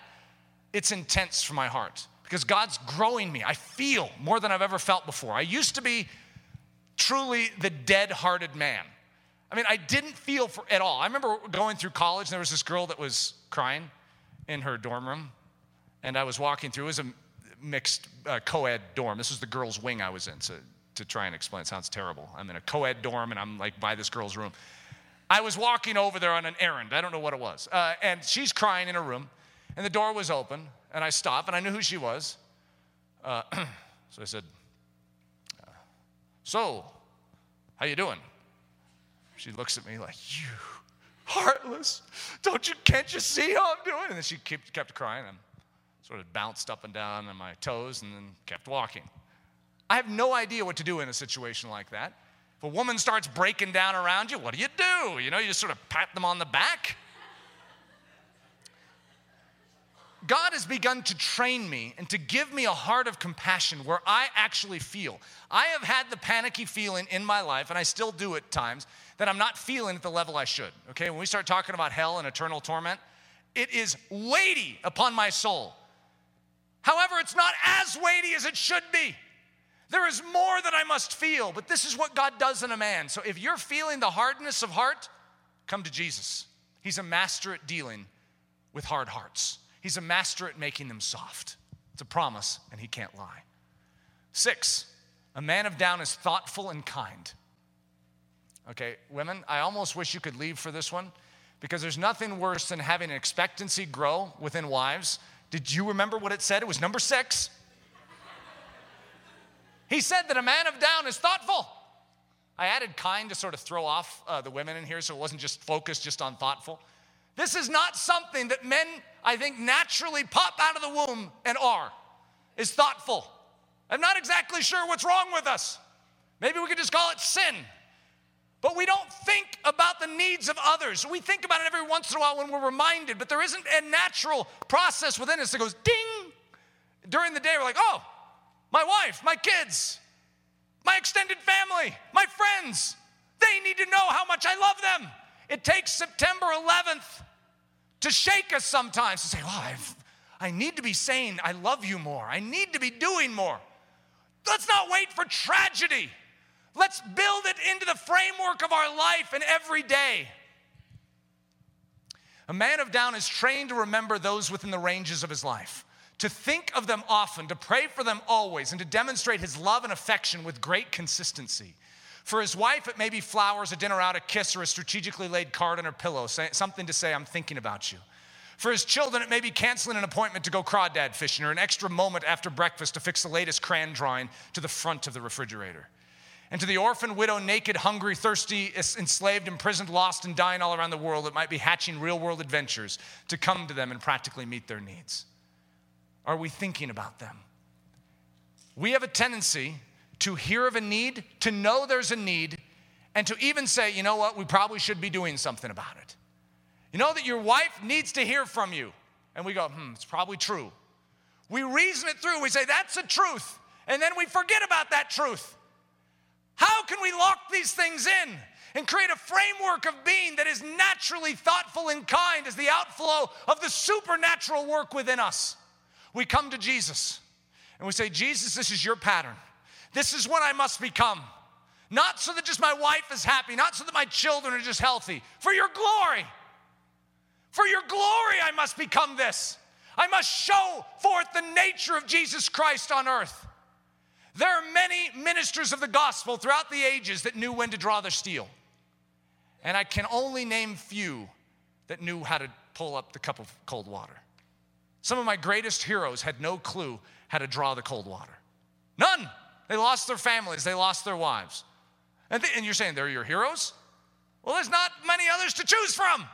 it's 0.73 0.91
intense 0.91 1.41
for 1.41 1.53
my 1.53 1.67
heart 1.67 2.05
because 2.23 2.43
God's 2.43 2.77
growing 2.79 3.31
me. 3.31 3.41
I 3.45 3.53
feel 3.53 4.09
more 4.21 4.41
than 4.41 4.51
I've 4.51 4.61
ever 4.61 4.77
felt 4.77 5.05
before. 5.05 5.31
I 5.31 5.41
used 5.41 5.75
to 5.75 5.81
be 5.81 6.09
truly 6.97 7.49
the 7.61 7.69
dead 7.69 8.11
hearted 8.11 8.53
man. 8.57 8.83
I 9.49 9.55
mean, 9.55 9.65
I 9.69 9.77
didn't 9.77 10.17
feel 10.17 10.49
for 10.49 10.65
at 10.69 10.81
all. 10.81 10.99
I 10.99 11.05
remember 11.05 11.37
going 11.49 11.77
through 11.77 11.91
college, 11.91 12.27
and 12.27 12.33
there 12.33 12.39
was 12.39 12.49
this 12.49 12.63
girl 12.63 12.87
that 12.87 12.99
was 12.99 13.35
crying 13.49 13.89
in 14.49 14.61
her 14.61 14.77
dorm 14.77 15.07
room, 15.07 15.31
and 16.03 16.17
I 16.17 16.25
was 16.25 16.37
walking 16.37 16.69
through. 16.69 16.83
It 16.83 16.87
was 16.87 16.99
a 16.99 17.05
mixed 17.61 18.07
uh, 18.25 18.39
co-ed 18.45 18.81
dorm. 18.95 19.17
This 19.17 19.29
was 19.29 19.39
the 19.39 19.45
girls' 19.45 19.81
wing 19.81 20.01
I 20.01 20.09
was 20.09 20.27
in. 20.27 20.39
So 20.41 20.55
to 20.95 21.05
try 21.05 21.25
and 21.25 21.35
explain, 21.35 21.61
it 21.61 21.67
sounds 21.67 21.89
terrible. 21.89 22.29
I'm 22.35 22.49
in 22.49 22.55
a 22.55 22.61
co-ed 22.61 23.01
dorm 23.01 23.31
and 23.31 23.39
I'm 23.39 23.57
like 23.57 23.79
by 23.79 23.95
this 23.95 24.09
girl's 24.09 24.37
room. 24.37 24.51
I 25.29 25.41
was 25.41 25.57
walking 25.57 25.97
over 25.97 26.19
there 26.19 26.31
on 26.31 26.45
an 26.45 26.55
errand. 26.59 26.93
I 26.93 27.01
don't 27.01 27.11
know 27.11 27.19
what 27.19 27.33
it 27.33 27.39
was. 27.39 27.67
Uh, 27.71 27.93
and 28.01 28.23
she's 28.23 28.53
crying 28.53 28.87
in 28.87 28.95
her 28.95 29.01
room, 29.01 29.29
and 29.75 29.85
the 29.85 29.89
door 29.89 30.13
was 30.13 30.31
open, 30.31 30.67
and 30.93 31.03
I 31.03 31.09
stopped, 31.09 31.49
and 31.49 31.55
I 31.55 31.59
knew 31.59 31.71
who 31.71 31.81
she 31.81 31.97
was. 31.97 32.37
Uh, 33.23 33.41
so 34.09 34.21
I 34.21 34.25
said, 34.25 34.43
"So, 36.43 36.85
how 37.75 37.85
you 37.85 37.95
doing?" 37.95 38.19
She 39.35 39.51
looks 39.51 39.77
at 39.77 39.85
me 39.85 39.97
like, 39.97 40.15
"You 40.39 40.47
heartless! 41.25 42.03
Don't 42.41 42.67
you? 42.67 42.75
Can't 42.85 43.13
you 43.13 43.19
see 43.19 43.53
how 43.53 43.71
I'm 43.71 43.83
doing?" 43.83 44.05
And 44.07 44.15
then 44.15 44.23
she 44.23 44.37
kept, 44.37 44.71
kept 44.71 44.93
crying. 44.95 45.25
Sort 46.07 46.21
of 46.21 46.31
bounced 46.31 46.69
up 46.69 46.85
and 46.85 46.93
down 46.93 47.27
on 47.27 47.35
my 47.35 47.53
toes 47.59 48.01
and 48.01 48.13
then 48.13 48.29
kept 48.45 48.69
walking. 48.69 49.03
I 49.89 49.97
have 49.97 50.09
no 50.09 50.33
idea 50.33 50.63
what 50.63 50.77
to 50.77 50.83
do 50.83 51.01
in 51.01 51.09
a 51.09 51.13
situation 51.13 51.69
like 51.69 51.89
that. 51.89 52.13
If 52.57 52.63
a 52.63 52.69
woman 52.69 52.97
starts 52.97 53.27
breaking 53.27 53.73
down 53.73 53.93
around 53.93 54.31
you, 54.31 54.39
what 54.39 54.53
do 54.53 54.59
you 54.59 54.67
do? 54.77 55.19
You 55.19 55.29
know, 55.31 55.37
you 55.37 55.47
just 55.47 55.59
sort 55.59 55.71
of 55.71 55.89
pat 55.89 56.07
them 56.13 56.23
on 56.23 56.39
the 56.39 56.45
back. 56.45 56.95
God 60.27 60.53
has 60.53 60.65
begun 60.65 61.03
to 61.03 61.17
train 61.17 61.69
me 61.69 61.93
and 61.97 62.09
to 62.09 62.17
give 62.17 62.53
me 62.53 62.65
a 62.65 62.71
heart 62.71 63.07
of 63.07 63.19
compassion 63.19 63.79
where 63.79 63.99
I 64.05 64.27
actually 64.33 64.79
feel. 64.79 65.19
I 65.51 65.65
have 65.65 65.83
had 65.83 66.09
the 66.09 66.17
panicky 66.17 66.65
feeling 66.65 67.07
in 67.11 67.23
my 67.23 67.41
life, 67.41 67.69
and 67.69 67.77
I 67.77 67.83
still 67.83 68.11
do 68.11 68.35
at 68.35 68.49
times, 68.49 68.87
that 69.17 69.27
I'm 69.27 69.37
not 69.37 69.57
feeling 69.57 69.97
at 69.97 70.01
the 70.01 70.11
level 70.11 70.37
I 70.37 70.45
should. 70.45 70.71
Okay, 70.91 71.09
when 71.09 71.19
we 71.19 71.25
start 71.25 71.45
talking 71.45 71.75
about 71.75 71.91
hell 71.91 72.17
and 72.17 72.27
eternal 72.27 72.59
torment, 72.59 72.99
it 73.55 73.71
is 73.71 73.95
weighty 74.09 74.79
upon 74.83 75.13
my 75.13 75.29
soul. 75.29 75.73
However, 76.87 77.15
it's 77.19 77.35
not 77.35 77.53
as 77.65 77.97
weighty 78.01 78.33
as 78.33 78.45
it 78.45 78.55
should 78.55 78.83
be. 78.93 79.13
There 79.89 80.07
is 80.07 80.23
more 80.23 80.61
that 80.63 80.73
I 80.73 80.85
must 80.85 81.13
feel, 81.13 81.51
but 81.51 81.67
this 81.67 81.83
is 81.83 81.97
what 81.97 82.15
God 82.15 82.39
does 82.39 82.63
in 82.63 82.71
a 82.71 82.77
man. 82.77 83.09
So 83.09 83.21
if 83.25 83.37
you're 83.37 83.57
feeling 83.57 83.99
the 83.99 84.09
hardness 84.09 84.63
of 84.63 84.69
heart, 84.69 85.09
come 85.67 85.83
to 85.83 85.91
Jesus. 85.91 86.45
He's 86.79 86.97
a 86.97 87.03
master 87.03 87.53
at 87.53 87.67
dealing 87.67 88.05
with 88.73 88.85
hard 88.85 89.09
hearts, 89.09 89.59
He's 89.81 89.97
a 89.97 90.01
master 90.01 90.47
at 90.47 90.57
making 90.57 90.87
them 90.87 91.01
soft. 91.01 91.57
It's 91.91 92.01
a 92.01 92.05
promise, 92.05 92.59
and 92.71 92.79
He 92.79 92.87
can't 92.87 93.15
lie. 93.17 93.43
Six, 94.31 94.85
a 95.35 95.41
man 95.41 95.65
of 95.65 95.77
down 95.77 95.99
is 95.99 96.15
thoughtful 96.15 96.69
and 96.69 96.85
kind. 96.85 97.33
Okay, 98.71 98.95
women, 99.09 99.43
I 99.45 99.59
almost 99.59 99.97
wish 99.97 100.13
you 100.13 100.21
could 100.21 100.37
leave 100.37 100.57
for 100.57 100.71
this 100.71 100.93
one 100.93 101.11
because 101.59 101.81
there's 101.81 101.97
nothing 101.97 102.39
worse 102.39 102.69
than 102.69 102.79
having 102.79 103.09
an 103.09 103.17
expectancy 103.17 103.85
grow 103.85 104.31
within 104.39 104.69
wives 104.69 105.19
did 105.49 105.73
you 105.73 105.87
remember 105.87 106.17
what 106.17 106.31
it 106.31 106.41
said? 106.41 106.61
It 106.61 106.67
was 106.67 106.81
number 106.81 106.99
six. 106.99 107.49
He 109.89 110.01
said 110.01 110.23
that 110.27 110.37
a 110.37 110.41
man 110.41 110.67
of 110.67 110.79
down 110.79 111.07
is 111.07 111.17
thoughtful. 111.17 111.67
I 112.57 112.67
added 112.67 112.97
kind 112.97 113.29
to 113.29 113.35
sort 113.35 113.53
of 113.53 113.59
throw 113.59 113.85
off 113.85 114.23
uh, 114.27 114.41
the 114.41 114.49
women 114.49 114.75
in 114.75 114.83
here 114.83 114.99
so 114.99 115.15
it 115.15 115.19
wasn't 115.19 115.39
just 115.39 115.61
focused 115.63 116.03
just 116.03 116.21
on 116.21 116.35
thoughtful. 116.35 116.79
This 117.35 117.55
is 117.55 117.69
not 117.69 117.95
something 117.95 118.47
that 118.47 118.65
men, 118.65 118.87
I 119.23 119.37
think, 119.37 119.59
naturally 119.59 120.23
pop 120.23 120.55
out 120.59 120.75
of 120.75 120.81
the 120.81 120.89
womb 120.89 121.31
and 121.45 121.57
are, 121.59 121.91
is 122.57 122.71
thoughtful. 122.71 123.25
I'm 123.89 124.01
not 124.01 124.17
exactly 124.17 124.61
sure 124.61 124.85
what's 124.87 125.05
wrong 125.05 125.27
with 125.31 125.47
us. 125.47 125.77
Maybe 126.41 126.59
we 126.59 126.67
could 126.67 126.77
just 126.77 126.91
call 126.91 127.11
it 127.11 127.19
sin. 127.19 127.55
But 128.67 128.75
we 128.75 128.85
don't 128.85 129.09
think 129.23 129.47
about 129.63 130.01
the 130.01 130.07
needs 130.07 130.49
of 130.49 130.57
others. 130.61 131.05
We 131.09 131.21
think 131.21 131.45
about 131.45 131.61
it 131.61 131.67
every 131.67 131.87
once 131.87 132.11
in 132.11 132.17
a 132.17 132.19
while 132.19 132.37
when 132.37 132.51
we're 132.51 132.65
reminded, 132.65 133.17
but 133.17 133.29
there 133.29 133.41
isn't 133.41 133.63
a 133.65 133.89
natural 133.89 134.45
process 134.67 135.17
within 135.17 135.39
us 135.39 135.53
that 135.53 135.59
goes 135.59 135.73
ding. 135.85 136.33
During 137.07 137.33
the 137.33 137.39
day, 137.39 137.55
we're 137.57 137.63
like, 137.63 137.77
oh, 137.79 138.03
my 138.73 138.83
wife, 138.83 139.21
my 139.23 139.37
kids, 139.37 140.01
my 140.85 140.97
extended 140.97 141.37
family, 141.37 141.95
my 142.11 142.25
friends, 142.25 142.97
they 143.39 143.61
need 143.63 143.77
to 143.77 143.85
know 143.85 144.05
how 144.09 144.25
much 144.25 144.45
I 144.45 144.59
love 144.59 144.81
them. 144.81 145.09
It 145.47 145.63
takes 145.63 145.93
September 145.93 146.47
11th 146.47 147.23
to 148.01 148.09
shake 148.09 148.53
us 148.53 148.65
sometimes 148.65 149.21
to 149.21 149.27
say, 149.29 149.39
oh, 149.45 149.63
I've, 149.63 149.95
I 150.41 150.51
need 150.51 150.75
to 150.75 150.81
be 150.81 150.91
saying, 150.91 151.39
I 151.41 151.53
love 151.53 151.85
you 151.85 151.99
more. 151.99 152.25
I 152.25 152.41
need 152.41 152.73
to 152.73 152.81
be 152.81 152.89
doing 152.89 153.33
more. 153.33 153.61
Let's 154.45 154.67
not 154.67 154.89
wait 154.91 155.13
for 155.13 155.23
tragedy. 155.23 156.09
Let's 156.77 157.01
build 157.01 157.45
it 157.45 157.57
into 157.71 157.85
the 157.85 157.97
framework 157.97 158.63
of 158.63 158.71
our 158.71 158.95
life 158.95 159.33
and 159.33 159.43
every 159.43 159.81
day. 159.81 160.27
A 162.47 162.53
man 162.53 162.79
of 162.79 162.91
down 162.91 163.15
is 163.15 163.27
trained 163.27 163.69
to 163.69 163.75
remember 163.75 164.19
those 164.19 164.51
within 164.51 164.71
the 164.71 164.77
ranges 164.79 165.23
of 165.23 165.29
his 165.29 165.43
life, 165.43 165.83
to 166.19 166.29
think 166.29 166.71
of 166.75 166.87
them 166.87 167.03
often, 167.09 167.47
to 167.47 167.55
pray 167.55 167.87
for 167.87 168.03
them 168.03 168.21
always, 168.27 168.71
and 168.71 168.79
to 168.79 168.85
demonstrate 168.85 169.41
his 169.41 169.57
love 169.57 169.83
and 169.83 169.91
affection 169.91 170.43
with 170.43 170.61
great 170.61 170.91
consistency. 170.91 171.73
For 172.23 172.41
his 172.41 172.55
wife, 172.55 172.87
it 172.87 172.97
may 172.97 173.09
be 173.09 173.21
flowers, 173.21 173.71
a 173.71 173.75
dinner 173.75 173.99
out, 173.99 174.15
a 174.15 174.19
kiss, 174.19 174.55
or 174.55 174.61
a 174.61 174.67
strategically 174.67 175.27
laid 175.27 175.51
card 175.51 175.79
on 175.79 175.85
her 175.85 175.91
pillow, 175.91 176.27
something 176.27 176.85
to 176.85 176.93
say, 176.93 177.13
I'm 177.13 177.25
thinking 177.25 177.57
about 177.57 177.91
you. 177.91 177.97
For 178.57 178.71
his 178.71 178.85
children, 178.85 179.21
it 179.21 179.29
may 179.29 179.39
be 179.39 179.51
canceling 179.51 179.97
an 179.97 180.03
appointment 180.03 180.45
to 180.45 180.51
go 180.51 180.63
crawdad 180.63 181.15
fishing 181.15 181.45
or 181.45 181.51
an 181.51 181.59
extra 181.59 181.89
moment 181.89 182.23
after 182.25 182.49
breakfast 182.49 182.95
to 182.95 182.99
fix 182.99 183.23
the 183.23 183.29
latest 183.29 183.61
crayon 183.61 183.93
drawing 183.93 184.29
to 184.53 184.61
the 184.61 184.67
front 184.67 185.07
of 185.07 185.13
the 185.13 185.21
refrigerator. 185.21 185.87
And 186.49 186.61
to 186.61 186.67
the 186.67 186.77
orphan, 186.77 187.15
widow, 187.15 187.39
naked, 187.39 187.75
hungry, 187.77 188.15
thirsty, 188.15 188.71
enslaved, 188.75 189.47
imprisoned, 189.47 189.89
lost, 189.89 190.23
and 190.23 190.35
dying 190.35 190.61
all 190.61 190.73
around 190.73 190.91
the 190.91 190.97
world 190.97 191.25
that 191.25 191.33
might 191.33 191.49
be 191.49 191.57
hatching 191.57 191.99
real 191.99 192.17
world 192.17 192.39
adventures 192.39 192.99
to 193.27 193.37
come 193.37 193.67
to 193.67 193.73
them 193.73 193.91
and 193.91 193.99
practically 193.99 194.45
meet 194.45 194.67
their 194.67 194.79
needs. 194.79 195.25
Are 196.25 196.37
we 196.37 196.47
thinking 196.47 196.89
about 196.89 197.19
them? 197.19 197.37
We 198.77 198.91
have 198.91 199.03
a 199.03 199.07
tendency 199.07 199.75
to 200.19 200.35
hear 200.35 200.67
of 200.67 200.75
a 200.75 200.81
need, 200.81 201.23
to 201.41 201.51
know 201.51 201.85
there's 201.85 202.11
a 202.11 202.15
need, 202.15 202.57
and 203.13 203.27
to 203.27 203.35
even 203.39 203.67
say, 203.67 203.91
you 203.91 204.03
know 204.03 204.15
what, 204.15 204.37
we 204.37 204.45
probably 204.45 204.79
should 204.79 205.01
be 205.01 205.09
doing 205.09 205.37
something 205.37 205.71
about 205.71 205.97
it. 206.01 206.15
You 206.93 206.99
know 206.99 207.13
that 207.13 207.25
your 207.25 207.41
wife 207.41 207.81
needs 207.83 208.13
to 208.13 208.21
hear 208.21 208.45
from 208.45 208.71
you. 208.71 208.93
And 209.35 209.45
we 209.45 209.53
go, 209.53 209.67
hmm, 209.67 209.93
it's 209.93 210.05
probably 210.05 210.37
true. 210.37 210.71
We 211.49 211.63
reason 211.63 212.09
it 212.09 212.17
through, 212.17 212.41
we 212.41 212.49
say, 212.49 212.65
that's 212.65 212.95
the 212.95 213.03
truth. 213.03 213.59
And 213.87 214.01
then 214.01 214.11
we 214.17 214.25
forget 214.25 214.61
about 214.65 214.91
that 214.91 215.09
truth. 215.09 215.56
How 216.57 216.83
can 216.83 216.97
we 217.01 217.11
lock 217.11 217.51
these 217.51 217.71
things 217.71 218.05
in 218.05 218.35
and 218.75 218.85
create 218.87 219.09
a 219.09 219.15
framework 219.15 219.87
of 219.87 219.95
being 220.05 220.35
that 220.35 220.45
is 220.45 220.61
naturally 220.61 221.33
thoughtful 221.33 221.87
and 221.89 222.05
kind 222.05 222.45
as 222.45 222.55
the 222.55 222.69
outflow 222.69 223.31
of 223.47 223.61
the 223.61 223.69
supernatural 223.69 224.67
work 224.67 224.93
within 224.93 225.19
us? 225.19 225.55
we 226.17 226.25
come 226.25 226.49
to 226.49 226.57
Jesus 226.57 227.19
and 227.77 227.85
we 227.85 227.93
say, 227.93 228.09
Jesus, 228.09 228.55
this 228.55 228.71
is 228.71 228.83
your 228.83 228.95
pattern. 228.95 229.35
This 229.93 230.13
is 230.13 230.27
what 230.27 230.41
I 230.43 230.51
must 230.51 230.81
become. 230.81 231.21
Not 231.89 232.19
so 232.19 232.33
that 232.33 232.43
just 232.43 232.59
my 232.59 232.73
wife 232.73 233.09
is 233.13 233.23
happy, 233.23 233.55
not 233.55 233.75
so 233.75 233.85
that 233.85 233.93
my 233.93 234.05
children 234.05 234.53
are 234.53 234.59
just 234.59 234.81
healthy, 234.81 235.21
for 235.39 235.53
your 235.53 235.69
glory. 235.73 236.25
For 237.51 237.65
your 237.67 237.81
glory, 237.87 238.41
I 238.43 238.51
must 238.55 238.77
become 238.77 239.15
this. 239.15 239.57
I 239.97 240.07
must 240.07 240.29
show 240.29 240.85
forth 240.99 241.27
the 241.33 241.43
nature 241.55 241.95
of 241.95 242.05
Jesus 242.07 242.49
Christ 242.49 242.91
on 242.91 243.07
earth. 243.07 243.45
There 244.37 244.47
are 244.47 244.61
many 244.71 245.09
ministers 245.17 245.73
of 245.73 245.79
the 245.79 245.87
gospel 245.87 246.37
throughout 246.37 246.69
the 246.69 246.83
ages 246.83 247.23
that 247.23 247.35
knew 247.35 247.51
when 247.51 247.71
to 247.71 247.77
draw 247.77 248.01
their 248.01 248.11
steel. 248.11 248.47
And 249.63 249.75
I 249.75 249.83
can 249.83 250.05
only 250.11 250.45
name 250.45 250.75
few 250.75 251.27
that 251.87 252.03
knew 252.03 252.23
how 252.23 252.37
to 252.37 252.47
pull 252.75 252.95
up 252.95 253.13
the 253.13 253.19
cup 253.19 253.39
of 253.39 253.51
cold 253.65 253.87
water. 253.87 254.13
Some 255.01 255.17
of 255.17 255.25
my 255.25 255.37
greatest 255.37 255.83
heroes 255.83 256.21
had 256.21 256.39
no 256.39 256.57
clue 256.59 256.99
how 257.29 257.39
to 257.39 257.47
draw 257.47 257.73
the 257.73 257.81
cold 257.81 258.05
water. 258.05 258.37
None. 258.99 259.27
They 259.69 259.75
lost 259.75 260.07
their 260.07 260.17
families, 260.17 260.63
they 260.63 260.75
lost 260.75 261.03
their 261.03 261.17
wives. 261.17 261.63
And, 262.29 262.43
and 262.55 262.63
you're 262.63 262.75
saying 262.75 262.93
they're 262.93 263.09
your 263.09 263.23
heroes? 263.23 263.73
Well, 264.43 264.53
there's 264.55 264.69
not 264.69 264.91
many 265.05 265.23
others 265.33 265.53
to 265.55 265.65
choose 265.65 265.95
from. 265.95 266.25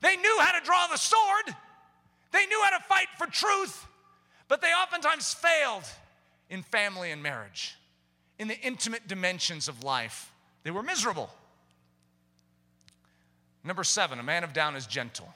They 0.00 0.16
knew 0.16 0.36
how 0.40 0.58
to 0.58 0.64
draw 0.64 0.88
the 0.88 0.98
sword, 0.98 1.56
they 2.32 2.46
knew 2.46 2.60
how 2.64 2.76
to 2.76 2.84
fight 2.84 3.06
for 3.16 3.26
truth, 3.26 3.86
but 4.48 4.60
they 4.60 4.68
oftentimes 4.68 5.32
failed 5.34 5.84
in 6.50 6.62
family 6.62 7.10
and 7.10 7.22
marriage. 7.22 7.76
In 8.38 8.48
the 8.48 8.58
intimate 8.60 9.08
dimensions 9.08 9.68
of 9.68 9.82
life, 9.82 10.32
they 10.62 10.70
were 10.70 10.82
miserable. 10.82 11.30
Number 13.64 13.84
seven, 13.84 14.18
a 14.18 14.22
man 14.22 14.44
of 14.44 14.52
down 14.52 14.76
is 14.76 14.86
gentle. 14.86 15.34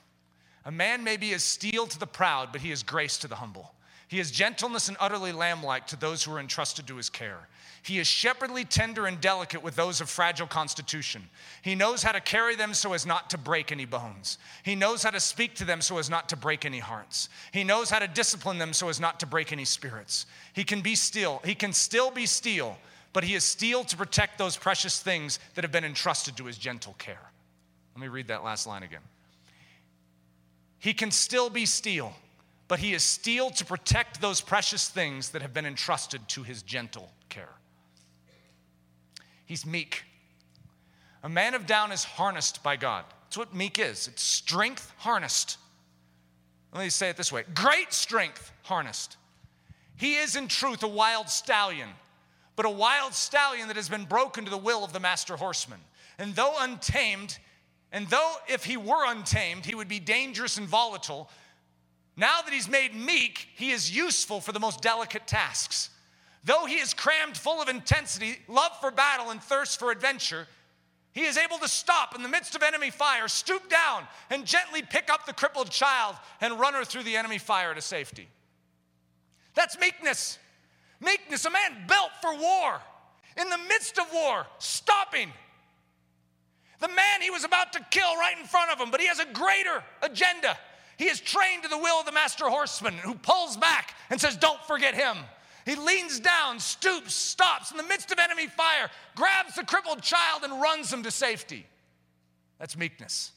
A 0.64 0.70
man 0.70 1.02
may 1.02 1.16
be 1.16 1.34
as 1.34 1.42
steel 1.42 1.86
to 1.86 1.98
the 1.98 2.06
proud, 2.06 2.52
but 2.52 2.60
he 2.60 2.70
is 2.70 2.82
grace 2.82 3.18
to 3.18 3.28
the 3.28 3.34
humble. 3.36 3.74
He 4.08 4.20
is 4.20 4.30
gentleness 4.30 4.88
and 4.88 4.96
utterly 5.00 5.32
lamb 5.32 5.62
like 5.62 5.86
to 5.88 5.96
those 5.96 6.22
who 6.22 6.32
are 6.32 6.40
entrusted 6.40 6.86
to 6.86 6.96
his 6.96 7.08
care. 7.08 7.48
He 7.82 7.98
is 7.98 8.06
shepherdly 8.06 8.64
tender 8.64 9.06
and 9.06 9.20
delicate 9.20 9.62
with 9.62 9.74
those 9.74 10.00
of 10.00 10.08
fragile 10.08 10.46
constitution. 10.46 11.28
He 11.62 11.74
knows 11.74 12.02
how 12.02 12.12
to 12.12 12.20
carry 12.20 12.54
them 12.54 12.74
so 12.74 12.92
as 12.92 13.04
not 13.04 13.28
to 13.30 13.38
break 13.38 13.72
any 13.72 13.86
bones. 13.86 14.38
He 14.62 14.76
knows 14.76 15.02
how 15.02 15.10
to 15.10 15.18
speak 15.18 15.54
to 15.56 15.64
them 15.64 15.80
so 15.80 15.98
as 15.98 16.08
not 16.08 16.28
to 16.28 16.36
break 16.36 16.64
any 16.64 16.78
hearts. 16.78 17.28
He 17.52 17.64
knows 17.64 17.90
how 17.90 17.98
to 17.98 18.06
discipline 18.06 18.58
them 18.58 18.72
so 18.72 18.88
as 18.88 19.00
not 19.00 19.18
to 19.20 19.26
break 19.26 19.52
any 19.52 19.64
spirits. 19.64 20.26
He 20.52 20.62
can 20.62 20.80
be 20.80 20.94
still, 20.94 21.40
he 21.44 21.56
can 21.56 21.72
still 21.72 22.12
be 22.12 22.24
steel, 22.26 22.78
but 23.12 23.24
he 23.24 23.34
is 23.34 23.42
steel 23.42 23.82
to 23.84 23.96
protect 23.96 24.38
those 24.38 24.56
precious 24.56 25.00
things 25.00 25.40
that 25.54 25.64
have 25.64 25.72
been 25.72 25.84
entrusted 25.84 26.36
to 26.36 26.44
his 26.44 26.58
gentle 26.58 26.94
care. 26.98 27.30
Let 27.96 28.00
me 28.00 28.08
read 28.08 28.28
that 28.28 28.44
last 28.44 28.66
line 28.66 28.84
again. 28.84 29.02
He 30.78 30.94
can 30.94 31.10
still 31.10 31.50
be 31.50 31.66
steel 31.66 32.14
but 32.72 32.78
he 32.78 32.94
is 32.94 33.02
steel 33.02 33.50
to 33.50 33.66
protect 33.66 34.22
those 34.22 34.40
precious 34.40 34.88
things 34.88 35.28
that 35.28 35.42
have 35.42 35.52
been 35.52 35.66
entrusted 35.66 36.26
to 36.26 36.42
his 36.42 36.62
gentle 36.62 37.10
care. 37.28 37.50
He's 39.46 39.66
meek. 39.66 40.04
A 41.22 41.28
man 41.28 41.54
of 41.54 41.66
down 41.66 41.92
is 41.92 42.04
harnessed 42.04 42.62
by 42.62 42.76
God. 42.76 43.04
That's 43.24 43.38
what 43.38 43.54
meek 43.54 43.78
is 43.78 44.08
it's 44.08 44.22
strength 44.22 44.92
harnessed. 44.98 45.58
Let 46.72 46.84
me 46.84 46.90
say 46.90 47.10
it 47.10 47.16
this 47.16 47.32
way 47.32 47.44
great 47.54 47.92
strength 47.92 48.52
harnessed. 48.62 49.16
He 49.96 50.16
is 50.16 50.36
in 50.36 50.48
truth 50.48 50.82
a 50.82 50.88
wild 50.88 51.28
stallion, 51.28 51.88
but 52.56 52.66
a 52.66 52.70
wild 52.70 53.14
stallion 53.14 53.68
that 53.68 53.76
has 53.76 53.88
been 53.88 54.04
broken 54.04 54.44
to 54.44 54.50
the 54.50 54.58
will 54.58 54.84
of 54.84 54.92
the 54.92 55.00
master 55.00 55.36
horseman. 55.36 55.78
And 56.18 56.34
though 56.34 56.54
untamed, 56.58 57.38
and 57.92 58.08
though 58.08 58.34
if 58.48 58.64
he 58.64 58.76
were 58.76 59.06
untamed, 59.06 59.64
he 59.64 59.74
would 59.74 59.88
be 59.88 60.00
dangerous 60.00 60.58
and 60.58 60.66
volatile, 60.66 61.30
now 62.16 62.42
that 62.42 62.52
he's 62.52 62.68
made 62.68 62.94
meek, 62.94 63.48
he 63.54 63.70
is 63.70 63.94
useful 63.94 64.40
for 64.40 64.52
the 64.52 64.60
most 64.60 64.82
delicate 64.82 65.26
tasks. 65.26 65.90
Though 66.44 66.66
he 66.66 66.76
is 66.76 66.92
crammed 66.92 67.36
full 67.36 67.62
of 67.62 67.68
intensity, 67.68 68.38
love 68.48 68.72
for 68.80 68.90
battle, 68.90 69.30
and 69.30 69.40
thirst 69.40 69.78
for 69.78 69.90
adventure, 69.90 70.48
he 71.12 71.22
is 71.22 71.36
able 71.36 71.58
to 71.58 71.68
stop 71.68 72.14
in 72.16 72.22
the 72.22 72.28
midst 72.28 72.54
of 72.56 72.62
enemy 72.62 72.90
fire, 72.90 73.28
stoop 73.28 73.68
down, 73.68 74.04
and 74.30 74.46
gently 74.46 74.82
pick 74.82 75.10
up 75.10 75.26
the 75.26 75.32
crippled 75.32 75.70
child 75.70 76.16
and 76.40 76.58
run 76.58 76.74
her 76.74 76.84
through 76.84 77.04
the 77.04 77.16
enemy 77.16 77.38
fire 77.38 77.74
to 77.74 77.80
safety. 77.80 78.28
That's 79.54 79.78
meekness. 79.78 80.38
Meekness, 81.00 81.44
a 81.44 81.50
man 81.50 81.84
built 81.86 82.10
for 82.20 82.34
war, 82.34 82.80
in 83.36 83.48
the 83.50 83.58
midst 83.68 83.98
of 83.98 84.06
war, 84.12 84.46
stopping. 84.58 85.30
The 86.80 86.88
man 86.88 87.20
he 87.20 87.30
was 87.30 87.44
about 87.44 87.72
to 87.74 87.86
kill 87.90 88.16
right 88.16 88.36
in 88.38 88.46
front 88.46 88.72
of 88.72 88.80
him, 88.80 88.90
but 88.90 89.00
he 89.00 89.06
has 89.06 89.20
a 89.20 89.26
greater 89.26 89.84
agenda. 90.00 90.56
He 90.96 91.04
is 91.06 91.20
trained 91.20 91.62
to 91.64 91.68
the 91.68 91.78
will 91.78 92.00
of 92.00 92.06
the 92.06 92.12
master 92.12 92.48
horseman 92.48 92.94
who 92.94 93.14
pulls 93.14 93.56
back 93.56 93.94
and 94.10 94.20
says, 94.20 94.36
Don't 94.36 94.62
forget 94.64 94.94
him. 94.94 95.16
He 95.64 95.76
leans 95.76 96.18
down, 96.18 96.58
stoops, 96.58 97.14
stops 97.14 97.70
in 97.70 97.76
the 97.76 97.82
midst 97.84 98.10
of 98.10 98.18
enemy 98.18 98.46
fire, 98.46 98.90
grabs 99.14 99.54
the 99.54 99.64
crippled 99.64 100.02
child, 100.02 100.42
and 100.42 100.60
runs 100.60 100.92
him 100.92 101.02
to 101.04 101.10
safety. 101.10 101.66
That's 102.58 102.76
meekness. 102.76 103.32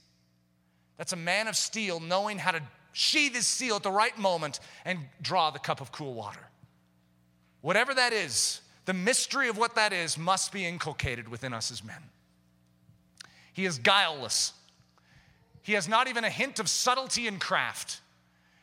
That's 0.98 1.14
a 1.14 1.18
man 1.18 1.48
of 1.48 1.56
steel 1.56 2.00
knowing 2.00 2.38
how 2.40 2.52
to 2.52 2.62
sheathe 2.94 3.36
his 3.36 3.48
steel 3.48 3.76
at 3.76 3.84
the 3.84 3.92
right 3.92 4.18
moment 4.18 4.60
and 4.86 5.00
draw 5.22 5.52
the 5.52 5.60
cup 5.60 5.82
of 5.82 5.92
cool 5.92 6.14
water. 6.14 6.40
Whatever 7.62 7.94
that 7.94 8.14
is, 8.14 8.62
the 8.86 8.94
mystery 8.94 9.50
of 9.50 9.58
what 9.58 9.76
that 9.76 9.92
is 9.92 10.18
must 10.18 10.52
be 10.52 10.66
inculcated 10.66 11.28
within 11.28 11.54
us 11.54 11.72
as 11.72 11.84
men. 11.84 12.02
He 13.54 13.66
is 13.66 13.80
guileless. 13.80 14.54
He 15.62 15.74
has 15.74 15.88
not 15.88 16.08
even 16.08 16.24
a 16.24 16.30
hint 16.30 16.60
of 16.60 16.70
subtlety 16.70 17.28
and 17.28 17.42
craft. 17.42 18.02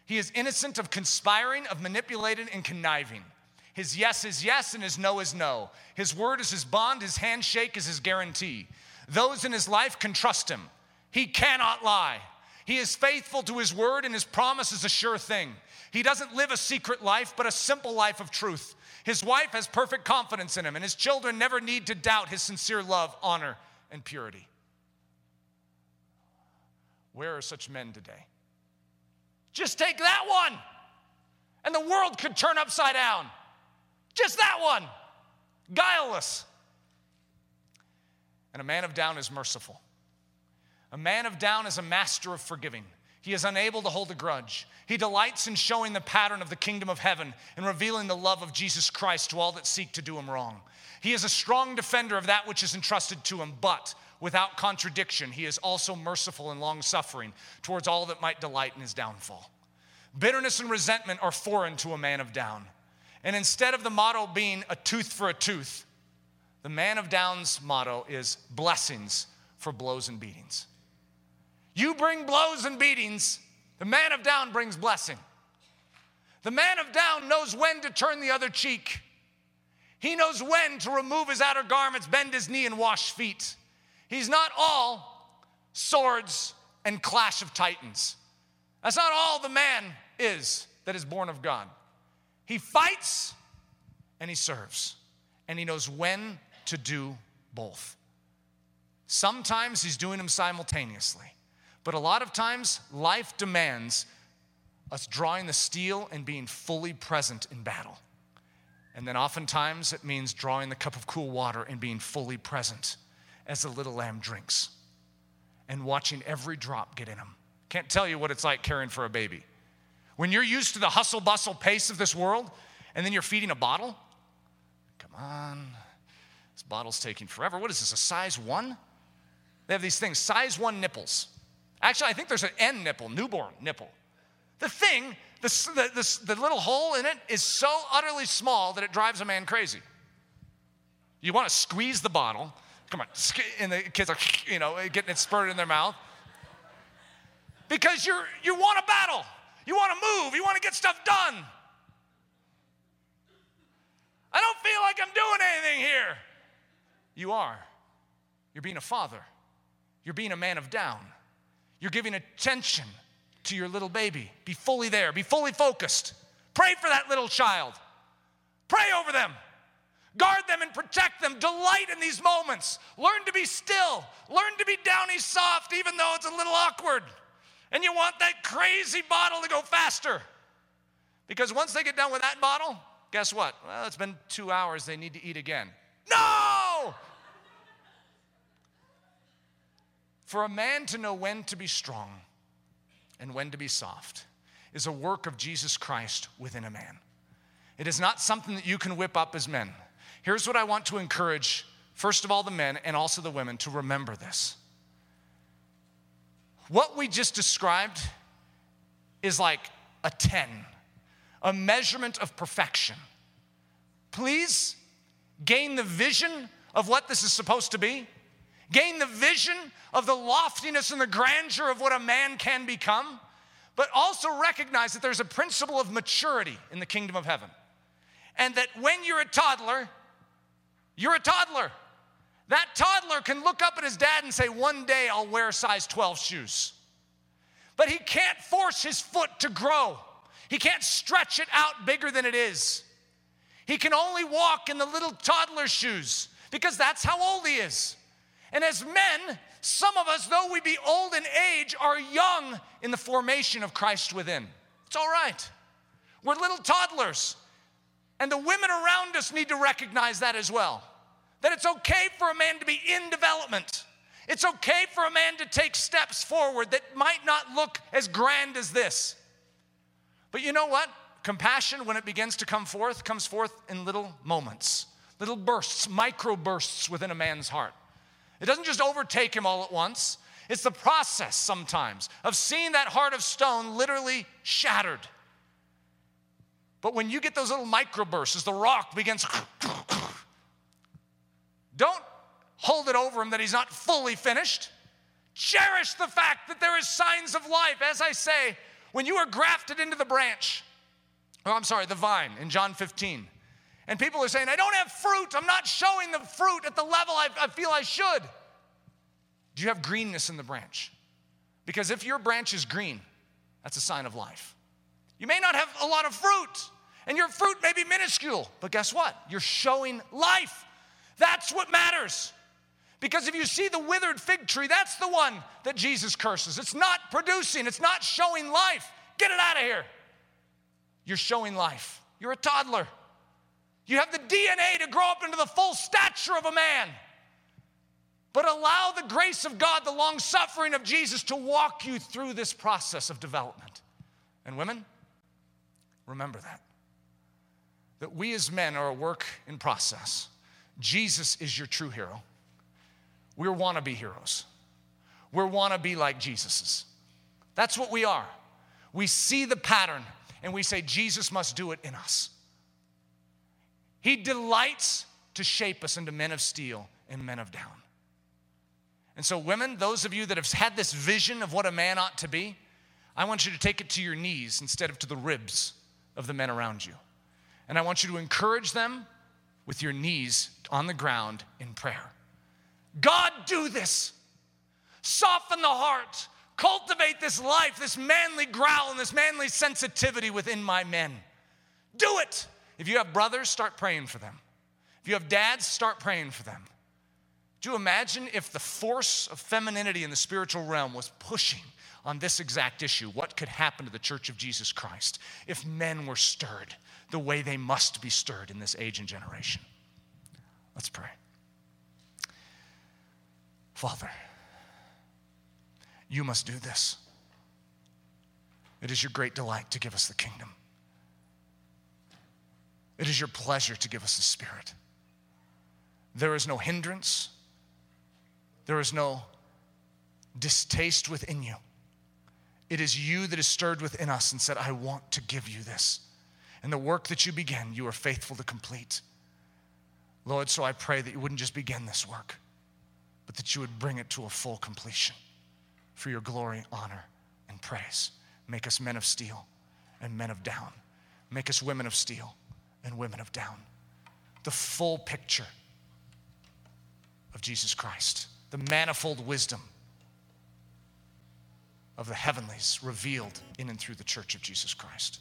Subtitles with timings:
[0.07, 3.25] He is innocent of conspiring, of manipulating, and conniving.
[3.73, 5.71] His yes is yes and his no is no.
[5.95, 8.69] His word is his bond, his handshake is his guarantee.
[9.09, 10.69] Those in his life can trust him.
[11.11, 12.19] He cannot lie.
[12.65, 15.55] He is faithful to his word, and his promise is a sure thing.
[15.91, 18.75] He doesn't live a secret life, but a simple life of truth.
[19.05, 22.41] His wife has perfect confidence in him, and his children never need to doubt his
[22.41, 23.57] sincere love, honor,
[23.91, 24.47] and purity.
[27.13, 28.27] Where are such men today?
[29.53, 30.59] Just take that one,
[31.65, 33.27] and the world could turn upside down.
[34.15, 34.85] Just that one,
[35.73, 36.45] guileless.
[38.53, 39.81] And a man of down is merciful.
[40.93, 42.85] A man of down is a master of forgiving.
[43.23, 44.67] He is unable to hold a grudge.
[44.87, 48.43] He delights in showing the pattern of the kingdom of heaven and revealing the love
[48.43, 50.61] of Jesus Christ to all that seek to do him wrong.
[51.01, 55.31] He is a strong defender of that which is entrusted to him, but without contradiction,
[55.31, 57.33] he is also merciful and long suffering
[57.63, 59.51] towards all that might delight in his downfall.
[60.19, 62.67] Bitterness and resentment are foreign to a man of down.
[63.25, 65.85] And instead of the motto being a tooth for a tooth,
[66.63, 69.27] the man of down's motto is blessings
[69.59, 70.67] for blows and beatings.
[71.75, 73.39] You bring blows and beatings,
[73.79, 75.19] the man of down brings blessing.
[76.43, 79.01] The man of down knows when to turn the other cheek.
[80.01, 83.55] He knows when to remove his outer garments, bend his knee, and wash feet.
[84.09, 85.39] He's not all
[85.73, 86.55] swords
[86.85, 88.17] and clash of titans.
[88.83, 89.85] That's not all the man
[90.19, 91.69] is that is born of God.
[92.53, 93.33] He fights
[94.21, 94.97] and he serves,
[95.49, 97.17] and he knows when to do
[97.55, 97.97] both.
[99.07, 101.33] Sometimes he's doing them simultaneously,
[101.83, 104.05] but a lot of times life demands
[104.91, 107.97] us drawing the steel and being fully present in battle.
[108.95, 112.99] And then oftentimes it means drawing the cup of cool water and being fully present
[113.47, 114.69] as the little lamb drinks
[115.71, 117.35] and watching every drop get in him.
[117.71, 119.43] Can't tell you what it's like caring for a baby.
[120.23, 122.49] When you're used to the hustle bustle pace of this world,
[122.95, 123.97] and then you're feeding a bottle?
[125.01, 125.67] Come on.
[126.55, 127.59] This bottle's taking forever.
[127.59, 128.77] What is this, a size one?
[129.67, 131.27] They have these things, size one nipples.
[131.83, 133.91] Actually, I think there's an N nipple, newborn nipple.
[134.61, 138.85] The thing, the, the, the, the little hole in it is so utterly small that
[138.85, 139.81] it drives a man crazy.
[141.21, 142.55] You want to squeeze the bottle.
[142.91, 143.09] Come on,
[143.59, 144.17] and the kids are,
[144.47, 145.97] you know, getting it spurted in their mouth.
[147.69, 149.25] Because you're, you want a battle.
[149.67, 150.35] You want to move.
[150.35, 151.45] You want to get stuff done.
[154.33, 156.17] I don't feel like I'm doing anything here.
[157.15, 157.59] You are.
[158.55, 159.21] You're being a father.
[160.05, 161.01] You're being a man of down.
[161.81, 162.85] You're giving attention
[163.45, 164.31] to your little baby.
[164.45, 166.15] Be fully there, be fully focused.
[166.55, 167.75] Pray for that little child.
[168.69, 169.33] Pray over them.
[170.17, 171.39] Guard them and protect them.
[171.39, 172.79] Delight in these moments.
[172.99, 174.05] Learn to be still.
[174.29, 177.03] Learn to be downy soft, even though it's a little awkward.
[177.73, 180.23] And you want that crazy bottle to go faster.
[181.27, 182.77] Because once they get done with that bottle,
[183.11, 183.55] guess what?
[183.67, 184.85] Well, it's been two hours.
[184.85, 185.69] They need to eat again.
[186.11, 186.95] No!
[190.27, 192.21] For a man to know when to be strong
[193.19, 194.25] and when to be soft
[194.75, 196.99] is a work of Jesus Christ within a man.
[197.79, 199.71] It is not something that you can whip up as men.
[200.23, 203.57] Here's what I want to encourage, first of all, the men and also the women
[203.59, 204.57] to remember this.
[206.73, 208.01] What we just described
[209.23, 209.61] is like
[210.05, 210.49] a 10,
[211.43, 212.97] a measurement of perfection.
[214.11, 214.77] Please
[215.45, 218.07] gain the vision of what this is supposed to be,
[218.73, 219.55] gain the vision
[219.93, 223.21] of the loftiness and the grandeur of what a man can become,
[223.77, 227.51] but also recognize that there's a principle of maturity in the kingdom of heaven.
[228.39, 229.91] And that when you're a toddler,
[230.97, 231.71] you're a toddler.
[232.53, 235.87] That toddler can look up at his dad and say, One day I'll wear size
[235.87, 236.75] 12 shoes.
[237.79, 239.97] But he can't force his foot to grow,
[240.51, 242.85] he can't stretch it out bigger than it is.
[243.65, 247.97] He can only walk in the little toddler shoes because that's how old he is.
[248.53, 251.23] And as men, some of us, though we be old in
[251.59, 254.47] age, are young in the formation of Christ within.
[254.89, 255.51] It's all right.
[256.23, 257.37] We're little toddlers.
[258.21, 260.83] And the women around us need to recognize that as well.
[261.43, 263.85] That it's okay for a man to be in development.
[264.29, 268.57] It's okay for a man to take steps forward that might not look as grand
[268.57, 269.17] as this.
[270.31, 270.89] But you know what?
[271.23, 274.87] Compassion, when it begins to come forth, comes forth in little moments,
[275.21, 277.75] little bursts, micro bursts within a man's heart.
[278.41, 280.19] It doesn't just overtake him all at once.
[280.49, 285.01] It's the process sometimes of seeing that heart of stone literally shattered.
[286.81, 289.25] But when you get those little microbursts as the rock begins,
[291.77, 292.03] don't
[292.57, 294.71] hold it over him that he's not fully finished.
[295.35, 297.83] Cherish the fact that there is signs of life.
[297.83, 298.57] As I say,
[298.93, 300.63] when you are grafted into the branch,
[301.47, 303.27] oh, I'm sorry, the vine in John 15,
[303.89, 305.35] and people are saying, I don't have fruit.
[305.35, 308.23] I'm not showing the fruit at the level I, I feel I should.
[309.55, 310.93] Do you have greenness in the branch?
[311.67, 313.01] Because if your branch is green,
[313.63, 314.55] that's a sign of life.
[315.19, 316.71] You may not have a lot of fruit,
[317.07, 319.17] and your fruit may be minuscule, but guess what?
[319.29, 320.65] You're showing life.
[321.23, 322.33] That's what matters.
[322.99, 326.59] Because if you see the withered fig tree, that's the one that Jesus curses.
[326.59, 328.91] It's not producing, it's not showing life.
[329.19, 329.85] Get it out of here.
[331.05, 332.01] You're showing life.
[332.19, 332.89] You're a toddler.
[333.87, 336.89] You have the DNA to grow up into the full stature of a man.
[338.33, 342.33] But allow the grace of God, the long suffering of Jesus to walk you through
[342.33, 343.81] this process of development.
[344.45, 344.85] And women,
[346.07, 346.61] remember that.
[348.01, 350.27] That we as men are a work in process.
[350.83, 352.23] Jesus is your true hero.
[353.37, 354.45] We're wannabe heroes.
[355.33, 356.85] We're wannabe like Jesus's.
[357.55, 358.27] That's what we are.
[358.93, 360.03] We see the pattern
[360.43, 362.31] and we say, Jesus must do it in us.
[364.01, 367.71] He delights to shape us into men of steel and men of down.
[369.17, 371.99] And so, women, those of you that have had this vision of what a man
[371.99, 372.57] ought to be,
[373.17, 375.75] I want you to take it to your knees instead of to the ribs
[376.17, 376.95] of the men around you.
[377.69, 379.07] And I want you to encourage them
[379.67, 382.11] with your knees on the ground in prayer.
[383.01, 384.13] God, do this.
[385.03, 386.27] Soften the heart.
[386.57, 391.13] Cultivate this life, this manly growl, and this manly sensitivity within my men.
[391.97, 392.47] Do it.
[392.79, 394.39] If you have brothers, start praying for them.
[395.03, 396.65] If you have dads, start praying for them.
[397.61, 401.63] Do you imagine if the force of femininity in the spiritual realm was pushing
[402.05, 403.09] on this exact issue?
[403.09, 406.75] What could happen to the church of Jesus Christ if men were stirred
[407.11, 409.63] the way they must be stirred in this age and generation?
[410.75, 411.11] Let's pray.
[413.75, 414.11] Father,
[416.09, 416.97] you must do this.
[418.81, 420.51] It is your great delight to give us the kingdom.
[422.99, 424.75] It is your pleasure to give us the Spirit.
[426.15, 427.31] There is no hindrance,
[428.67, 429.23] there is no
[430.39, 431.55] distaste within you.
[432.71, 435.63] It is you that is stirred within us and said, I want to give you
[435.63, 436.01] this.
[436.63, 439.01] And the work that you begin, you are faithful to complete.
[440.25, 442.37] Lord, so I pray that you wouldn't just begin this work,
[443.27, 445.17] but that you would bring it to a full completion
[445.95, 447.05] for your glory, honor,
[447.49, 448.13] and praise.
[448.49, 449.47] Make us men of steel
[450.01, 450.73] and men of down.
[451.31, 452.35] Make us women of steel
[452.85, 453.57] and women of down.
[454.45, 455.47] The full picture
[457.35, 459.61] of Jesus Christ, the manifold wisdom
[461.97, 465.21] of the heavenlies revealed in and through the church of Jesus Christ.